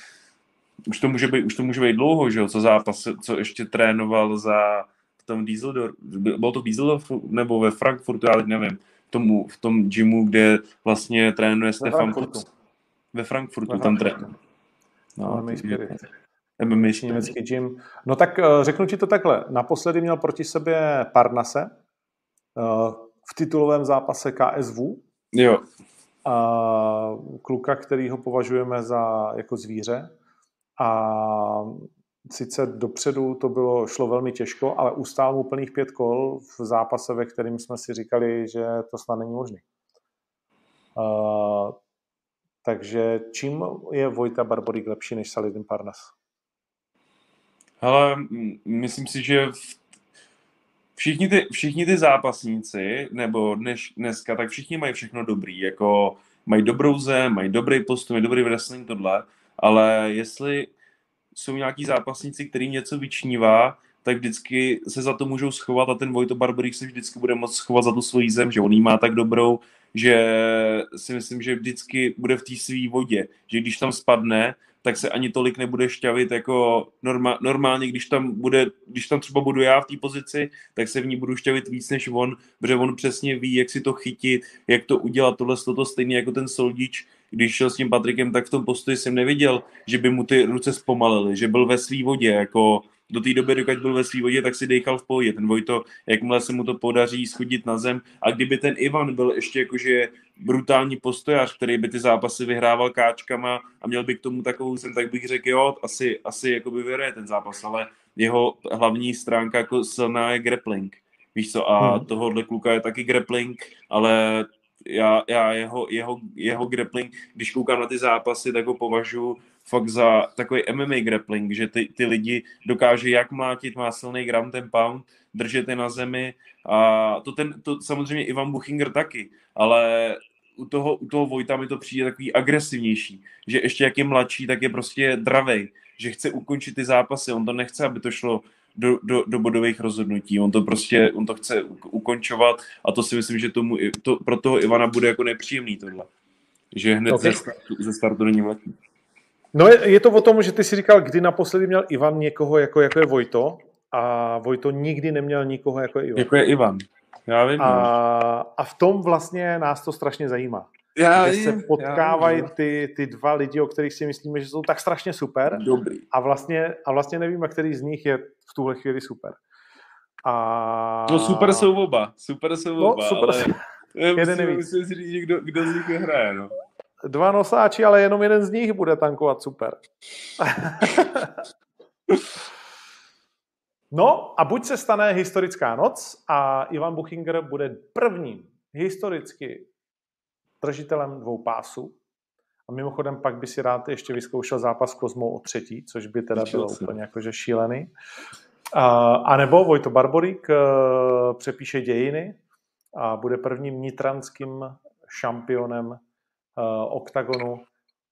[0.87, 3.65] už to může být, už to může být dlouho, že jo, co zápas, co ještě
[3.65, 4.85] trénoval za
[5.17, 9.47] v tom Dieseldorf, byl to v Dieseldorfu nebo ve Frankfurtu, já teď nevím, v, tomu,
[9.47, 12.39] v tom gymu, kde vlastně trénuje ve Stefan Frankfurtu.
[13.13, 14.33] Ve Frankfurtu, ve tam trénuje.
[15.17, 15.45] No,
[16.65, 17.77] MMA německý gym.
[18.05, 19.45] No tak eh, řeknu ti to takhle.
[19.49, 22.91] Naposledy měl proti sobě Parnase eh,
[23.31, 24.77] v titulovém zápase KSV.
[25.33, 25.59] Jo.
[26.25, 30.17] A kluka, který ho považujeme za jako zvíře.
[30.81, 31.11] A
[32.31, 37.13] sice dopředu to bylo, šlo velmi těžko, ale ustál mu plných pět kol v zápase,
[37.13, 39.57] ve kterým jsme si říkali, že to snad není možné.
[40.97, 41.71] Uh,
[42.65, 45.97] Takže čím je Vojta Barborík lepší než Saladin Parnas?
[47.83, 48.15] Ale
[48.65, 49.47] myslím si, že
[50.95, 56.63] všichni ty, všichni ty zápasníci, nebo dnes, dneska, tak všichni mají všechno dobrý, jako mají
[56.63, 59.23] dobrou zem, mají dobrý postup, mají dobrý wrestling, tohle,
[59.57, 60.67] ale jestli
[61.35, 66.13] jsou nějaký zápasníci, kterým něco vyčnívá, tak vždycky se za to můžou schovat a ten
[66.13, 68.97] Vojto Barbarík se vždycky bude moct schovat za tu svoji zem, že on jí má
[68.97, 69.59] tak dobrou,
[69.93, 70.15] že
[70.95, 75.09] si myslím, že vždycky bude v té své vodě, že když tam spadne, tak se
[75.09, 79.81] ani tolik nebude šťavit jako norma, normálně, když tam, bude, když tam třeba budu já
[79.81, 83.39] v té pozici, tak se v ní budu šťavit víc než on, protože on přesně
[83.39, 87.55] ví, jak si to chytit, jak to udělat, tohle to stejně jako ten Soldič, když
[87.55, 90.73] šel s tím Patrikem, tak v tom postoji jsem neviděl, že by mu ty ruce
[90.73, 92.81] zpomalily, že byl ve své vodě, jako
[93.13, 95.33] do té doby, dokud byl ve své vodě, tak si dechal v pohodě.
[95.33, 98.01] Ten Vojto, jakmile se mu to podaří schodit na zem.
[98.21, 103.61] A kdyby ten Ivan byl ještě jakože brutální postojař, který by ty zápasy vyhrával káčkama
[103.81, 106.83] a měl by k tomu takovou zem, tak bych řekl, jo, asi, asi jako by
[106.83, 110.95] vyhraje ten zápas, ale jeho hlavní stránka jako silná je grappling.
[111.35, 112.05] Víš co, a hmm.
[112.05, 114.45] tohohle kluka je taky grappling, ale
[114.87, 119.89] já, já jeho, jeho, jeho grappling, když koukám na ty zápasy, tak ho považuji fakt
[119.89, 124.69] za takový MMA grappling, že ty, ty lidi dokáže jak mlátit, má silný gram ten
[124.69, 126.33] pound, držet je na zemi
[126.65, 130.15] a to, ten, to samozřejmě Ivan Buchinger taky, ale
[130.55, 134.47] u toho, u toho Vojta mi to přijde takový agresivnější, že ještě jak je mladší,
[134.47, 138.41] tak je prostě dravej, že chce ukončit ty zápasy, on to nechce, aby to šlo
[138.75, 140.39] do, do, do bodových rozhodnutí.
[140.39, 144.37] On to prostě, on to chce ukončovat a to si myslím, že tomu, to, pro
[144.37, 146.05] toho Ivana bude jako nepříjemný tohle.
[146.75, 147.31] Že hned okay.
[147.31, 148.73] ze, startu, ze startu není letní.
[149.53, 152.57] No je, je to o tom, že ty si říkal, kdy naposledy měl Ivan někoho
[152.57, 153.57] jako, jako je Vojto
[153.91, 156.17] a Vojto nikdy neměl nikoho jako je Ivan.
[156.19, 156.77] Jako je Ivan.
[157.27, 157.61] Já vím.
[157.61, 157.69] A,
[158.23, 158.51] no.
[158.57, 160.67] a v tom vlastně nás to strašně zajímá.
[160.97, 164.61] Já že se potkávají já ty, ty dva lidi, o kterých si myslíme, že jsou
[164.61, 165.57] tak strašně super.
[165.65, 165.99] Dobrý.
[166.11, 169.33] A vlastně, a vlastně nevíme, který z nich je v tuhle chvíli super.
[170.25, 171.05] A...
[171.11, 173.29] No super jsou oba, super jsou no, oba, super.
[173.29, 173.45] ale
[173.95, 176.49] jeden musím, musím si říct, kdo, kdo z nich hraje, no.
[177.07, 179.75] Dva nosáči, ale jenom jeden z nich bude tankovat super.
[183.91, 188.43] no a buď se stane historická noc a Ivan Buchinger bude prvním
[188.73, 189.65] historicky
[190.61, 191.93] držitelem dvou pásů.
[192.69, 196.43] A mimochodem pak by si rád ještě vyzkoušel zápas Kozmou o třetí, což by teda
[196.51, 197.91] bylo úplně jakože šílený.
[199.25, 200.55] A nebo Vojto Barborík eh,
[201.33, 202.35] přepíše dějiny
[202.95, 204.65] a bude prvním nitranským
[205.09, 205.99] šampionem
[206.89, 207.57] oktagonu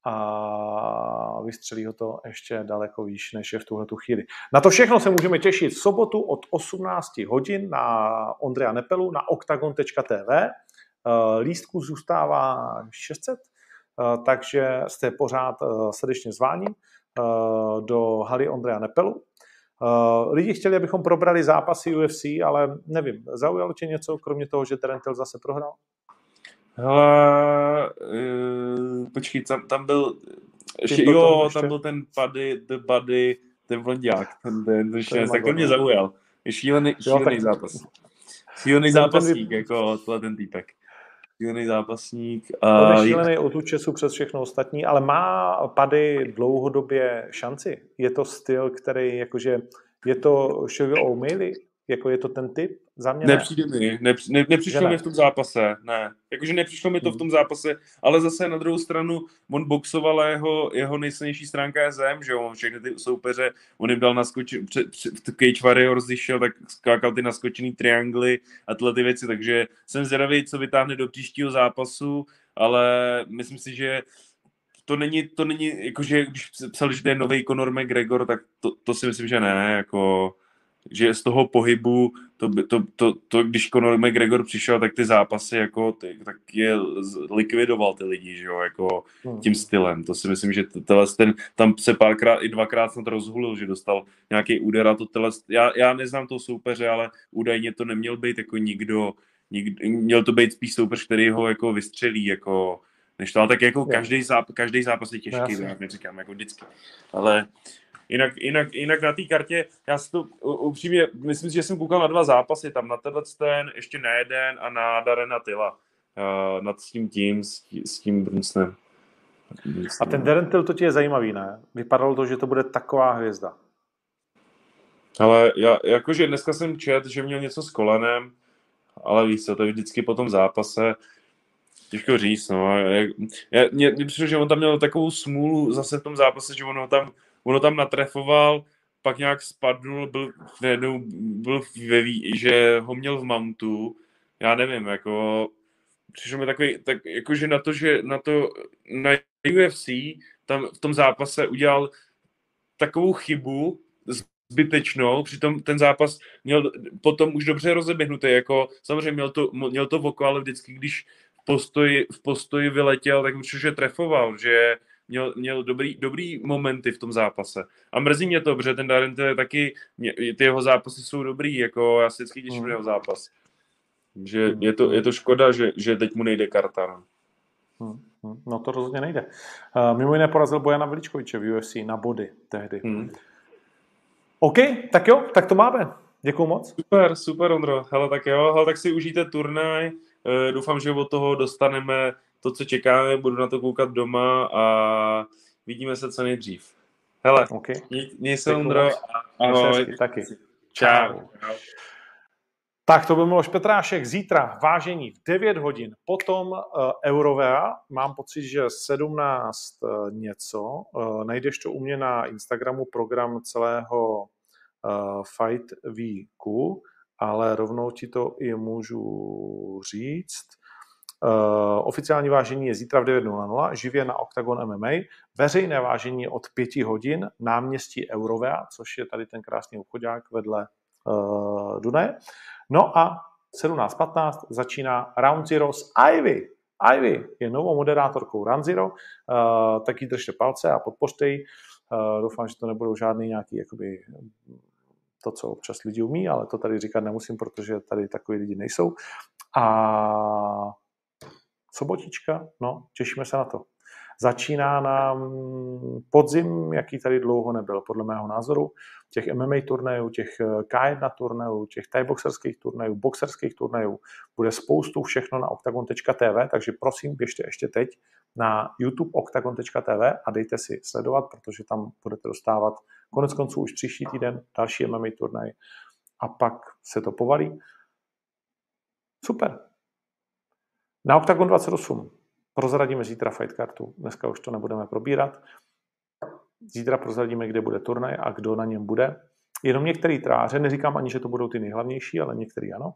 [0.06, 4.24] a vystřelí ho to ještě daleko výš, než je v tuhle chvíli.
[4.54, 8.10] Na to všechno se můžeme těšit v sobotu od 18 hodin na
[8.42, 10.50] Ondreja Nepelu na octagon.tv.
[11.08, 16.68] Eh, lístků zůstává 600, eh, takže jste pořád eh, srdečně zváni
[17.86, 19.24] do haly Ondreja Nepelu.
[20.32, 25.14] Lidi chtěli, abychom probrali zápasy UFC, ale nevím, zaujalo tě něco, kromě toho, že Terentil
[25.14, 25.74] zase prohrál?
[26.82, 30.16] Hele, uh, počkej, tam, tam byl,
[30.82, 31.60] ještě, jo, ještě?
[31.60, 33.38] tam byl ten Buddy, the Buddy,
[33.68, 36.14] ten blondiák, ten, ten, ten, ten tak to mě zaujal.
[36.46, 37.86] Je šílený, šílený jo, zápas.
[38.58, 40.74] Šílený zápasník, jako tohle ten týpek
[41.42, 42.52] skvělý zápasník.
[42.62, 47.78] On je šílený od účesu přes všechno ostatní, ale má Pady dlouhodobě šanci.
[47.98, 49.62] Je to styl, který jakože,
[50.06, 51.54] je to Sugar O'Malley,
[51.88, 52.80] jako je to ten typ?
[53.02, 53.80] Za mě Nepřijde ne.
[53.80, 54.90] mi, ne, ne, nepřišlo ne.
[54.90, 56.12] mi v tom zápase, ne.
[56.32, 57.20] Jakože nepřišlo mi to v hmm.
[57.20, 61.92] tom zápase, ale zase na druhou stranu on boxoval a jeho, jeho nejsilnější stránka je
[61.92, 64.62] zem, že on všechny ty soupeře, on jim dal naskočit,
[65.40, 70.06] Cage Warriors, když šel, tak skákal ty naskočený triangly a tyhle ty věci, takže jsem
[70.06, 72.26] zvědavý, co vytáhne do příštího zápasu,
[72.56, 72.86] ale
[73.30, 74.02] myslím si, že
[74.86, 78.72] to není, to není, jakože když psali, že to je nový Conor McGregor, tak to,
[78.84, 80.34] to si myslím, že ne, jako
[80.92, 85.58] že z toho pohybu, to, to, to, to, když Conor McGregor přišel, tak ty zápasy
[85.58, 86.76] jako, ty, tak je
[87.32, 89.42] likvidoval ty lidi, že jo, jako hmm.
[89.42, 90.04] tím stylem.
[90.04, 94.04] To si myslím, že tenhle, ten, tam se párkrát i dvakrát snad rozhulil, že dostal
[94.30, 98.38] nějaký úder a to tenhle, já, já neznám toho soupeře, ale údajně to neměl být
[98.38, 99.14] jako nikdo,
[99.52, 102.82] nikdo měl to být spíš soupeř, který ho jako vystřelí, jako
[103.20, 106.66] než to, ale tak jako každý, záp, každý zápas je těžký, já neříkám, jako vždycky.
[107.14, 107.48] Ale
[108.12, 112.00] Jinak, jinak, jinak na té kartě, já si to upřímně, myslím si, že jsem koukal
[112.00, 115.72] na dva zápasy, tam na tenhle ten, ještě na jeden a na Darena Tyla.
[115.72, 118.76] Uh, nad tím tím, s, s tím Brunsnem.
[120.02, 121.62] A ten Darren Till to ti je zajímavý, ne?
[121.76, 123.54] Vypadalo to, že to bude taková hvězda.
[125.20, 128.32] Ale já, jakože dneska jsem čet, že měl něco s kolenem,
[129.04, 130.96] ale víš co, to je vždycky po tom zápase.
[131.90, 132.80] Těžko říct, no.
[133.52, 136.64] Já, mě, mě přišlo, že on tam měl takovou smůlu zase v tom zápase, že
[136.64, 137.12] ono tam,
[137.44, 138.66] ono tam natrefoval,
[139.02, 140.32] pak nějak spadnul, byl,
[140.62, 142.04] najednou byl ve,
[142.36, 143.96] že ho měl v mountu,
[144.40, 145.48] já nevím, jako
[146.12, 148.50] přišlo mi takový, tak jakože na to, že na to,
[148.92, 149.12] na
[149.52, 149.90] UFC
[150.46, 151.90] tam v tom zápase udělal
[152.78, 153.80] takovou chybu,
[154.52, 160.00] zbytečnou, přitom ten zápas měl potom už dobře rozeběhnutý, jako samozřejmě měl to, měl to
[160.00, 161.06] voko, ale vždycky, když
[161.42, 164.76] v postoji, v postoji vyletěl, tak že trefoval, že
[165.12, 167.64] měl, měl dobrý, dobrý momenty v tom zápase.
[167.92, 169.76] A mrzí mě to, protože ten Darren je taky,
[170.38, 172.70] ty jeho zápasy jsou dobrý, jako já si vždycky těším mm.
[172.70, 173.30] jeho zápas.
[174.24, 176.88] Že je to, je to škoda, že, že teď mu nejde karta.
[176.88, 177.04] No.
[177.80, 178.42] Hmm.
[178.46, 179.26] No to rozhodně nejde.
[179.76, 182.82] Uh, mimo jiné porazil Bojana Veličkoviče v UFC na body tehdy.
[182.84, 183.10] Hmm.
[184.40, 184.58] OK,
[184.92, 185.88] tak jo, tak to máme.
[186.22, 186.76] Děkuju moc.
[186.76, 187.86] Super, super, Ondro.
[187.92, 189.88] Hele, tak jo, hele, tak si užijte turnaj.
[189.88, 193.18] Uh, doufám, že od toho dostaneme to, co čekáme.
[193.18, 195.26] Budu na to koukat doma a
[195.68, 196.74] vidíme se co nejdřív.
[197.24, 197.76] Hele, okay.
[197.90, 198.90] měj, měj se, Ondro.
[199.40, 199.96] Ahoj.
[199.98, 200.24] Taky.
[200.74, 201.20] Čau.
[201.40, 201.54] Čau.
[202.86, 204.06] Tak to byl Miloš Petrášek.
[204.06, 206.58] Zítra vážení v 9 hodin, potom uh,
[207.06, 207.74] Eurovea.
[207.90, 210.62] Mám pocit, že 17 uh, eh, něco.
[210.62, 216.84] Uh, najdeš to u mě na Instagramu program celého uh, Fight Weeku,
[217.18, 220.48] ale rovnou ti to i můžu říct.
[221.24, 224.90] Uh, oficiální vážení je zítra v 9.00, živě na Octagon MMA.
[225.38, 230.68] Veřejné vážení je od 5 hodin, náměstí Eurovea, což je tady ten krásný obchodák vedle
[231.06, 232.18] uh, Dunaje.
[232.70, 233.18] No a
[233.64, 236.50] 17.15 začíná Round Zero s Ivy.
[236.96, 241.44] Ivy je novou moderátorkou Round Zero, uh, tak jí držte palce a podpořte ji.
[241.92, 244.02] Uh, doufám, že to nebudou žádný nějaký jakoby,
[245.24, 248.94] to, co občas lidi umí, ale to tady říkat nemusím, protože tady takový lidi nejsou.
[249.58, 250.81] A
[251.72, 253.62] sobotička, no, těšíme se na to.
[254.22, 255.34] Začíná nám
[256.10, 258.72] podzim, jaký tady dlouho nebyl, podle mého názoru.
[259.10, 264.00] Těch MMA turnajů, těch eh, K1 turnajů, těch boxerských turnajů, boxerských turnajů,
[264.38, 267.90] bude spoustu všechno na octagon.tv, takže prosím, běžte ještě teď
[268.36, 272.74] na YouTube octagon.tv a dejte si sledovat, protože tam budete dostávat
[273.14, 275.52] konec konců už příští týden další MMA turnaj
[276.20, 276.54] a pak
[276.84, 277.60] se to povalí.
[279.26, 279.71] Super.
[281.06, 282.12] Na Octagon 28
[282.54, 285.44] Prozradíme zítra fight kartu, dneska už to nebudeme probírat.
[286.74, 289.22] Zítra prozradíme, kde bude turnaj a kdo na něm bude.
[289.64, 292.94] Jenom některý tráře, neříkám ani, že to budou ty nejhlavnější, ale některý ano.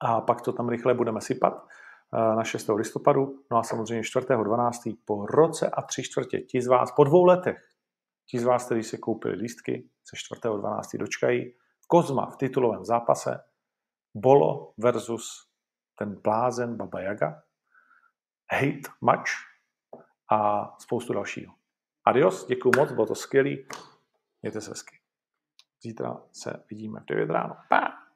[0.00, 1.66] A pak to tam rychle budeme sypat
[2.14, 2.68] eh, na 6.
[2.68, 3.42] listopadu.
[3.50, 4.96] No a samozřejmě 4.12.
[5.04, 6.38] po roce a tři čtvrtě.
[6.38, 7.58] Ti z vás po dvou letech,
[8.30, 10.98] ti z vás, kteří si koupili lístky, se 4.12.
[10.98, 11.54] dočkají.
[11.86, 13.40] Kozma v titulovém zápase.
[14.14, 15.47] Bolo versus
[15.98, 17.42] ten blázen Baba Yaga.
[18.52, 19.28] Hate Much
[20.30, 21.54] a spoustu dalšího.
[22.04, 23.68] Adios, děkuji moc, bylo to skvělý.
[24.42, 25.00] Mějte se hezky.
[25.82, 27.56] Zítra se vidíme v 9 ráno.
[27.68, 28.07] Pa!